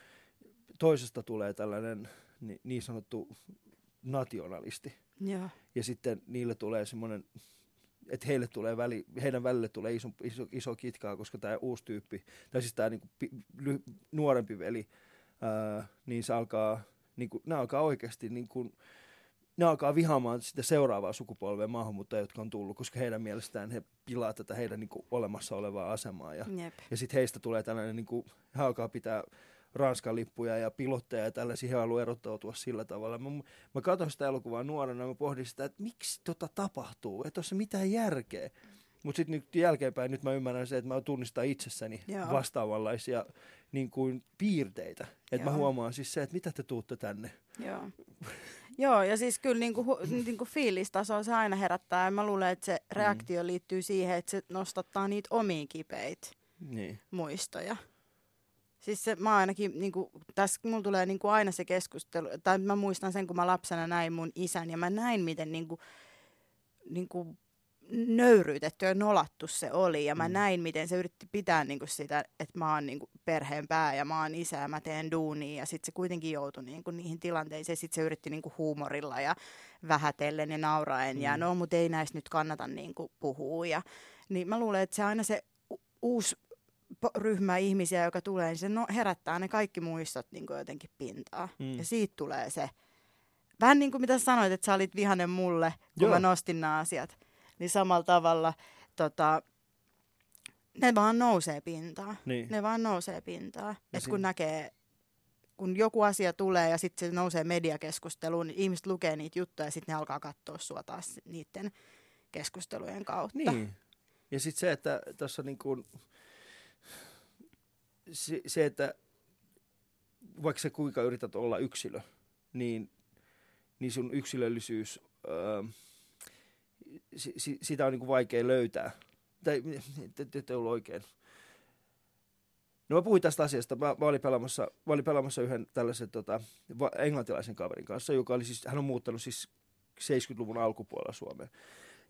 toisesta 0.80 1.24
tulee 1.24 1.54
tällainen 1.54 2.10
niin, 2.42 2.60
niin 2.64 2.82
sanottu 2.82 3.28
nationalisti. 4.04 4.94
Joo. 5.22 5.50
Ja 5.76 5.84
sitten 5.84 6.22
niille 6.28 6.56
tulee 6.56 6.86
semmoinen, 6.86 7.24
että 8.10 8.28
heille 8.28 8.48
tulee 8.48 8.78
väli, 8.78 9.06
heidän 9.22 9.44
välille 9.44 9.70
tulee 9.70 9.94
iso, 9.94 10.12
iso, 10.24 10.48
iso 10.52 10.76
kitkaa, 10.76 11.18
koska 11.18 11.38
tämä 11.38 11.58
uusi 11.58 11.86
tyyppi, 11.86 12.24
tai 12.52 12.62
siis 12.62 12.74
tämä 12.74 12.90
niinku, 12.90 13.08
pi- 13.20 13.30
ly, 13.60 13.84
nuorempi 14.12 14.60
veli, 14.60 14.88
ää, 15.42 15.88
niin 16.06 16.24
se 16.24 16.34
alkaa, 16.34 16.82
niinku, 17.16 17.42
ne 17.46 17.56
alkaa 17.56 17.82
oikeasti, 17.82 18.30
niinku, 18.30 18.72
ne 19.58 19.66
alkaa 19.66 19.96
vihaamaan 19.96 20.42
sitä 20.42 20.64
seuraavaa 20.64 21.14
sukupolvea 21.14 21.68
maahanmuuttajia, 21.68 22.22
jotka 22.24 22.42
on 22.42 22.50
tullut, 22.50 22.78
koska 22.78 23.00
heidän 23.00 23.22
mielestään 23.22 23.72
he 23.72 23.84
pilaa 24.06 24.34
tätä 24.34 24.56
heidän 24.56 24.80
niinku, 24.80 25.06
olemassa 25.12 25.56
olevaa 25.56 25.92
asemaa. 25.92 26.36
Ja, 26.36 26.46
Jep. 26.64 26.74
ja 26.92 26.98
sitten 26.98 27.18
heistä 27.18 27.40
tulee 27.40 27.64
tällainen, 27.64 27.96
niin 27.96 28.06
kuin, 28.06 28.26
he 28.58 28.64
alkaa 28.64 28.90
pitää 28.90 29.24
Ranskan 29.76 30.16
lippuja 30.16 30.58
ja 30.58 30.72
pilotteja 30.72 31.24
ja 31.24 31.32
tällaisia, 31.32 31.70
he 31.70 31.76
haluaa 31.76 32.02
erottautua 32.02 32.54
sillä 32.54 32.86
tavalla. 32.86 33.18
Mä, 33.18 33.30
mä 33.76 33.82
katsoin 33.82 34.12
sitä 34.12 34.28
elokuvaa 34.28 34.64
nuorena 34.64 35.04
ja 35.04 35.08
mä 35.08 35.16
pohdin 35.16 35.46
sitä, 35.46 35.66
että 35.66 35.84
miksi 35.84 36.22
tota 36.24 36.48
tapahtuu, 36.56 37.24
että 37.24 37.32
tuossa 37.32 37.56
mitään 37.56 37.92
järkeä. 37.92 38.50
Mutta 39.06 39.18
sitten 39.18 39.32
nyt 39.36 39.56
jälkeenpäin 39.56 40.12
nyt 40.12 40.24
mä 40.24 40.34
ymmärrän 40.34 40.68
se, 40.68 40.78
että 40.78 40.88
mä 40.88 41.02
tunnistan 41.02 41.46
itsessäni 41.46 42.04
Joo. 42.08 42.32
vastaavanlaisia 42.32 43.26
niin 43.72 43.90
kuin, 43.90 44.24
piirteitä. 44.38 45.08
Että 45.32 45.46
mä 45.46 45.54
huomaan 45.54 45.94
siis 45.94 46.14
se, 46.14 46.22
että 46.24 46.34
mitä 46.34 46.52
te 46.52 46.64
tuutte 46.64 46.98
tänne. 46.98 47.32
Joo. 47.60 47.90
Joo, 48.78 49.04
ja 49.04 49.18
siis 49.18 49.40
kyllä 49.40 49.60
niinku, 49.60 49.84
hu- 49.84 50.08
niinku 50.26 50.46
fiilistasoa 50.46 51.24
se 51.24 51.34
aina 51.34 51.56
herättää. 51.56 52.06
Ja 52.06 52.12
mä 52.12 52.26
luulen, 52.26 52.50
että 52.50 52.66
se 52.66 52.80
reaktio 52.92 53.44
mm. 53.44 53.48
liittyy 53.48 53.82
siihen, 53.82 54.16
että 54.18 54.32
se 54.32 54.42
nostattaa 54.50 55.08
niitä 55.08 55.28
omia 55.32 55.66
kipeitä 55.70 56.28
Niin. 56.60 57.00
muistoja. 57.12 57.76
Siis 58.80 59.04
se, 59.04 59.16
mä 59.16 59.38
ainakin, 59.38 59.80
niinku, 59.80 60.12
tässä 60.36 60.60
mulla 60.64 60.84
tulee 60.84 61.06
niinku 61.06 61.28
aina 61.28 61.52
se 61.52 61.66
keskustelu, 61.66 62.30
tai 62.44 62.58
mä 62.58 62.76
muistan 62.76 63.14
sen, 63.14 63.28
kun 63.28 63.36
mä 63.36 63.48
lapsena 63.48 63.88
näin 63.88 64.14
mun 64.14 64.32
isän, 64.36 64.70
ja 64.70 64.78
mä 64.78 64.90
näin, 64.90 65.22
miten 65.22 65.52
niinku, 65.52 65.80
niinku 66.90 67.38
nöyryytetty 67.90 68.86
ja 68.86 68.94
nolattu 68.96 69.48
se 69.48 69.72
oli, 69.72 70.06
ja 70.06 70.16
mä 70.16 70.28
Mm. 70.28 70.34
näin, 70.34 70.62
miten 70.62 70.88
se 70.88 70.96
yritti 70.96 71.28
pitää 71.32 71.64
niinku 71.64 71.88
sitä, 71.88 72.24
että 72.40 72.60
mä 72.60 72.74
oon 72.74 72.86
niinku 72.86 73.10
perheen 73.26 73.68
pää, 73.68 73.96
ja 73.96 74.06
mä 74.06 74.22
oon 74.22 74.36
isä, 74.36 74.58
ja 74.58 74.68
mä 74.68 74.82
teen 74.82 75.12
duunia, 75.12 75.60
ja 75.60 75.66
sitten 75.66 75.86
se 75.86 75.92
kuitenkin 75.92 76.32
joutui 76.32 76.64
niinku 76.64 76.92
niihin 76.92 77.20
tilanteisiin, 77.20 77.74
ja 77.74 77.78
sitten 77.78 77.96
se 77.96 78.06
yritti 78.06 78.30
niinku 78.30 78.54
huumorilla 78.58 79.22
ja 79.22 79.36
vähätellen 79.88 80.52
ja 80.52 80.58
nauraen, 80.58 81.22
ja 81.22 81.34
Mm. 81.38 81.40
no, 81.40 81.56
mutta 81.56 81.76
ei 81.76 81.90
näistä 81.90 82.18
nyt 82.18 82.30
kannata 82.30 82.68
niinku 82.68 83.12
puhua, 83.20 83.66
ja 83.66 83.82
niin 84.30 84.48
mä 84.48 84.60
luulen, 84.60 84.82
että 84.82 84.96
se 84.96 85.04
aina 85.04 85.24
se 85.24 85.44
u- 85.74 85.82
uusi 86.02 86.36
ryhmä 87.18 87.58
ihmisiä, 87.58 88.04
joka 88.06 88.22
tulee, 88.22 88.48
niin 88.48 88.58
se 88.58 88.70
no, 88.70 88.86
herättää 88.96 89.40
ne 89.40 89.48
kaikki 89.48 89.82
muistot 89.82 90.28
niin 90.32 90.46
jotenkin 90.58 90.90
pintaa. 90.98 91.50
Mm. 91.60 91.78
Ja 91.78 91.86
siitä 91.86 92.14
tulee 92.16 92.50
se, 92.50 92.70
vähän 93.62 93.80
niin 93.80 93.92
kuin 93.92 94.02
mitä 94.02 94.20
sanoit, 94.20 94.52
että 94.52 94.66
sä 94.66 94.74
olit 94.74 94.96
vihanen 94.96 95.30
mulle, 95.30 95.74
kun. 96.00 96.02
Joo. 96.02 96.12
mä 96.12 96.20
nostin 96.20 96.62
nämä 96.62 96.78
asiat. 96.80 97.18
Niin 97.60 97.70
samalla 97.70 98.04
tavalla 98.04 98.54
tota, 98.96 99.42
ne 100.82 100.96
vaan 100.96 101.20
nousee 101.20 101.62
pintaan. 101.62 102.18
Niin. 102.26 102.48
Ne 102.50 102.64
vaan 102.64 102.84
nousee 102.84 103.22
pintaan. 103.22 103.76
Ja 103.94 103.98
Et 103.98 104.04
sin- 104.04 104.10
kun 104.10 104.22
näkee, 104.22 104.72
kun 105.58 105.78
joku 105.78 106.02
asia 106.02 106.34
tulee 106.34 106.70
ja 106.70 106.78
sitten 106.78 107.10
se 107.10 107.16
nousee 107.16 107.44
mediakeskusteluun, 107.44 108.48
niin 108.48 108.60
ihmiset 108.60 108.86
lukee 108.88 109.16
niitä 109.16 109.40
juttuja 109.40 109.68
ja 109.68 109.72
sitten 109.72 109.94
ne 109.94 110.00
alkaa 110.00 110.20
katsoa 110.20 110.58
sua 110.58 110.84
taas 110.84 111.20
niiden 111.26 111.72
keskustelujen 112.32 113.06
kautta. 113.06 113.38
Niin. 113.38 113.76
Ja 114.32 114.40
sitten 114.40 114.60
se, 114.60 114.72
että 114.72 115.02
tuossa 115.18 115.44
niin 115.44 115.58
kuin, 115.58 115.86
se, 118.12 118.42
se, 118.48 118.66
että 118.66 118.94
vaikka 120.44 120.60
sä 120.60 120.70
kuinka 120.70 121.02
yrität 121.02 121.36
olla 121.36 121.58
yksilö, 121.58 122.00
niin, 122.54 122.90
niin 123.80 123.92
sun 123.92 124.14
yksilöllisyys, 124.14 125.00
öö, 125.28 125.64
si, 127.16 127.34
si, 127.38 127.58
sitä 127.62 127.86
on 127.86 127.92
niin 127.92 128.00
kuin 128.00 128.08
vaikea 128.08 128.48
löytää. 128.48 128.92
Tai, 129.44 129.64
te 130.46 130.56
ollut 130.56 130.72
oikein. 130.72 131.04
No 132.90 132.96
mä 132.96 133.02
puhuin 133.02 133.22
tästä 133.22 133.44
asiasta. 133.44 133.76
Mä, 133.76 133.96
mä, 134.00 134.06
olin, 134.06 134.22
pelaamassa, 134.22 134.68
mä 134.86 134.94
olin 134.94 135.06
pelaamassa 135.06 135.42
yhden 135.42 135.68
tällaisen 135.74 136.10
tota, 136.10 136.42
englantilaisen 136.98 137.56
kaverin 137.56 137.86
kanssa, 137.86 138.14
joka 138.14 138.34
oli 138.34 138.46
siis, 138.46 138.66
hän 138.68 138.78
on 138.78 138.84
muuttanut 138.84 139.22
siis 139.22 139.50
70-luvun 140.02 140.58
alkupuolella 140.58 141.14
Suomeen. 141.14 141.50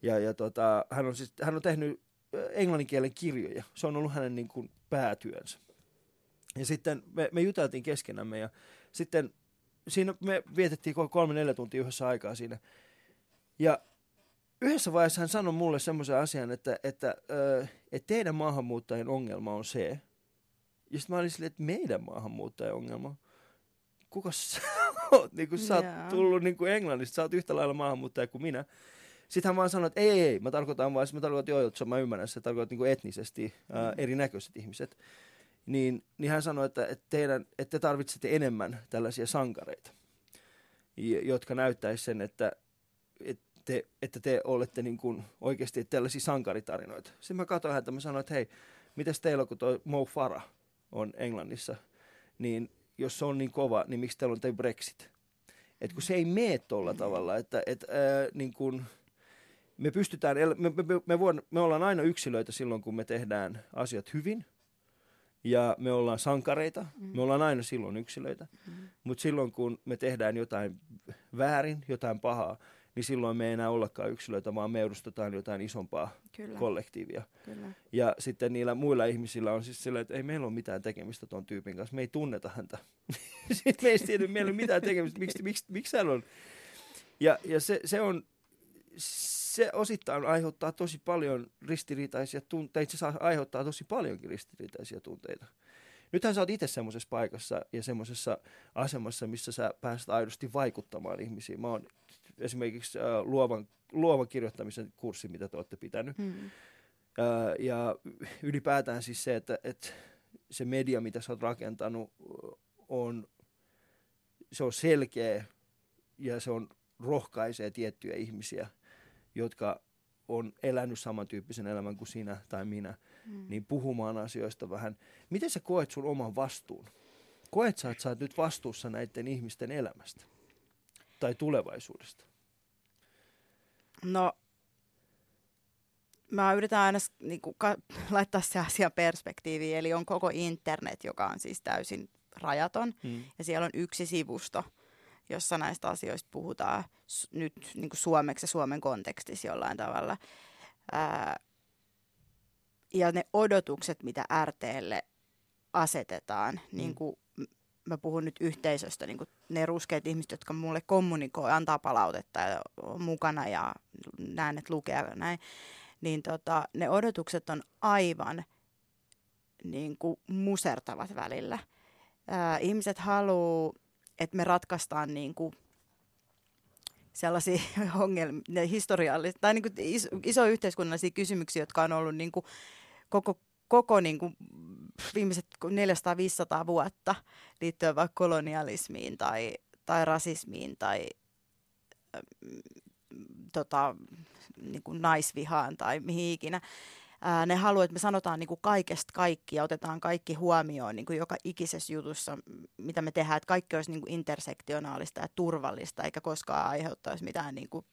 Ja, 0.01 0.19
ja 0.19 0.33
tota, 0.33 0.86
hän, 0.89 1.05
on 1.05 1.15
siis, 1.15 1.33
hän 1.41 1.55
on 1.55 1.61
tehnyt 1.61 1.99
englannin 2.51 2.88
kielen 2.88 3.13
kirjoja. 3.13 3.63
Se 3.73 3.88
on 3.88 3.97
ollut 3.97 4.13
hänen 4.13 4.36
niin 4.36 4.47
kuin, 4.47 4.69
päätyönsä. 4.89 5.59
Ja 6.55 6.65
sitten 6.65 7.03
me, 7.13 7.29
me 7.31 7.41
juteltiin 7.41 7.83
keskenämme 7.83 8.39
ja 8.39 8.49
sitten 8.91 9.33
siinä 9.88 10.13
me 10.19 10.43
vietettiin 10.55 10.95
kolme 11.09 11.33
neljä 11.33 11.53
tuntia 11.53 11.81
yhdessä 11.81 12.07
aikaa 12.07 12.36
siinä. 12.36 12.59
Ja 13.59 13.79
yhdessä 14.66 14.93
vaiheessa 14.93 15.22
hän 15.22 15.28
sanoi 15.28 15.53
mulle 15.53 15.80
semmoisen 15.80 16.18
asian, 16.18 16.51
että, 16.51 16.80
että, 16.84 17.16
ö, 17.32 17.68
että 17.91 18.07
teidän 18.07 18.36
maahanmuuttajien 18.36 19.07
ongelma 19.07 19.53
on 19.53 19.66
se. 19.66 20.01
Ja 20.91 20.99
sitten 20.99 21.16
mä 21.16 21.20
olin 21.20 21.32
silleen, 21.32 21.47
että 21.47 21.63
meidän 21.63 22.03
maahanmuuttajien 22.03 22.74
ongelma. 22.74 23.16
Kuka 24.09 24.32
sä 24.32 24.61
oot? 25.11 25.34
Niin 25.34 25.49
kun 25.49 25.57
sä 25.57 25.76
oot 25.76 25.86
Jaa. 25.86 26.09
tullut 26.09 26.43
niin 26.43 26.57
kuin 26.57 26.72
Englannista, 26.72 27.16
sä 27.16 27.22
oot 27.22 27.34
yhtä 27.34 27.55
lailla 27.55 27.74
maahanmuuttaja 27.74 28.28
kuin 28.28 28.41
minä. 28.41 28.66
Sitten 29.30 29.49
hän 29.49 29.55
vaan 29.55 29.70
sanoi, 29.70 29.88
että 29.88 30.01
ei, 30.01 30.09
ei, 30.09 30.22
ei, 30.22 30.39
mä 30.39 30.51
tarkoitan 30.51 30.93
vaan, 30.93 31.07
mä 31.13 31.22
tarkoitan, 31.22 31.53
joo, 31.53 31.68
että 31.68 31.86
mä 31.86 31.99
ymmärrän, 31.99 32.28
että 32.28 32.41
tarkoitan 32.41 32.74
niin 32.74 32.78
kuin 32.78 32.91
etnisesti 32.91 33.53
ää, 33.72 33.93
erinäköiset 33.97 34.57
ihmiset. 34.57 34.97
Niin, 35.66 36.03
niin 36.18 36.32
hän 36.32 36.41
sanoi, 36.41 36.66
että, 36.66 36.88
että, 36.88 37.05
teidän, 37.09 37.45
että 37.59 37.72
te 37.72 37.80
tarvitsette 37.80 38.36
enemmän 38.36 38.80
tällaisia 38.89 39.28
sankareita, 39.28 39.91
jotka 41.24 41.55
näyttäisi 41.55 42.03
sen, 42.03 42.22
että, 42.22 42.51
että, 43.26 43.54
te, 43.66 43.86
että 44.01 44.20
te 44.20 44.41
olette 44.43 44.82
niin 44.82 44.97
kuin 44.97 45.24
oikeasti 45.41 45.86
tällaisia 45.86 46.22
sankaritarinoita. 46.22 47.11
Sitten 47.20 47.38
mä 47.38 47.45
katsoin 47.45 47.74
häntä, 47.74 47.91
mä 47.91 47.99
sanoin, 47.99 48.20
että 48.20 48.34
hei, 48.34 48.49
mitäs 48.95 49.20
teillä 49.20 49.41
on, 49.41 49.47
kun 49.47 49.57
toi 49.57 49.82
Mo 49.84 50.05
Farah 50.05 50.47
on 50.91 51.13
Englannissa, 51.18 51.76
niin 52.38 52.70
jos 52.97 53.20
se 53.20 53.26
on 53.26 53.38
niin 53.38 53.51
kova, 53.51 53.86
niin 53.88 53.99
miksi 53.99 54.18
teillä 54.18 54.34
on 54.34 54.41
toi 54.41 54.53
Brexit? 54.53 55.09
Et 55.82 55.93
kun 55.93 56.01
se 56.01 56.13
ei 56.13 56.26
mene 56.26 56.57
tuolla 56.57 56.93
tavalla, 56.93 57.36
että 57.36 57.63
et, 57.66 57.86
ää, 57.89 58.28
niin 58.34 58.53
kun 58.53 58.86
me 59.78 59.91
pystytään, 59.91 60.38
me, 60.38 60.70
me, 60.70 60.84
me, 60.84 61.01
me, 61.05 61.20
voin, 61.20 61.41
me 61.51 61.59
ollaan 61.59 61.84
aina 61.84 62.03
yksilöitä 62.03 62.51
silloin, 62.51 62.82
kun 62.82 62.95
me 62.95 63.05
tehdään 63.05 63.63
asiat 63.74 64.13
hyvin, 64.13 64.45
ja 65.43 65.76
me 65.80 65.91
ollaan 65.91 66.20
sankareita, 66.20 66.86
mm. 66.99 67.16
me 67.16 67.22
ollaan 67.22 67.41
aina 67.41 67.63
silloin 67.63 67.97
yksilöitä, 67.97 68.47
mm. 68.68 68.74
mutta 69.03 69.22
silloin 69.22 69.51
kun 69.51 69.80
me 69.86 69.97
tehdään 69.97 70.38
jotain 70.38 70.80
väärin, 71.38 71.86
jotain 71.88 72.20
pahaa, 72.20 72.57
niin 72.95 73.03
silloin 73.03 73.37
me 73.37 73.47
ei 73.47 73.53
enää 73.53 73.69
ollakaan 73.69 74.11
yksilöitä, 74.11 74.55
vaan 74.55 74.71
me 74.71 74.81
edustetaan 74.81 75.33
jotain 75.33 75.61
isompaa 75.61 76.11
Kyllä, 76.35 76.59
kollektiivia. 76.59 77.23
kyllä. 77.45 77.71
Ja 77.91 78.15
sitten 78.19 78.53
niillä 78.53 78.75
muilla 78.75 79.05
ihmisillä 79.05 79.53
on 79.53 79.63
siis 79.63 79.83
sillä, 79.83 79.99
että 79.99 80.13
ei 80.13 80.23
meillä 80.23 80.45
ole 80.45 80.53
mitään 80.53 80.81
tekemistä 80.81 81.25
tuon 81.25 81.45
tyypin 81.45 81.75
kanssa, 81.75 81.95
me 81.95 82.01
ei 82.01 82.07
tunneta 82.07 82.49
häntä. 82.55 82.77
sitten 83.51 83.75
me 83.81 83.89
ei 83.89 83.99
tiedä, 83.99 84.27
meillä 84.27 84.49
ei 84.49 84.53
ole 84.53 84.61
mitään 84.61 84.81
tekemistä, 84.81 85.19
miksi, 85.19 85.43
miksi, 85.43 85.65
miksi 85.67 85.97
hän 85.97 86.09
on. 86.09 86.23
Ja, 87.19 87.37
ja 87.43 87.59
se, 87.59 87.79
se 87.85 88.01
on, 88.01 88.23
se 88.97 89.69
osittain 89.73 90.25
aiheuttaa 90.25 90.71
tosi 90.71 91.01
paljon 91.05 91.47
ristiriitaisia 91.67 92.41
tunteita, 92.41 92.97
se 92.97 93.05
aiheuttaa 93.19 93.63
tosi 93.63 93.83
paljonkin 93.83 94.29
ristiriitaisia 94.29 95.01
tunteita. 95.01 95.45
Nythän 96.11 96.35
sä 96.35 96.41
oot 96.41 96.49
itse 96.49 96.67
semmoisessa 96.67 97.07
paikassa 97.09 97.61
ja 97.73 97.83
semmoisessa 97.83 98.37
asemassa, 98.75 99.27
missä 99.27 99.51
sä 99.51 99.73
pääset 99.81 100.09
aidosti 100.09 100.53
vaikuttamaan 100.53 101.19
ihmisiin. 101.19 101.61
Mä 101.61 101.67
oon 101.67 101.87
esimerkiksi 102.38 102.99
äh, 102.99 103.05
luovan, 103.23 103.67
luovan 103.91 104.27
kirjoittamisen 104.27 104.93
kurssi, 104.97 105.27
mitä 105.27 105.47
te 105.47 105.57
olette 105.57 105.77
pitänyt. 105.77 106.17
Mm. 106.17 106.33
Ää, 107.17 107.55
ja 107.59 107.95
ylipäätään 108.43 109.03
siis 109.03 109.23
se, 109.23 109.36
että, 109.36 109.59
että 109.63 109.88
se 110.51 110.65
media, 110.65 111.01
mitä 111.01 111.21
sä 111.21 111.31
oot 111.33 111.41
rakentanut, 111.41 112.13
on, 112.89 113.27
se 114.51 114.63
on 114.63 114.73
selkeä 114.73 115.45
ja 116.17 116.39
se 116.39 116.51
on 116.51 116.69
rohkaisee 116.99 117.71
tiettyjä 117.71 118.15
ihmisiä, 118.15 118.67
jotka 119.36 119.81
on 120.27 120.53
elänyt 120.63 120.99
samantyyppisen 120.99 121.67
elämän 121.67 121.97
kuin 121.97 122.07
sinä 122.07 122.38
tai 122.49 122.65
minä, 122.65 122.97
Mm. 123.25 123.45
niin 123.49 123.65
puhumaan 123.65 124.17
asioista 124.17 124.69
vähän. 124.69 124.97
Miten 125.29 125.49
sä 125.49 125.59
koet 125.59 125.91
sun 125.91 126.05
oman 126.05 126.36
vastuun? 126.36 126.86
Koet 127.51 127.77
sä, 127.77 127.91
että 127.91 128.03
sä 128.03 128.09
oot 128.09 128.19
nyt 128.19 128.38
vastuussa 128.38 128.89
näiden 128.89 129.27
ihmisten 129.27 129.71
elämästä 129.71 130.25
tai 131.20 131.36
tulevaisuudesta? 131.36 132.26
No, 134.03 134.34
mä 136.32 136.53
yritän 136.53 136.80
aina 136.80 136.99
s- 136.99 137.11
niinku, 137.20 137.53
ka- 137.57 137.76
laittaa 138.11 138.41
se 138.41 138.59
asia 138.59 138.89
perspektiiviin, 138.89 139.78
eli 139.78 139.93
on 139.93 140.05
koko 140.05 140.30
internet, 140.34 141.03
joka 141.03 141.28
on 141.28 141.39
siis 141.39 141.61
täysin 141.61 142.09
rajaton, 142.41 142.93
Hmm. 143.03 143.24
ja 143.38 143.43
siellä 143.43 143.66
on 143.66 143.72
yksi 143.74 144.05
sivusto, 144.05 144.63
jossa 145.30 145.57
näistä 145.57 145.89
asioista 145.89 146.28
puhutaan 146.32 146.84
s- 147.07 147.28
nyt 147.34 147.53
niin 147.76 147.89
kuin 147.89 147.97
suomeksi 147.99 148.43
ja 148.43 148.47
Suomen 148.47 148.82
kontekstissa 148.82 149.47
jollain 149.47 149.78
tavalla. 149.78 150.18
Ää, 150.91 151.36
ja 152.93 153.11
ne 153.11 153.26
odotukset, 153.34 154.03
mitä 154.03 154.26
RTlle 154.45 155.03
asetetaan, 155.74 156.59
mm. 156.72 156.78
niin 156.78 156.95
kuin 156.95 157.16
mä 157.86 157.97
puhun 157.97 158.25
nyt 158.25 158.36
yhteisöstä, 158.39 159.07
niin 159.07 159.17
ne 159.49 159.65
ruskeat 159.65 160.07
ihmiset, 160.07 160.31
jotka 160.31 160.53
mulle 160.53 160.81
kommunikoi, 160.81 161.51
antaa 161.51 161.79
palautetta 161.79 162.39
ja 162.39 162.61
on 162.81 163.01
mukana 163.01 163.47
ja 163.47 163.75
näen, 164.17 164.57
että 164.57 164.73
lukee 164.73 164.95
ja 164.95 165.15
näin, 165.15 165.39
niin 166.01 166.21
tota, 166.21 166.63
ne 166.73 166.89
odotukset 166.89 167.49
on 167.49 167.61
aivan 167.81 168.45
niin 169.63 169.97
kuin 169.97 170.19
musertavat 170.27 171.15
välillä. 171.15 171.59
Ää, 172.27 172.57
ihmiset 172.57 172.99
haluaa, 172.99 173.73
että 174.19 174.38
me 174.38 174.43
ratkaistaan 174.43 175.13
niin 175.13 175.36
kuin 175.36 175.53
sellaisia 177.13 177.59
ongelmia, 178.03 178.65
historiallisia, 178.69 179.39
tai 179.41 179.53
niin 179.53 179.61
kuin 179.61 179.73
iso, 179.77 180.09
iso 180.23 180.45
yhteiskunnallisia 180.45 181.11
kysymyksiä, 181.11 181.61
jotka 181.61 181.83
on 181.83 181.91
ollut 181.91 182.15
niin 182.15 182.31
kuin 182.31 182.45
koko, 183.09 183.39
koko 183.67 183.99
niin 183.99 184.19
kuin 184.19 184.36
viimeiset 185.15 185.45
400-500 185.65 186.67
vuotta 186.67 187.15
liittyen 187.61 187.95
vaikka 187.95 188.13
kolonialismiin 188.15 189.17
tai, 189.17 189.53
tai 189.85 190.05
rasismiin 190.05 190.75
tai 190.79 191.05
mm, 192.41 192.61
tota, 193.53 193.95
niin 194.61 194.83
kuin 194.83 195.01
naisvihaan 195.01 195.77
tai 195.77 195.99
mihin 195.99 196.33
ikinä. 196.33 196.61
Ää, 197.21 197.45
ne 197.45 197.55
haluaa, 197.55 197.83
että 197.83 197.93
me 197.93 197.99
sanotaan 197.99 198.39
niin 198.39 198.47
kuin 198.47 198.59
kaikesta 198.61 199.13
kaikki 199.13 199.55
ja 199.55 199.63
otetaan 199.63 199.99
kaikki 199.99 200.33
huomioon 200.33 200.95
niin 200.95 201.05
kuin 201.05 201.17
joka 201.17 201.35
ikisessä 201.43 201.93
jutussa, 201.93 202.37
mitä 202.77 203.01
me 203.01 203.11
tehdään, 203.11 203.37
että 203.37 203.47
kaikki 203.47 203.75
olisi 203.75 203.91
niin 203.91 204.01
kuin 204.01 204.11
intersektionaalista 204.11 205.21
ja 205.21 205.27
turvallista, 205.35 206.03
eikä 206.03 206.21
koskaan 206.21 206.69
aiheuttaisi 206.69 207.23
mitään 207.23 207.55
niin 207.55 207.69
kuin 207.69 207.85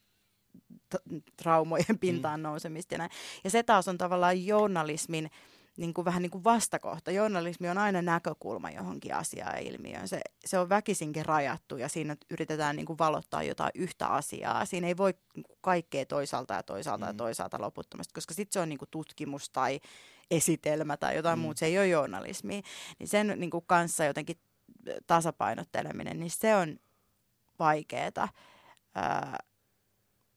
traumojen 1.36 1.98
pintaan 2.00 2.42
nousemista. 2.42 2.94
Ja, 2.94 2.98
näin. 2.98 3.10
ja 3.44 3.50
se 3.50 3.62
taas 3.62 3.88
on 3.88 3.98
tavallaan 3.98 4.46
journalismin 4.46 5.30
niin 5.76 5.94
kuin 5.94 6.04
vähän 6.04 6.22
niin 6.22 6.30
kuin 6.30 6.44
vastakohta. 6.44 7.10
Journalismi 7.10 7.68
on 7.68 7.78
aina 7.78 8.02
näkökulma 8.02 8.70
johonkin 8.70 9.14
asiaan 9.14 9.54
ja 9.54 9.60
ilmiöön. 9.60 10.08
Se, 10.08 10.20
se 10.44 10.58
on 10.58 10.68
väkisinkin 10.68 11.26
rajattu 11.26 11.76
ja 11.76 11.88
siinä 11.88 12.16
yritetään 12.30 12.76
niin 12.76 12.86
kuin 12.86 12.98
valottaa 12.98 13.42
jotain 13.42 13.70
yhtä 13.74 14.06
asiaa. 14.06 14.64
Siinä 14.64 14.86
ei 14.86 14.96
voi 14.96 15.14
kaikkea 15.60 16.06
toisaalta 16.06 16.54
ja 16.54 16.62
toisaalta 16.62 17.04
mm. 17.04 17.08
ja 17.08 17.14
toisaalta 17.14 17.60
loputtomasti, 17.60 18.14
koska 18.14 18.34
sitten 18.34 18.52
se 18.52 18.60
on 18.60 18.68
niin 18.68 18.78
kuin 18.78 18.88
tutkimus 18.90 19.50
tai 19.50 19.80
esitelmä 20.30 20.96
tai 20.96 21.16
jotain 21.16 21.38
mm. 21.38 21.42
Muuta. 21.42 21.58
Se 21.58 21.66
ei 21.66 21.78
ole 21.78 21.88
journalismi. 21.88 22.62
Niin 22.98 23.08
sen 23.08 23.34
niin 23.36 23.50
kuin 23.50 23.64
kanssa 23.66 24.04
jotenkin 24.04 24.36
tasapainotteleminen, 25.06 26.20
niin 26.20 26.30
se 26.30 26.56
on 26.56 26.78
vaikeeta. 27.58 28.28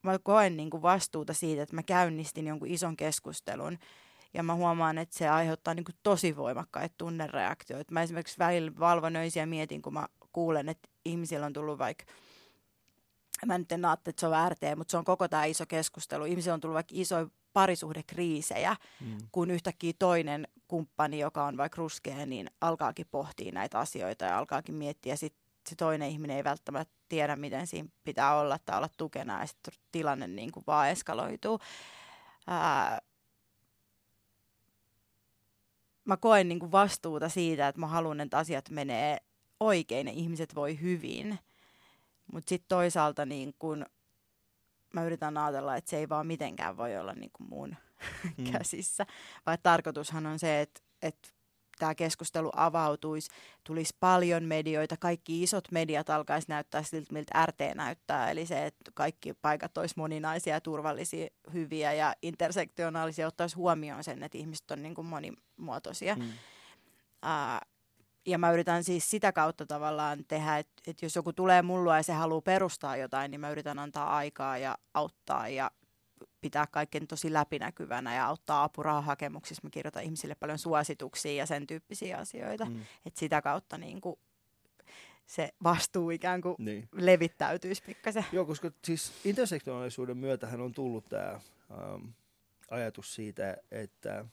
Mä 0.01 0.19
koen 0.23 0.57
niin 0.57 0.69
kuin 0.69 0.81
vastuuta 0.81 1.33
siitä, 1.33 1.63
että 1.63 1.75
mä 1.75 1.83
käynnistin 1.83 2.47
jonkun 2.47 2.67
ison 2.67 2.97
keskustelun 2.97 3.77
ja 4.35 4.43
mä 4.43 4.55
huomaan, 4.55 4.97
että 4.97 5.17
se 5.17 5.29
aiheuttaa 5.29 5.73
niin 5.73 5.83
kuin 5.85 5.95
tosi 6.03 6.35
voimakkaita 6.35 6.95
tunnereaktioita. 6.97 7.93
Mä 7.93 8.01
esimerkiksi 8.01 8.39
välillä 8.39 8.71
valvon 8.79 9.15
öisiä 9.15 9.43
ja 9.43 9.47
mietin, 9.47 9.81
kun 9.81 9.93
mä 9.93 10.07
kuulen, 10.33 10.69
että 10.69 10.89
ihmisillä 11.05 11.45
on 11.45 11.53
tullut 11.53 11.77
vaikka 11.79 12.03
mä 13.45 13.57
nyt 13.57 13.71
en 13.71 13.85
ajattele, 13.85 14.11
että 14.11 14.19
se 14.19 14.27
on 14.27 14.51
RT, 14.51 14.59
mutta 14.77 14.91
se 14.91 14.97
on 14.97 15.05
koko 15.05 15.27
tämä 15.27 15.45
iso 15.45 15.65
keskustelu. 15.65 16.25
Ihmisillä 16.25 16.53
on 16.53 16.61
tullut 16.61 16.73
vaikka 16.75 16.93
isoja 16.97 17.27
parisuhdekriisejä, 17.53 18.75
Mm. 19.01 19.17
kun 19.31 19.51
yhtäkkiä 19.51 19.93
toinen 19.99 20.47
kumppani, 20.67 21.19
joka 21.19 21.45
on 21.45 21.57
vaikka 21.57 21.77
ruskea, 21.77 22.25
niin 22.25 22.49
alkaakin 22.61 23.07
pohtia 23.11 23.51
näitä 23.51 23.79
asioita 23.79 24.25
ja 24.25 24.37
alkaakin 24.37 24.75
miettiä. 24.75 25.15
Sitten 25.15 25.41
se 25.69 25.75
toinen 25.75 26.09
ihminen 26.09 26.37
ei 26.37 26.43
välttämättä 26.43 26.93
tiedä, 27.09 27.35
miten 27.35 27.67
siinä 27.67 27.89
pitää 28.03 28.35
olla 28.39 28.59
tai 28.65 28.77
olla 28.77 28.89
tukena 28.97 29.39
ja 29.39 29.45
sitten 29.47 29.73
tilanne 29.91 30.27
niin 30.27 30.51
kuin 30.51 30.63
vaan 30.67 30.89
eskaloituu. 30.89 31.59
Ää, 32.47 33.01
mä 36.05 36.17
koen 36.17 36.49
niin 36.49 36.59
kuin 36.59 36.71
vastuuta 36.71 37.29
siitä, 37.29 37.67
että 37.67 37.81
mä 37.81 37.87
haluan, 37.87 38.21
että 38.21 38.37
asiat 38.37 38.69
menee 38.69 39.17
oikein 39.59 40.07
ja 40.07 40.13
ihmiset 40.13 40.55
voi 40.55 40.81
hyvin. 40.81 41.39
Mutta 42.33 42.49
sitten 42.49 42.69
toisaalta 42.69 43.25
niin 43.25 43.55
kun 43.59 43.85
mä 44.93 45.03
yritän 45.03 45.37
ajatella, 45.37 45.75
että 45.75 45.89
se 45.89 45.97
ei 45.97 46.09
vaan 46.09 46.27
mitenkään 46.27 46.77
voi 46.77 46.97
olla 46.97 47.13
niin 47.13 47.31
kuin 47.33 47.49
mun 47.49 47.75
Mm. 48.37 48.51
käsissä. 48.51 49.05
Vai 49.45 49.57
tarkoitushan 49.63 50.25
on 50.25 50.39
se, 50.39 50.61
että, 50.61 50.81
että 51.01 51.29
tämä 51.79 51.95
keskustelu 51.95 52.51
avautuisi, 52.55 53.29
tulisi 53.63 53.95
paljon 53.99 54.43
medioita, 54.43 54.97
kaikki 54.99 55.43
isot 55.43 55.71
mediat 55.71 56.09
alkaisi 56.09 56.49
näyttää 56.49 56.83
siltä, 56.83 57.13
miltä 57.13 57.45
RT 57.45 57.75
näyttää. 57.75 58.31
Eli 58.31 58.45
se, 58.45 58.65
että 58.65 58.91
kaikki 58.93 59.33
paikat 59.33 59.77
olisi 59.77 59.95
moninaisia, 59.97 60.61
turvallisia, 60.61 61.27
hyviä 61.53 61.93
ja 61.93 62.15
intersektionaalisia, 62.21 63.27
ottaisi 63.27 63.55
huomioon 63.55 64.03
sen, 64.03 64.23
että 64.23 64.37
ihmiset 64.37 64.71
on 64.71 64.81
niin 64.81 64.95
kuin 64.95 65.07
monimuotoisia. 65.07 66.15
Mm. 66.15 66.31
Ää, 67.21 67.61
ja 68.25 68.37
mä 68.37 68.51
yritän 68.51 68.83
siis 68.83 69.09
sitä 69.09 69.31
kautta 69.31 69.65
tavallaan 69.65 70.25
tehdä, 70.27 70.57
että, 70.57 70.73
että 70.87 71.05
jos 71.05 71.15
joku 71.15 71.33
tulee 71.33 71.61
mulla 71.61 71.97
ja 71.97 72.03
se 72.03 72.13
haluaa 72.13 72.41
perustaa 72.41 72.97
jotain, 72.97 73.31
niin 73.31 73.41
mä 73.41 73.49
yritän 73.49 73.79
antaa 73.79 74.15
aikaa 74.15 74.57
ja 74.57 74.77
auttaa 74.93 75.47
ja 75.47 75.71
pitää 76.45 76.67
kaiken 76.67 77.07
tosi 77.07 77.33
läpinäkyvänä 77.33 78.15
ja 78.15 78.25
auttaa 78.25 78.63
apurahahakemuksissa. 78.63 79.61
Mä 79.63 79.69
kirjoitan 79.69 80.03
ihmisille 80.03 80.35
paljon 80.35 80.57
suosituksia 80.57 81.33
ja 81.33 81.45
sen 81.45 81.67
tyyppisiä 81.67 82.17
asioita. 82.17 82.65
Mm. 82.65 82.81
Että 83.05 83.19
sitä 83.19 83.41
kautta 83.41 83.77
niin 83.77 84.01
kuin 84.01 84.19
se 85.25 85.53
vastuu 85.63 86.09
ikään 86.09 86.41
kuin 86.41 86.55
Niin. 86.59 86.89
levittäytyisi 86.91 87.83
pikkasen. 87.85 88.25
Joo, 88.31 88.45
koska 88.45 88.71
siis 88.83 89.11
intersektionaalisuuden 89.25 90.17
myötähän 90.17 90.61
on 90.61 90.73
tullut 90.73 91.05
tämä 91.09 91.31
ähm, 91.71 92.05
ajatus 92.69 93.15
siitä, 93.15 93.57
että 93.71 94.25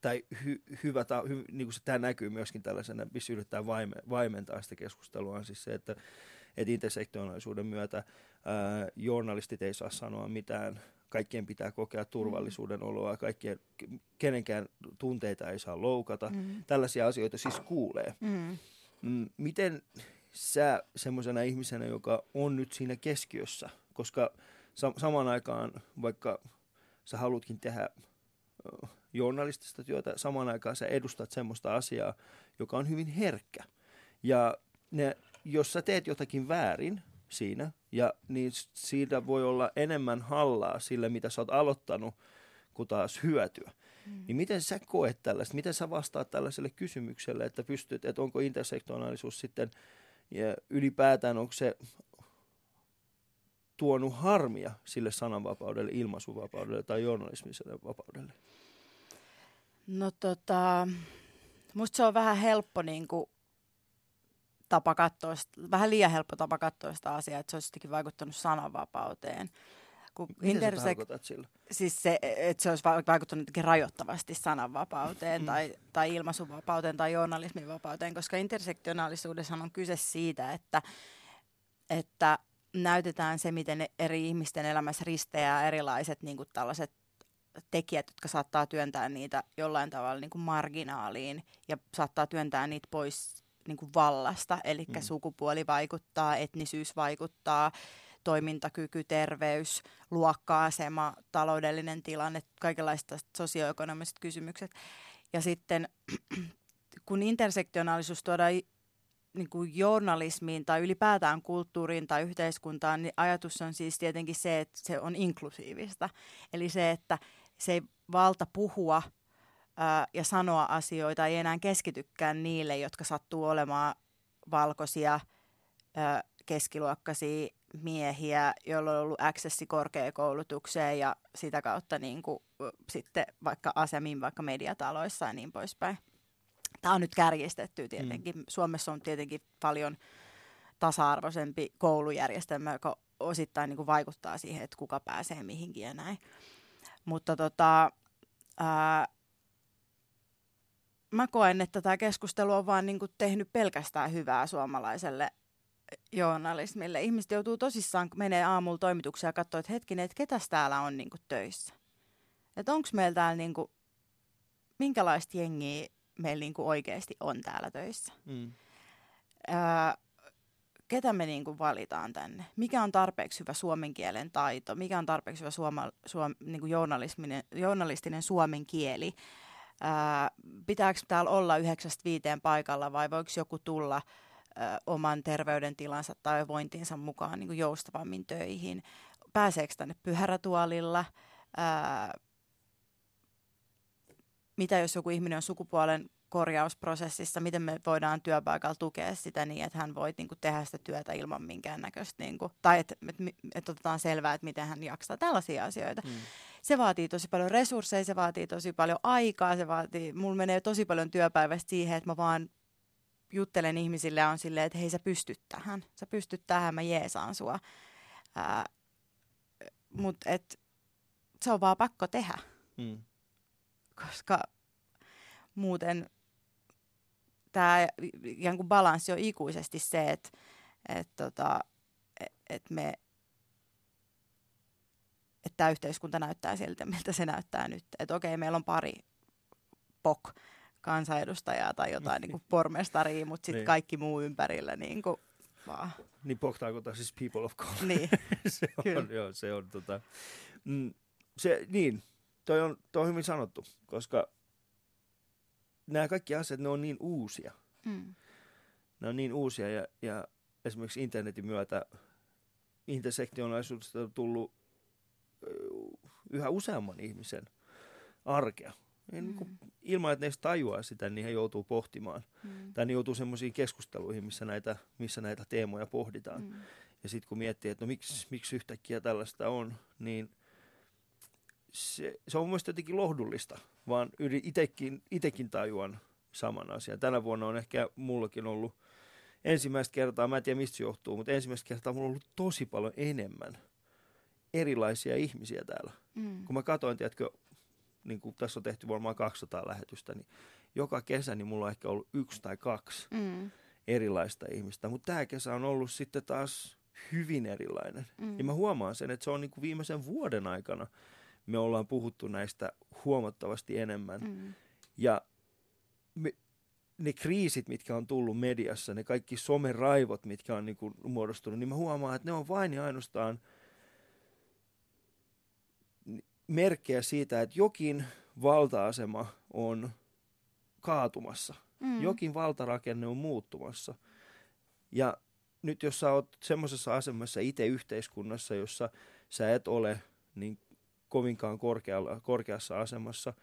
tai 0.00 0.24
hy, 0.44 0.62
hyvä, 0.82 1.04
ta, 1.04 1.22
hy, 1.28 1.44
niin 1.52 1.66
kuin 1.66 1.74
se, 1.74 1.80
tämä 1.84 1.98
näkyy 1.98 2.30
myöskin 2.30 2.62
tällaisena, 2.62 3.06
missä 3.14 3.32
yrittää 3.32 3.66
vaime, 3.66 3.96
vaimentaa 4.08 4.62
sitä 4.62 4.76
keskustelua, 4.76 5.36
on 5.36 5.44
siis 5.44 5.64
se, 5.64 5.74
että, 5.74 5.96
että 6.56 6.72
intersektionaalisuuden 6.72 7.66
myötä 7.66 7.96
ää, 8.44 8.88
journalistit 8.96 9.62
ei 9.62 9.74
saa 9.74 9.90
sanoa 9.90 10.28
mitään, 10.28 10.80
kaikkien 11.08 11.46
pitää 11.46 11.72
kokea 11.72 12.04
turvallisuuden 12.04 12.82
oloa, 12.82 13.16
kaikkien, 13.16 13.60
kenenkään 14.18 14.66
tunteita 14.98 15.50
ei 15.50 15.58
saa 15.58 15.80
loukata, 15.82 16.30
Mm. 16.30 16.64
tällaisia 16.66 17.06
asioita 17.06 17.38
siis 17.38 17.60
kuulee. 17.60 18.14
Mm. 18.20 18.58
Mm, 19.02 19.28
miten 19.36 19.82
sä 20.32 20.82
semmoisena 20.96 21.42
ihmisenä, 21.42 21.84
joka 21.84 22.22
on 22.34 22.56
nyt 22.56 22.72
siinä 22.72 22.96
keskiössä, 22.96 23.70
koska 23.92 24.30
sa- 24.74 24.92
samaan 24.96 25.28
aikaan, 25.28 25.72
vaikka 26.02 26.38
sä 27.04 27.18
halutkin 27.18 27.60
tehdä 27.60 27.88
journalistista 29.12 29.84
työtä, 29.84 30.12
samaan 30.16 30.48
aikaan 30.48 30.76
sä 30.76 30.86
edustat 30.86 31.30
semmoista 31.30 31.74
asiaa, 31.74 32.14
joka 32.58 32.76
on 32.78 32.88
hyvin 32.88 33.06
herkkä. 33.06 33.64
Ja 34.22 34.56
ne, 34.90 35.16
jos 35.44 35.72
sä 35.72 35.82
teet 35.82 36.06
jotakin 36.06 36.48
väärin 36.48 37.02
siinä, 37.28 37.72
ja 37.92 38.14
niin 38.28 38.50
siitä 38.74 39.26
voi 39.26 39.44
olla 39.44 39.70
enemmän 39.76 40.22
hallaa 40.22 40.80
sille, 40.80 41.08
mitä 41.08 41.30
sä 41.30 41.40
oot 41.40 41.50
aloittanut, 41.50 42.14
kuin 42.74 42.88
taas 42.88 43.22
hyötyä. 43.22 43.72
Mm. 44.06 44.24
Niin 44.26 44.36
miten 44.36 44.62
sä 44.62 44.80
koet 44.86 45.22
tällaista? 45.22 45.54
Miten 45.54 45.74
sä 45.74 45.90
vastaat 45.90 46.30
tällaiselle 46.30 46.70
kysymykselle, 46.70 47.44
että 47.44 47.62
pystyt, 47.62 48.04
että 48.04 48.22
onko 48.22 48.40
intersektionaalisuus 48.40 49.40
sitten 49.40 49.70
ja 50.30 50.56
ylipäätään, 50.70 51.38
onko 51.38 51.52
se 51.52 51.76
tuonut 53.76 54.14
harmia 54.16 54.70
sille 54.84 55.10
sananvapaudelle, 55.10 55.90
ilmaisuvapaudelle 55.94 56.82
tai 56.82 57.02
journalismiselle 57.02 57.78
vapaudelle? 57.84 58.32
No 59.86 60.10
tota, 60.10 60.88
musta 61.74 61.96
se 61.96 62.04
on 62.04 62.14
vähän 62.14 62.36
helppo 62.36 62.82
niin 62.82 63.08
kuin, 63.08 63.26
tapa 64.68 64.94
katsoa, 64.94 65.34
vähän 65.70 65.90
liian 65.90 66.10
helppo 66.10 66.36
tapa 66.36 66.58
katsoa 66.58 66.94
sitä 66.94 67.14
asiaa, 67.14 67.40
että 67.40 67.50
se 67.50 67.56
olisi 67.56 67.68
jotenkin 67.68 67.90
vaikuttanut 67.90 68.36
sananvapauteen. 68.36 69.50
Kun 70.14 70.28
intersek- 70.42 71.18
sillä? 71.22 71.48
siis 71.70 72.02
se, 72.02 72.18
että 72.22 72.62
se 72.62 72.70
olisi 72.70 72.84
va- 72.84 73.02
vaikuttanut 73.06 73.40
jotenkin 73.42 73.64
rajoittavasti 73.64 74.34
sananvapauteen 74.34 75.42
Mm. 75.42 75.46
tai, 75.46 75.74
tai 75.92 76.14
ilmaisuvapauteen 76.14 76.96
tai 76.96 77.12
journalismin 77.12 77.68
vapauteen, 77.68 78.14
koska 78.14 78.36
intersektionaalisuudessa 78.36 79.54
on 79.54 79.70
kyse 79.70 79.96
siitä, 79.96 80.52
että, 80.52 80.82
että 81.90 82.38
näytetään 82.74 83.38
se, 83.38 83.52
miten 83.52 83.86
eri 83.98 84.28
ihmisten 84.28 84.66
elämässä 84.66 85.04
risteää 85.06 85.68
erilaiset 85.68 86.22
niin 86.22 86.36
kuin 86.36 86.48
tällaiset 86.52 86.92
tekijät, 87.70 88.06
jotka 88.08 88.28
saattaa 88.28 88.66
työntää 88.66 89.08
niitä 89.08 89.42
jollain 89.56 89.90
tavalla 89.90 90.20
niin 90.20 90.30
kuin 90.30 90.42
marginaaliin 90.42 91.44
ja 91.68 91.76
saattaa 91.96 92.26
työntää 92.26 92.66
niitä 92.66 92.88
pois 92.90 93.44
niin 93.66 93.76
kuin 93.76 93.90
vallasta. 93.94 94.58
Eli 94.64 94.84
Mm. 94.88 95.00
sukupuoli 95.00 95.66
vaikuttaa, 95.66 96.36
etnisyys 96.36 96.96
vaikuttaa, 96.96 97.72
toimintakyky, 98.24 99.04
terveys, 99.04 99.82
luokka-asema, 100.10 101.14
taloudellinen 101.32 102.02
tilanne, 102.02 102.42
kaikenlaiset 102.60 103.14
sosioekonomiset 103.36 104.16
kysymykset. 104.20 104.70
Ja 105.32 105.40
sitten 105.40 105.88
kun 107.06 107.22
intersektionaalisuus 107.22 108.22
tuodaan 108.22 108.52
niin 109.34 109.50
kuin 109.50 109.76
journalismiin 109.76 110.64
tai 110.64 110.80
ylipäätään 110.80 111.42
kulttuuriin 111.42 112.06
tai 112.06 112.22
yhteiskuntaan, 112.22 113.02
niin 113.02 113.12
ajatus 113.16 113.62
on 113.62 113.74
siis 113.74 113.98
tietenkin 113.98 114.34
se, 114.34 114.60
että 114.60 114.80
se 114.82 115.00
on 115.00 115.16
inklusiivista. 115.16 116.08
Eli 116.52 116.68
se, 116.68 116.90
että 116.90 117.18
se 117.60 117.72
ei 117.72 117.82
valta 118.12 118.46
puhua 118.52 119.02
ää, 119.76 120.06
ja 120.14 120.24
sanoa 120.24 120.64
asioita 120.64 121.26
ei 121.26 121.36
enää 121.36 121.58
keskitykään 121.58 122.42
niille, 122.42 122.78
jotka 122.78 123.04
sattuu 123.04 123.44
olemaan 123.44 123.94
valkoisia, 124.50 125.20
ää, 125.96 126.22
keskiluokkaisia 126.46 127.48
miehiä, 127.82 128.54
joilla 128.66 128.90
on 128.90 128.98
ollut 128.98 129.20
accessi 129.20 129.66
korkeakoulutukseen 129.66 130.98
ja 130.98 131.16
sitä 131.34 131.62
kautta 131.62 131.98
niin 131.98 132.22
kuin, 132.22 132.38
sitten 132.90 133.24
vaikka 133.44 133.72
asemiin 133.74 134.20
vaikka 134.20 134.42
mediataloissa 134.42 135.26
ja 135.26 135.32
niin 135.32 135.52
poispäin. 135.52 135.98
Tämä 136.82 136.94
on 136.94 137.00
nyt 137.00 137.14
kärjistetty 137.14 137.88
tietenkin. 137.88 138.36
Mm. 138.36 138.44
Suomessa 138.48 138.92
on 138.92 139.00
tietenkin 139.00 139.40
paljon 139.60 139.96
tasa-arvoisempi 140.78 141.72
koulujärjestelmä, 141.78 142.72
joka 142.72 142.96
osittain 143.20 143.68
niin 143.68 143.76
kuin 143.76 143.86
vaikuttaa 143.86 144.38
siihen, 144.38 144.62
että 144.62 144.76
kuka 144.76 145.00
pääsee 145.00 145.42
mihinkin 145.42 145.82
ja 145.82 145.94
näin. 145.94 146.18
Mutta 147.04 147.36
tota, 147.36 147.90
ää, 148.60 149.08
mä 151.16 151.26
koen, 151.28 151.60
että 151.60 151.82
tämä 151.82 151.96
keskustelu 151.96 152.52
on 152.52 152.66
vaan 152.66 152.86
niin 152.86 152.98
kuin 152.98 153.10
tehnyt 153.18 153.48
pelkästään 153.52 154.12
hyvää 154.12 154.46
suomalaiselle 154.46 155.30
journalismille. 156.12 157.02
Ihmiset 157.02 157.30
joutuu 157.30 157.56
tosissaan, 157.58 158.10
kun 158.10 158.18
menee 158.18 158.44
aamulla 158.44 158.78
toimitukseen 158.78 159.28
ja 159.28 159.32
katsoo, 159.32 159.58
että 159.58 159.72
hetkinen, 159.72 160.04
että 160.04 160.14
ketäs 160.14 160.48
täällä 160.48 160.80
on 160.80 160.96
niin 160.96 161.10
kuin 161.10 161.20
töissä. 161.28 161.74
Että 162.56 162.74
onko 162.74 162.88
meillä 162.92 163.14
täällä, 163.14 163.36
niin 163.36 163.54
kuin, 163.54 163.70
minkälaista 164.78 165.36
jengiä 165.36 165.86
meillä 166.18 166.40
niin 166.40 166.54
kuin 166.54 166.66
oikeasti 166.66 167.16
on 167.20 167.40
täällä 167.40 167.70
töissä. 167.70 168.12
Mm. 168.24 168.52
Ää, 169.48 169.96
ketä 170.88 171.12
me 171.12 171.26
niin 171.26 171.44
kuin 171.44 171.58
valitaan 171.58 172.12
tänne? 172.12 172.44
Mikä 172.56 172.82
on 172.82 172.92
tarpeeksi 172.92 173.40
hyvä 173.40 173.52
suomen 173.52 173.94
kielen 173.94 174.30
taito? 174.30 174.74
Mikä 174.74 174.98
on 174.98 175.06
tarpeeksi 175.06 175.40
hyvä 175.40 175.50
suoma, 175.50 175.90
suom, 176.06 176.34
niin 176.40 176.60
kuin 176.60 176.70
journalistinen 177.52 178.22
suomen 178.22 178.66
kieli? 178.66 179.14
Ää, 179.80 180.30
pitääkö 180.66 181.00
täällä 181.08 181.30
olla 181.30 181.56
yhdeksästä 181.56 182.04
viiteen 182.04 182.40
paikalla 182.40 182.92
vai 182.92 183.10
voiko 183.10 183.30
joku 183.36 183.58
tulla 183.58 184.02
oman 184.86 185.22
terveydentilansa 185.22 186.14
tai 186.22 186.48
vointinsa 186.48 186.96
mukaan 186.96 187.38
niin 187.38 187.48
kuin 187.48 187.58
joustavammin 187.58 188.26
töihin? 188.26 188.82
Pääseekö 189.32 189.74
tänne 189.76 189.94
pyhärätuolilla? 190.02 191.04
Ää, 191.56 192.14
mitä 194.56 194.78
jos 194.78 194.94
joku 194.94 195.10
ihminen 195.10 195.36
on 195.36 195.42
sukupuolen 195.42 196.10
korjausprosessissa, 196.28 197.40
miten 197.40 197.62
me 197.62 197.80
voidaan 197.86 198.20
työpaikalla 198.20 198.74
tukea 198.74 199.14
sitä 199.14 199.46
niin, 199.46 199.64
että 199.64 199.78
hän 199.78 199.94
voi 199.94 200.14
niin 200.18 200.28
kuin, 200.28 200.38
tehdä 200.40 200.64
sitä 200.64 200.78
työtä 200.84 201.12
ilman 201.12 201.42
minkäännäköistä, 201.42 202.22
niin 202.22 202.38
kuin, 202.38 202.52
tai 202.62 202.78
että 202.78 202.94
et, 203.08 203.16
et, 203.20 203.34
et 203.54 203.68
otetaan 203.68 203.98
selvää, 203.98 204.34
että 204.34 204.44
miten 204.44 204.66
hän 204.66 204.82
jaksaa. 204.82 205.16
Tällaisia 205.16 205.64
asioita. 205.64 206.02
Mm. 206.04 206.12
Se 206.62 206.78
vaatii 206.78 207.08
tosi 207.08 207.28
paljon 207.28 207.50
resursseja, 207.50 208.04
se 208.04 208.16
vaatii 208.16 208.46
tosi 208.46 208.72
paljon 208.72 208.98
aikaa, 209.02 209.56
se 209.56 209.68
vaatii, 209.68 210.12
mulla 210.12 210.36
menee 210.36 210.60
tosi 210.60 210.84
paljon 210.84 211.10
työpäivästä 211.10 211.70
siihen, 211.70 211.96
että 211.96 212.10
mä 212.10 212.16
vaan 212.16 212.50
juttelen 213.32 213.78
ihmisille 213.78 214.20
ja 214.20 214.28
on 214.28 214.38
silleen, 214.38 214.66
että 214.66 214.78
hei 214.78 214.90
sä 214.90 214.98
pystyt 214.98 215.40
tähän, 215.48 215.84
sä 215.94 216.06
pystyt 216.06 216.42
tähän, 216.46 216.74
mä 216.74 216.82
jeesaan 216.82 217.34
sua. 217.34 217.58
Mutta 219.96 220.30
se 221.42 221.52
on 221.52 221.60
vaan 221.60 221.76
pakko 221.76 222.06
tehdä 222.06 222.38
Mm. 222.76 222.98
koska 223.94 224.42
muuten 225.54 226.10
tämä 227.56 227.86
ikään 228.22 228.56
kuin 228.56 228.68
balanssi 228.68 229.12
on 229.12 229.18
ikuisesti 229.18 229.78
se, 229.78 230.10
että 230.10 230.28
et 230.88 231.08
tota, 231.16 231.60
et, 232.20 232.32
et 232.48 232.62
me 232.70 232.92
että 235.44 235.56
tämä 235.56 235.70
yhteiskunta 235.70 236.18
näyttää 236.18 236.56
siltä, 236.56 236.86
miltä 236.86 237.12
se 237.12 237.26
näyttää 237.26 237.68
nyt. 237.68 237.84
Että 237.98 238.14
okei, 238.14 238.36
meillä 238.36 238.56
on 238.56 238.64
pari 238.64 238.92
pok 240.02 240.34
kansanedustajaa 240.80 241.74
tai 241.74 241.92
jotain 241.92 242.20
niin 242.20 242.30
kuin 242.30 242.42
pormestaria, 242.50 243.26
mutta 243.26 243.46
sitten 243.46 243.58
Niin. 243.60 243.66
kaikki 243.66 243.96
muu 243.96 244.20
ympärillä 244.20 244.76
niin 244.76 245.02
kuin 245.02 245.16
vaan. 245.66 245.90
Niin 246.24 246.38
POC 246.38 246.58
tarkoittaa 246.58 246.94
siis 246.94 247.12
people 247.12 247.44
of 247.44 247.56
color. 247.56 247.84
Niin. 247.84 248.10
se 248.46 248.66
on, 248.76 248.84
Kyllä. 248.84 249.14
joo, 249.14 249.32
se 249.32 249.52
on 249.52 249.68
tota, 249.70 250.00
mm, 250.64 250.94
se, 251.38 251.66
niin, 251.68 252.02
toi 252.44 252.60
on, 252.60 252.76
toi 252.92 253.02
on 253.02 253.08
hyvin 253.08 253.24
sanottu, 253.24 253.64
koska 253.86 254.28
nämä 255.86 256.08
kaikki 256.08 256.34
asiat, 256.34 256.60
ne 256.60 256.68
on 256.68 256.80
niin 256.80 256.96
uusia. 257.00 257.52
Mm. 257.84 258.14
Ne 259.00 259.08
on 259.08 259.16
niin 259.16 259.32
uusia 259.32 259.68
ja, 259.70 259.86
ja 260.02 260.28
esimerkiksi 260.64 261.02
internetin 261.02 261.46
myötä 261.46 261.86
intersektionaalisuudesta 262.86 264.00
on 264.00 264.12
tullut 264.12 264.52
yhä 266.30 266.48
useamman 266.50 267.00
ihmisen 267.00 267.44
arkea. 268.24 268.72
Ja 269.12 269.22
niin 269.22 269.36
kuin, 269.36 269.50
Mm. 269.50 269.70
ilman, 269.82 270.12
että 270.12 270.20
ne 270.22 270.26
edes 270.26 270.38
tajuaa 270.38 270.82
sitä, 270.82 271.10
niin 271.10 271.24
he 271.24 271.30
joutuu 271.30 271.64
pohtimaan. 271.64 272.24
Mm. 272.42 272.72
Tai 272.74 272.86
ne 272.86 272.92
joutuu 272.92 273.14
semmoisiin 273.14 273.52
keskusteluihin, 273.52 274.24
missä 274.24 274.44
näitä, 274.44 274.76
missä 274.98 275.20
näitä 275.20 275.44
teemoja 275.48 275.86
pohditaan. 275.86 276.42
Mm. 276.42 276.52
Ja 277.02 277.08
sitten 277.08 277.28
kun 277.28 277.38
miettii, 277.38 277.70
että 277.70 277.84
no 277.84 277.86
miksi, 277.86 278.26
miksi 278.30 278.56
yhtäkkiä 278.56 279.00
tällaista 279.00 279.48
on, 279.48 279.74
niin 279.98 280.30
se, 281.72 282.20
se 282.28 282.38
on 282.38 282.42
mun 282.42 282.50
mielestä 282.50 282.68
jotenkin 282.68 282.96
lohdullista, 282.96 283.58
vaan 283.88 284.10
itekin, 284.42 285.02
itekin 285.10 285.50
tajuan 285.50 286.00
saman 286.32 286.70
asian. 286.70 287.00
Tänä 287.00 287.24
vuonna 287.24 287.46
on 287.46 287.56
ehkä 287.56 287.88
mullakin 287.96 288.46
ollut 288.46 288.74
ensimmäistä 289.44 289.92
kertaa, 289.92 290.28
mä 290.28 290.36
en 290.36 290.42
tiedä 290.42 290.58
mistä 290.58 290.76
se 290.76 290.82
johtuu, 290.84 291.16
mutta 291.16 291.32
ensimmäistä 291.32 291.68
kertaa 291.68 291.92
mulla 291.92 292.06
on 292.06 292.10
ollut 292.10 292.30
tosi 292.36 292.66
paljon 292.66 292.92
enemmän 292.96 293.58
erilaisia 294.54 295.16
ihmisiä 295.16 295.62
täällä. 295.66 295.92
Mm. 296.14 296.44
Kun 296.44 296.54
mä 296.54 296.62
katsoin, 296.62 296.96
tiedätkö, 296.96 297.30
niin 298.04 298.20
kuin 298.20 298.34
tässä 298.38 298.58
on 298.60 298.62
tehty 298.64 298.88
varmaan 298.88 299.14
200 299.14 299.62
lähetystä, 299.68 300.14
niin 300.14 300.26
joka 300.74 301.02
kesä 301.02 301.34
niin 301.34 301.46
mulla 301.46 301.64
on 301.64 301.70
ehkä 301.70 301.88
ollut 301.88 302.08
yksi 302.14 302.42
tai 302.42 302.56
kaksi 302.56 303.08
Mm. 303.10 303.50
erilaista 303.88 304.46
ihmistä. 304.52 304.88
Mutta 304.88 305.12
tämä 305.12 305.26
kesä 305.26 305.54
on 305.54 305.64
ollut 305.64 305.90
sitten 305.90 306.24
taas 306.24 306.76
hyvin 307.12 307.46
erilainen. 307.46 308.06
Mm. 308.20 308.38
Ja 308.38 308.44
mä 308.44 308.52
huomaan 308.52 308.94
sen, 308.94 309.10
että 309.10 309.24
se 309.24 309.30
on 309.30 309.40
niin 309.40 309.50
kuin 309.50 309.62
viimeisen 309.62 310.04
vuoden 310.04 310.46
aikana 310.46 310.86
me 311.46 311.58
ollaan 311.58 311.86
puhuttu 311.86 312.28
näistä 312.28 312.72
huomattavasti 313.04 313.78
enemmän. 313.78 314.20
Mm. 314.20 314.54
Ja 314.96 315.22
me, 316.14 316.32
ne 316.98 317.12
kriisit, 317.12 317.68
mitkä 317.68 317.96
on 317.96 318.06
tullut 318.06 318.40
mediassa, 318.40 318.94
ne 318.94 319.04
kaikki 319.04 319.36
someraivot, 319.36 320.26
mitkä 320.26 320.56
on 320.56 320.66
niin 320.66 320.76
kuin 320.76 320.94
muodostunut, 321.04 321.58
niin 321.58 321.68
mä 321.68 321.74
huomaan, 321.74 322.16
että 322.16 322.28
ne 322.28 322.32
on 322.32 322.48
vain 322.48 322.72
ja 322.72 322.84
ainoastaan 322.84 323.40
merkkejä 326.46 327.02
siitä, 327.02 327.42
että 327.42 327.58
jokin 327.58 328.04
valta-asema 328.42 329.26
on 329.52 329.90
kaatumassa. 330.80 331.54
Mm. 331.80 332.02
Jokin 332.02 332.34
valtarakenne 332.34 333.06
on 333.06 333.16
muuttumassa. 333.16 333.94
Ja 334.92 335.16
nyt 335.62 335.82
jos 335.82 336.00
sä 336.00 336.12
oot 336.12 336.28
semmoisessa 336.42 336.96
asemassa 336.96 337.40
itse 337.40 337.66
yhteiskunnassa, 337.66 338.54
jossa 338.54 338.90
sä 339.28 339.54
et 339.54 339.68
ole 339.68 340.02
niin 340.34 340.58
kovinkaan 341.08 341.58
korkealla, 341.58 342.20
korkeassa 342.20 342.80
asemassa 342.80 343.34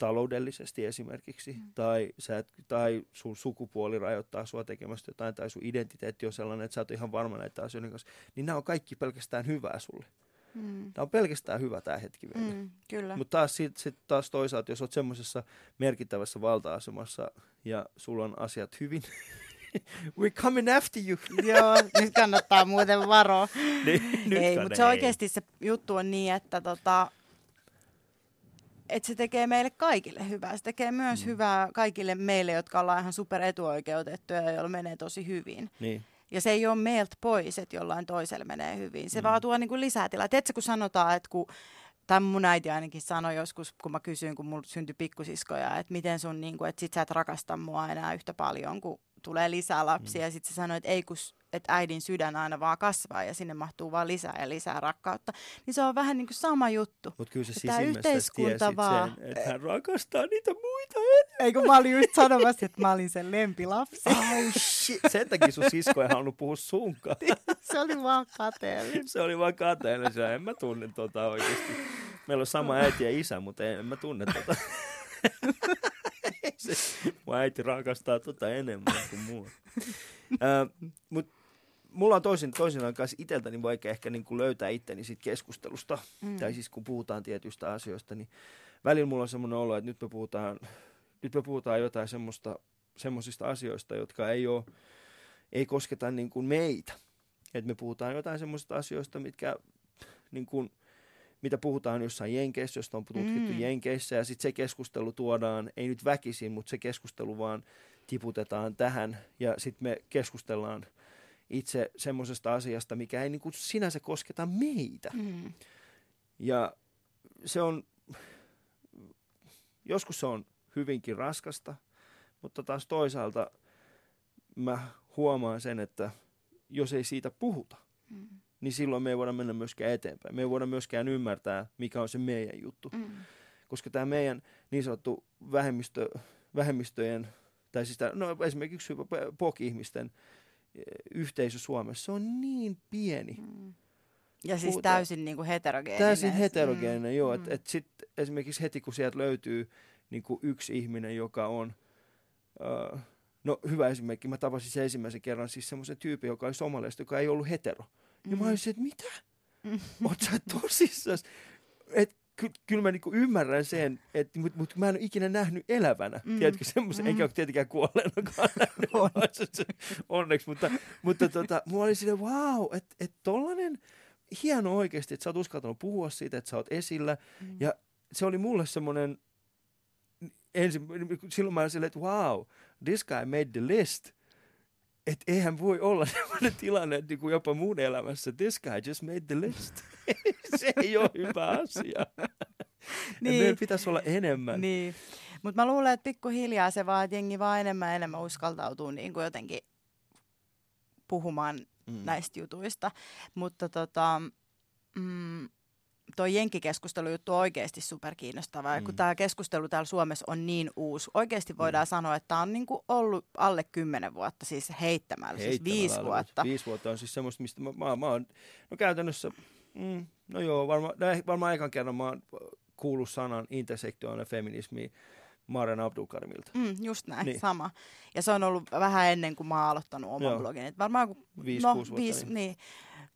taloudellisesti 0.00 0.86
esimerkiksi, 0.86 1.52
mm. 1.52 1.72
tai, 1.74 2.12
sä 2.18 2.38
et, 2.38 2.54
tai 2.68 3.02
sun 3.12 3.36
sukupuoli 3.36 3.98
rajoittaa 3.98 4.46
sua 4.46 4.64
tekemästä 4.64 5.10
jotain, 5.10 5.34
tai 5.34 5.50
sun 5.50 5.64
identiteetti 5.64 6.26
on 6.26 6.32
sellainen, 6.32 6.64
että 6.64 6.74
sä 6.74 6.80
oot 6.80 6.90
ihan 6.90 7.12
varma 7.12 7.38
näitä 7.38 7.62
asioiden 7.62 7.90
kanssa, 7.90 8.08
niin 8.36 8.46
nämä 8.46 8.56
on 8.56 8.64
kaikki 8.64 8.96
pelkästään 8.96 9.46
hyvää 9.46 9.78
sulle. 9.78 10.06
Mm. 10.54 10.92
Tämä 10.92 11.02
on 11.02 11.10
pelkästään 11.10 11.60
hyvä 11.60 11.80
tämä 11.80 11.98
hetki 11.98 12.28
vielä. 12.34 12.54
Mm. 12.54 12.70
Kyllä. 12.90 13.16
Mutta 13.16 13.38
taas, 13.38 13.56
sit, 13.56 13.76
sit 13.76 13.96
taas 14.06 14.30
toisaalta, 14.30 14.72
jos 14.72 14.82
olet 14.82 14.92
semmoisessa 14.92 15.42
merkittävässä 15.78 16.40
valta-asemassa 16.40 17.30
ja 17.64 17.86
sulla 17.96 18.24
on 18.24 18.34
asiat 18.38 18.80
hyvin, 18.80 19.02
we're 20.20 20.42
coming 20.42 20.76
after 20.76 21.02
you. 21.06 21.18
Joo, 21.52 21.74
nyt 22.00 22.14
kannattaa 22.14 22.64
muuten 22.64 23.08
varoa. 23.08 23.48
niin, 23.84 24.32
ei, 24.42 24.58
mutta 24.58 24.76
se 24.76 24.84
oikeasti 24.84 25.28
se 25.28 25.42
juttu 25.60 25.96
on 25.96 26.10
niin, 26.10 26.34
että 26.34 26.60
tota, 26.60 27.10
että 28.88 29.06
se 29.06 29.14
tekee 29.14 29.46
meille 29.46 29.70
kaikille 29.70 30.28
hyvää. 30.28 30.56
Se 30.56 30.62
tekee 30.62 30.92
myös 30.92 31.20
mm. 31.20 31.26
hyvää 31.26 31.68
kaikille 31.74 32.14
meille, 32.14 32.52
jotka 32.52 32.80
ollaan 32.80 33.00
ihan 33.00 33.12
super 33.12 33.42
etuoikeutettuja 33.42 34.40
ja 34.40 34.50
joilla 34.50 34.68
menee 34.68 34.96
tosi 34.96 35.26
hyvin. 35.26 35.70
Niin. 35.80 36.04
Ja 36.30 36.40
se 36.40 36.50
ei 36.50 36.66
ole 36.66 36.74
meiltä 36.74 37.16
pois, 37.20 37.58
että 37.58 37.76
jollain 37.76 38.06
toisella 38.06 38.44
menee 38.44 38.76
hyvin. 38.76 39.10
Se 39.10 39.20
Mm. 39.20 39.22
vaan 39.22 39.40
tuo 39.40 39.58
niin 39.58 39.68
kuin 39.68 39.80
lisää 39.80 40.08
tilaa. 40.08 40.28
Tiedätkö, 40.28 40.52
kun 40.52 40.62
sanotaan, 40.62 41.16
että 41.16 41.28
kun, 41.30 41.46
tai 42.06 42.20
mun 42.20 42.44
äiti 42.44 42.70
ainakin 42.70 43.02
sanoi 43.02 43.36
joskus, 43.36 43.74
kun 43.82 43.92
mä 43.92 44.00
kysyin, 44.00 44.34
kun 44.34 44.46
mulla 44.46 44.62
syntyi 44.66 44.94
pikkusiskoja, 44.98 45.78
että 45.78 45.92
miten 45.92 46.18
sun, 46.18 46.40
niin 46.40 46.58
kuin, 46.58 46.68
että 46.68 46.80
sit 46.80 46.94
sä 46.94 47.02
et 47.02 47.10
rakasta 47.10 47.56
mua 47.56 47.88
enää 47.88 48.14
yhtä 48.14 48.34
paljon, 48.34 48.80
kun 48.80 49.00
tulee 49.22 49.50
lisää 49.50 49.86
lapsia. 49.86 50.20
Mm. 50.20 50.24
Ja 50.24 50.30
sit 50.30 50.44
se 50.44 50.54
sanoi, 50.54 50.76
että 50.76 50.88
ei 50.88 51.02
kun, 51.02 51.16
että 51.52 51.74
äidin 51.74 52.00
sydän 52.00 52.36
aina 52.36 52.60
vaan 52.60 52.78
kasvaa 52.78 53.24
ja 53.24 53.34
sinne 53.34 53.54
mahtuu 53.54 53.92
vaan 53.92 54.08
lisää 54.08 54.36
ja 54.40 54.48
lisää 54.48 54.80
rakkautta. 54.80 55.32
Niin 55.66 55.74
se 55.74 55.82
on 55.82 55.94
vähän 55.94 56.18
niin 56.18 56.26
kuin 56.26 56.36
sama 56.36 56.70
juttu. 56.70 57.14
Mutta 57.18 57.32
kyllä 57.32 57.44
se 57.44 57.52
sisimmässä 57.52 57.82
yhteiskunta 57.82 58.76
vaan- 58.76 59.14
sen, 59.14 59.24
että 59.28 59.50
hän 59.50 59.60
rakastaa 59.60 60.26
niitä 60.26 60.50
muita 60.50 61.00
Ei 61.40 61.52
kun 61.52 61.66
mä 61.66 61.76
olin 61.76 61.92
just 61.92 62.14
sanomassa, 62.14 62.66
että 62.66 62.80
mä 62.80 62.92
olin 62.92 63.10
sen 63.10 63.30
lempilapsi. 63.30 64.00
Oh 64.06 64.16
shit. 64.58 65.00
Sen 65.08 65.28
takia 65.28 65.52
sun 65.52 65.64
sisko 65.70 66.02
ei 66.02 66.08
halunnut 66.08 66.36
puhua 66.36 66.56
sunkaan. 66.56 67.16
se 67.72 67.78
oli 67.80 68.02
vaan 68.02 68.26
kateellinen. 68.36 69.08
Se 69.08 69.20
oli 69.20 69.38
vaan 69.38 69.54
kateellinen. 69.54 70.12
Se, 70.12 70.34
En 70.34 70.42
mä 70.42 70.54
tunne 70.54 70.88
tota 70.94 71.26
oikeasti. 71.28 71.76
Meillä 72.26 72.42
on 72.42 72.46
sama 72.46 72.74
äiti 72.74 73.04
ja 73.04 73.18
isä, 73.20 73.40
mutta 73.40 73.64
en, 73.64 73.78
en 73.78 73.86
mä 73.86 73.96
tunne 73.96 74.26
tota. 74.26 74.54
se, 76.74 77.14
mun 77.26 77.36
äiti 77.36 77.62
rakastaa 77.62 78.20
tota 78.20 78.54
enemmän 78.54 78.94
kuin 79.10 79.22
mua. 79.22 79.46
Äh, 80.32 80.90
mut 81.10 81.28
mulla 81.92 82.16
on 82.16 82.22
toisin, 82.22 82.50
toisinaan 82.50 82.94
kanssa 82.94 83.16
itseltäni 83.18 83.62
vaikea 83.62 83.90
ehkä 83.90 84.10
niin 84.10 84.24
kuin 84.24 84.38
löytää 84.38 84.68
itteni 84.68 85.04
siitä 85.04 85.22
keskustelusta. 85.22 85.98
Mm. 86.20 86.36
Tai 86.36 86.54
siis 86.54 86.68
kun 86.68 86.84
puhutaan 86.84 87.22
tietyistä 87.22 87.72
asioista, 87.72 88.14
niin 88.14 88.28
välillä 88.84 89.06
mulla 89.06 89.22
on 89.22 89.28
semmoinen 89.28 89.58
olo, 89.58 89.76
että 89.76 89.86
nyt 89.86 90.00
me 90.02 90.08
puhutaan, 90.08 90.60
nyt 91.22 91.34
me 91.34 91.42
puhutaan 91.42 91.80
jotain 91.80 92.08
semmoista, 92.08 92.58
semmoisista 92.96 93.44
asioista, 93.44 93.96
jotka 93.96 94.30
ei 94.30 94.46
ole, 94.46 94.64
ei 95.52 95.66
kosketa 95.66 96.10
niin 96.10 96.30
kuin 96.30 96.46
meitä. 96.46 96.92
Että 97.54 97.68
me 97.68 97.74
puhutaan 97.74 98.14
jotain 98.14 98.38
semmoisista 98.38 98.76
asioista, 98.76 99.20
mitkä 99.20 99.56
niin 100.30 100.46
kuin, 100.46 100.70
mitä 101.42 101.58
puhutaan 101.58 102.02
jossain 102.02 102.34
Jenkeissä, 102.34 102.78
josta 102.78 102.98
on 102.98 103.04
tutkittu 103.04 103.52
Mm. 103.52 103.60
Jenkeissä, 103.60 104.16
ja 104.16 104.24
sitten 104.24 104.42
se 104.42 104.52
keskustelu 104.52 105.12
tuodaan, 105.12 105.70
ei 105.76 105.88
nyt 105.88 106.04
väkisin, 106.04 106.52
mutta 106.52 106.70
se 106.70 106.78
keskustelu 106.78 107.38
vaan 107.38 107.64
tiputetaan 108.06 108.76
tähän, 108.76 109.18
ja 109.40 109.54
sitten 109.58 109.84
me 109.88 109.96
keskustellaan 110.10 110.86
itse 111.50 111.90
semmoisesta 111.96 112.54
asiasta, 112.54 112.96
mikä 112.96 113.22
ei 113.22 113.30
niin 113.30 113.40
kuin 113.40 113.52
sinänsä 113.52 114.00
kosketa 114.00 114.46
meitä. 114.46 115.10
Mm. 115.14 115.52
Ja 116.38 116.72
se 117.44 117.62
on, 117.62 117.84
joskus 119.84 120.20
se 120.20 120.26
on 120.26 120.46
hyvinkin 120.76 121.16
raskasta, 121.16 121.74
mutta 122.42 122.62
taas 122.62 122.86
toisaalta 122.86 123.50
mä 124.56 124.88
huomaan 125.16 125.60
sen, 125.60 125.78
että 125.78 126.10
jos 126.70 126.92
ei 126.92 127.04
siitä 127.04 127.30
puhuta, 127.30 127.76
Mm. 128.10 128.28
Niin 128.60 128.72
silloin 128.72 129.02
me 129.02 129.10
ei 129.10 129.18
voida 129.18 129.32
mennä 129.32 129.52
myöskään 129.52 129.92
eteenpäin. 129.92 130.34
Me 130.34 130.42
ei 130.42 130.50
voida 130.50 130.66
myöskään 130.66 131.08
ymmärtää, 131.08 131.66
mikä 131.78 132.02
on 132.02 132.08
se 132.08 132.18
meidän 132.18 132.62
juttu. 132.62 132.90
Mm. 132.92 133.10
Koska 133.68 133.90
tämä 133.90 134.06
meidän 134.06 134.42
niin 134.70 134.84
sanottu 134.84 135.24
vähemmistö, 135.52 136.08
vähemmistöjen, 136.54 137.28
tai 137.72 137.86
siis 137.86 137.98
tää, 137.98 138.10
no 138.14 138.36
esimerkiksi 138.44 138.94
POK-ihmisten 139.38 140.10
eh, 140.74 140.82
yhteisö 141.14 141.58
Suomessa, 141.58 142.04
se 142.04 142.12
on 142.12 142.40
niin 142.40 142.76
pieni. 142.90 143.36
Mm. 143.40 143.74
Ja 144.44 144.58
siis 144.58 144.72
Puhutaan- 144.72 144.96
täysin 144.96 145.24
niin 145.24 145.36
kuin 145.36 145.46
heterogeeninen. 145.46 146.06
Täysin 146.06 146.32
heterogeeninen, 146.32 147.12
mm, 147.12 147.16
joo. 147.16 147.28
mm. 147.28 147.34
Että 147.34 147.54
et 147.54 147.66
sitten 147.66 148.08
esimerkiksi 148.18 148.62
heti, 148.62 148.80
kun 148.80 148.94
sieltä 148.94 149.18
löytyy 149.18 149.70
niin 150.10 150.22
kuin 150.22 150.40
yksi 150.42 150.78
ihminen, 150.78 151.16
joka 151.16 151.46
on... 151.46 151.72
Uh, 152.60 152.98
no 153.44 153.58
hyvä 153.70 153.88
esimerkki, 153.88 154.28
mä 154.28 154.38
tapasin 154.38 154.70
sen 154.70 154.82
ensimmäisen 154.82 155.20
kerran 155.20 155.48
siis 155.48 155.68
semmoisen 155.68 155.96
tyypin, 155.96 156.28
joka 156.28 156.46
oli 156.46 156.54
somaliasta, 156.54 157.02
joka 157.02 157.18
ei 157.18 157.28
ollut 157.28 157.48
hetero. 157.48 157.84
Mm. 157.84 157.90
Ja 158.28 158.36
mä 158.36 158.48
olisin, 158.48 158.70
että 158.70 158.82
mitä? 158.82 159.04
Mm. 159.62 159.80
Oot 160.04 160.20
sä 160.20 160.30
tosissas? 160.52 161.22
Et, 161.92 162.16
ky- 162.36 162.50
kyllä 162.66 162.82
mä 162.82 162.92
niinku 162.92 163.12
ymmärrän 163.14 163.64
sen, 163.64 164.00
että 164.14 164.38
mut, 164.38 164.56
mut 164.56 164.76
mä 164.76 164.88
en 164.88 164.94
ole 164.94 165.04
ikinä 165.04 165.28
nähnyt 165.28 165.64
elävänä. 165.68 166.20
Mm. 166.24 166.32
Mm. 166.32 166.38
Tiedätkö 166.38 166.64
semmoisen, 166.64 167.04
Mm. 167.04 167.10
enkä 167.10 167.22
ole 167.24 167.30
tietenkään 167.34 167.68
kuolleenakaan 167.68 168.48
nähnyt. 168.58 168.90
On. 168.94 169.10
Onneksi, 170.08 170.48
mutta, 170.48 170.70
mutta 171.02 171.28
tota, 171.28 171.62
mulla 171.66 171.84
oli 171.84 171.94
silleen, 171.94 172.20
wow, 172.20 172.66
että 172.76 172.96
et 173.00 173.12
tollanen 173.22 173.78
hieno 174.42 174.76
oikeasti, 174.76 175.14
että 175.14 175.24
sä 175.24 175.30
oot 175.30 175.36
uskaltanut 175.36 175.78
puhua 175.78 176.10
siitä, 176.10 176.36
että 176.38 176.50
sä 176.50 176.56
oot 176.56 176.66
esillä. 176.72 177.16
Mm. 177.40 177.56
Ja 177.60 177.74
se 178.12 178.26
oli 178.26 178.38
mulle 178.38 178.66
semmoinen, 178.66 179.18
ensin, 180.54 180.86
silloin 181.32 181.54
mä 181.54 181.60
olin 181.60 181.70
silleen, 181.70 181.86
että 181.86 182.00
wow, 182.00 182.40
this 182.84 183.04
guy 183.04 183.24
made 183.24 183.44
the 183.44 183.66
list. 183.66 184.12
Että 185.06 185.24
eihän 185.32 185.58
voi 185.58 185.80
olla 185.80 186.06
sellainen 186.16 186.54
tilanne, 186.54 186.96
että 186.96 187.08
niinku 187.08 187.28
jopa 187.30 187.54
mun 187.54 187.78
elämässä, 187.80 188.32
this 188.32 188.60
guy 188.60 188.72
just 188.86 189.02
made 189.02 189.20
the 189.20 189.40
list. 189.40 189.74
se 190.56 190.72
ei 190.82 190.96
ole 190.96 191.10
hyvä 191.18 191.46
asia. 191.46 192.06
niin. 192.18 192.30
Niin. 193.20 193.42
Meillä 193.42 193.56
pitäisi 193.60 193.88
olla 193.90 194.00
enemmän. 194.00 194.60
Niin. 194.60 194.94
Mutta 195.42 195.62
mä 195.62 195.66
luulen, 195.66 195.92
että 195.92 196.04
pikkuhiljaa 196.04 196.70
se 196.70 196.86
vaan, 196.86 197.04
että 197.04 197.16
jengi 197.16 197.38
vaan 197.38 197.60
enemmän 197.60 197.88
ja 197.88 197.94
enemmän 197.94 198.20
uskaltautuu 198.22 198.90
niin 198.90 199.12
kuin 199.12 199.24
jotenkin 199.24 199.58
puhumaan 201.08 201.60
Mm. 201.86 202.04
näistä 202.04 202.40
jutuista. 202.40 202.90
Mutta 203.34 203.68
tota, 203.68 204.22
mm, 204.98 205.48
toi 206.16 206.34
jenkkikeskustelujuttu 206.34 207.32
on 207.32 207.38
oikeasti 207.38 207.80
superkiinnostavaa. 207.80 208.74
Ja 208.74 208.82
kun 208.82 208.90
Mm. 208.94 208.96
tämä 208.96 209.14
keskustelu 209.14 209.68
täällä 209.68 209.84
Suomessa 209.86 210.24
on 210.28 210.46
niin 210.46 210.70
uusi, 210.76 211.10
oikeasti 211.14 211.58
voidaan 211.58 211.86
sanoa, 211.86 212.14
että 212.16 212.28
tämä 212.28 212.40
on 212.40 212.52
niinku 212.52 212.84
ollut 212.88 213.24
alle 213.36 213.64
kymmenen 213.64 214.14
vuotta, 214.14 214.46
siis 214.46 214.72
heittämällä, 214.80 215.38
siis 215.38 215.48
Heittämällä 215.48 215.80
viisi 215.80 215.94
alue. 215.98 216.06
vuotta. 216.08 216.44
Viisi 216.44 216.66
vuotta 216.66 216.90
on 216.90 216.98
siis 216.98 217.14
semmoista, 217.14 217.42
mistä 217.42 217.60
mä, 217.60 217.72
mä, 217.76 217.96
mä 217.96 218.06
oon, 218.06 218.26
no 218.70 218.76
käytännössä, 218.76 219.30
mm, 219.74 220.06
no 220.28 220.40
joo, 220.40 220.68
varmaan 220.68 220.94
no, 220.98 221.06
varmaan 221.26 221.54
ekan 221.54 221.70
kerran 221.70 221.94
mä 221.94 222.04
oon 222.04 222.22
kuullut 222.76 223.10
sanan 223.10 223.46
intersektionaalinen 223.50 224.26
feminismi 224.26 224.92
Maren 225.46 225.80
Abdulkarimilta. 225.80 226.50
Mm, 226.54 226.76
just 226.80 227.06
näin, 227.06 227.26
niin. 227.26 227.40
sama. 227.40 227.70
Ja 228.14 228.22
se 228.22 228.32
on 228.32 228.42
ollut 228.42 228.70
vähän 228.70 229.06
ennen 229.06 229.36
kuin 229.36 229.46
mä 229.46 229.60
oon 229.60 229.70
aloittanut 229.70 230.10
oman 230.10 230.22
Joo. 230.30 230.38
blogin. 230.38 230.62
Et 230.66 230.78
varmaan 230.78 231.08
kun, 231.08 231.26
Viisi, 231.44 231.66
no, 231.66 231.74
kuusi 231.74 231.90
vuotta, 231.90 232.02
viisi, 232.02 232.24
niin. 232.24 232.34
niin. 232.34 232.56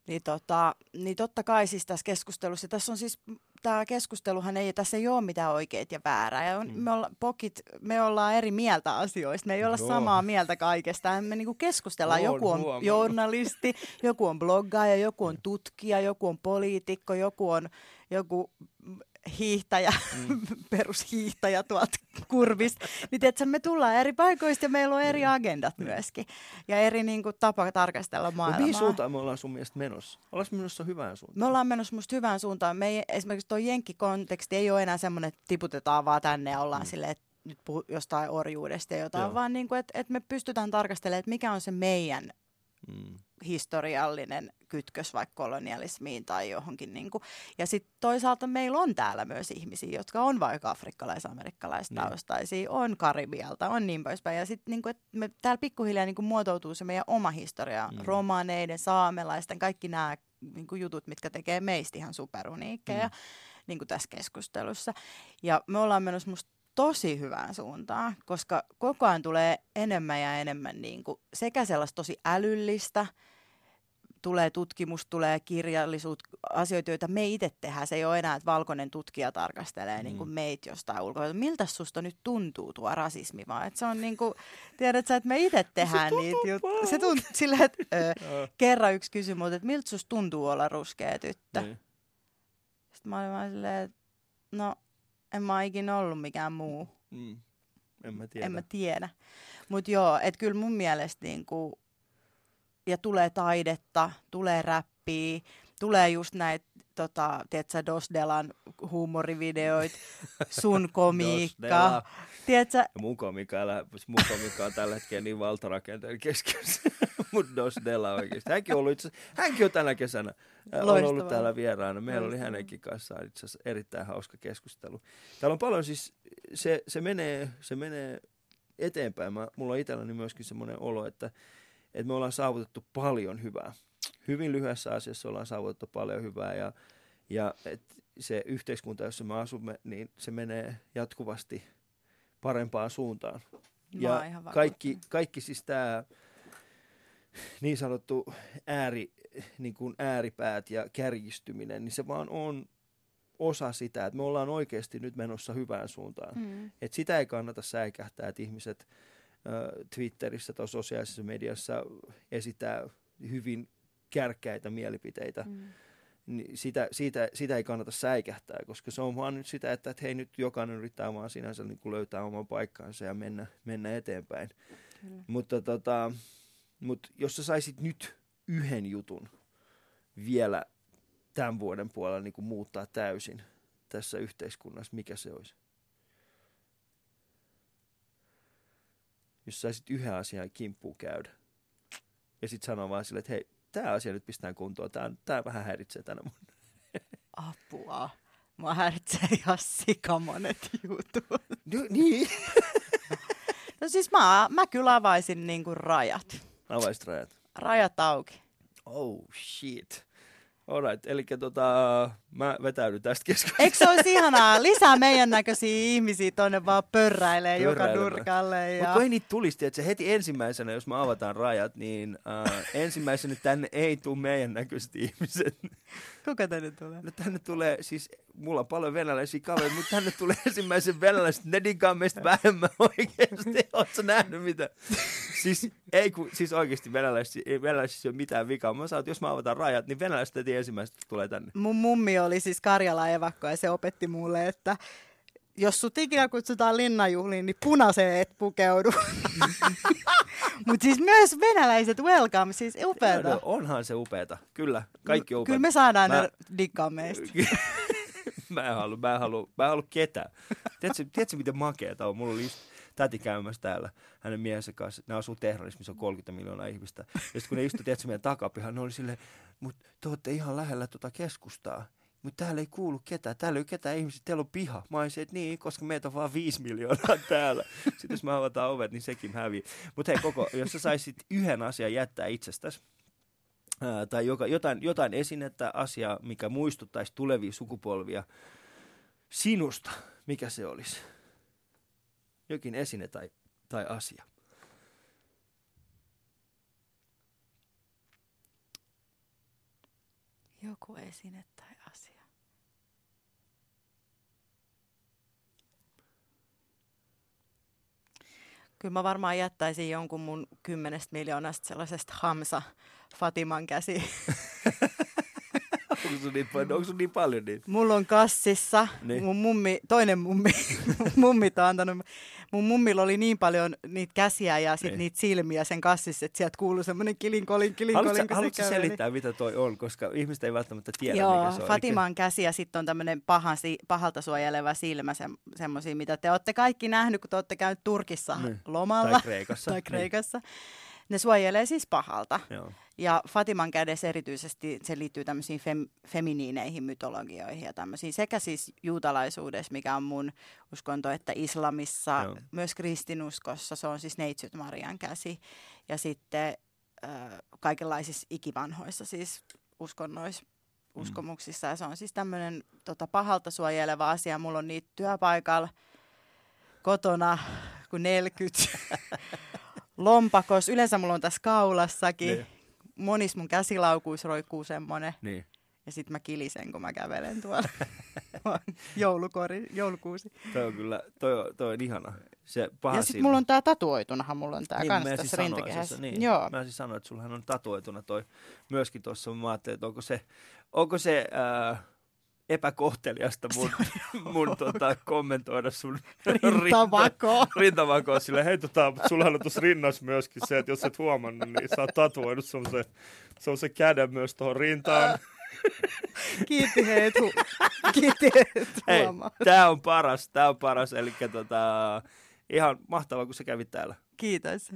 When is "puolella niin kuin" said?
181.89-182.45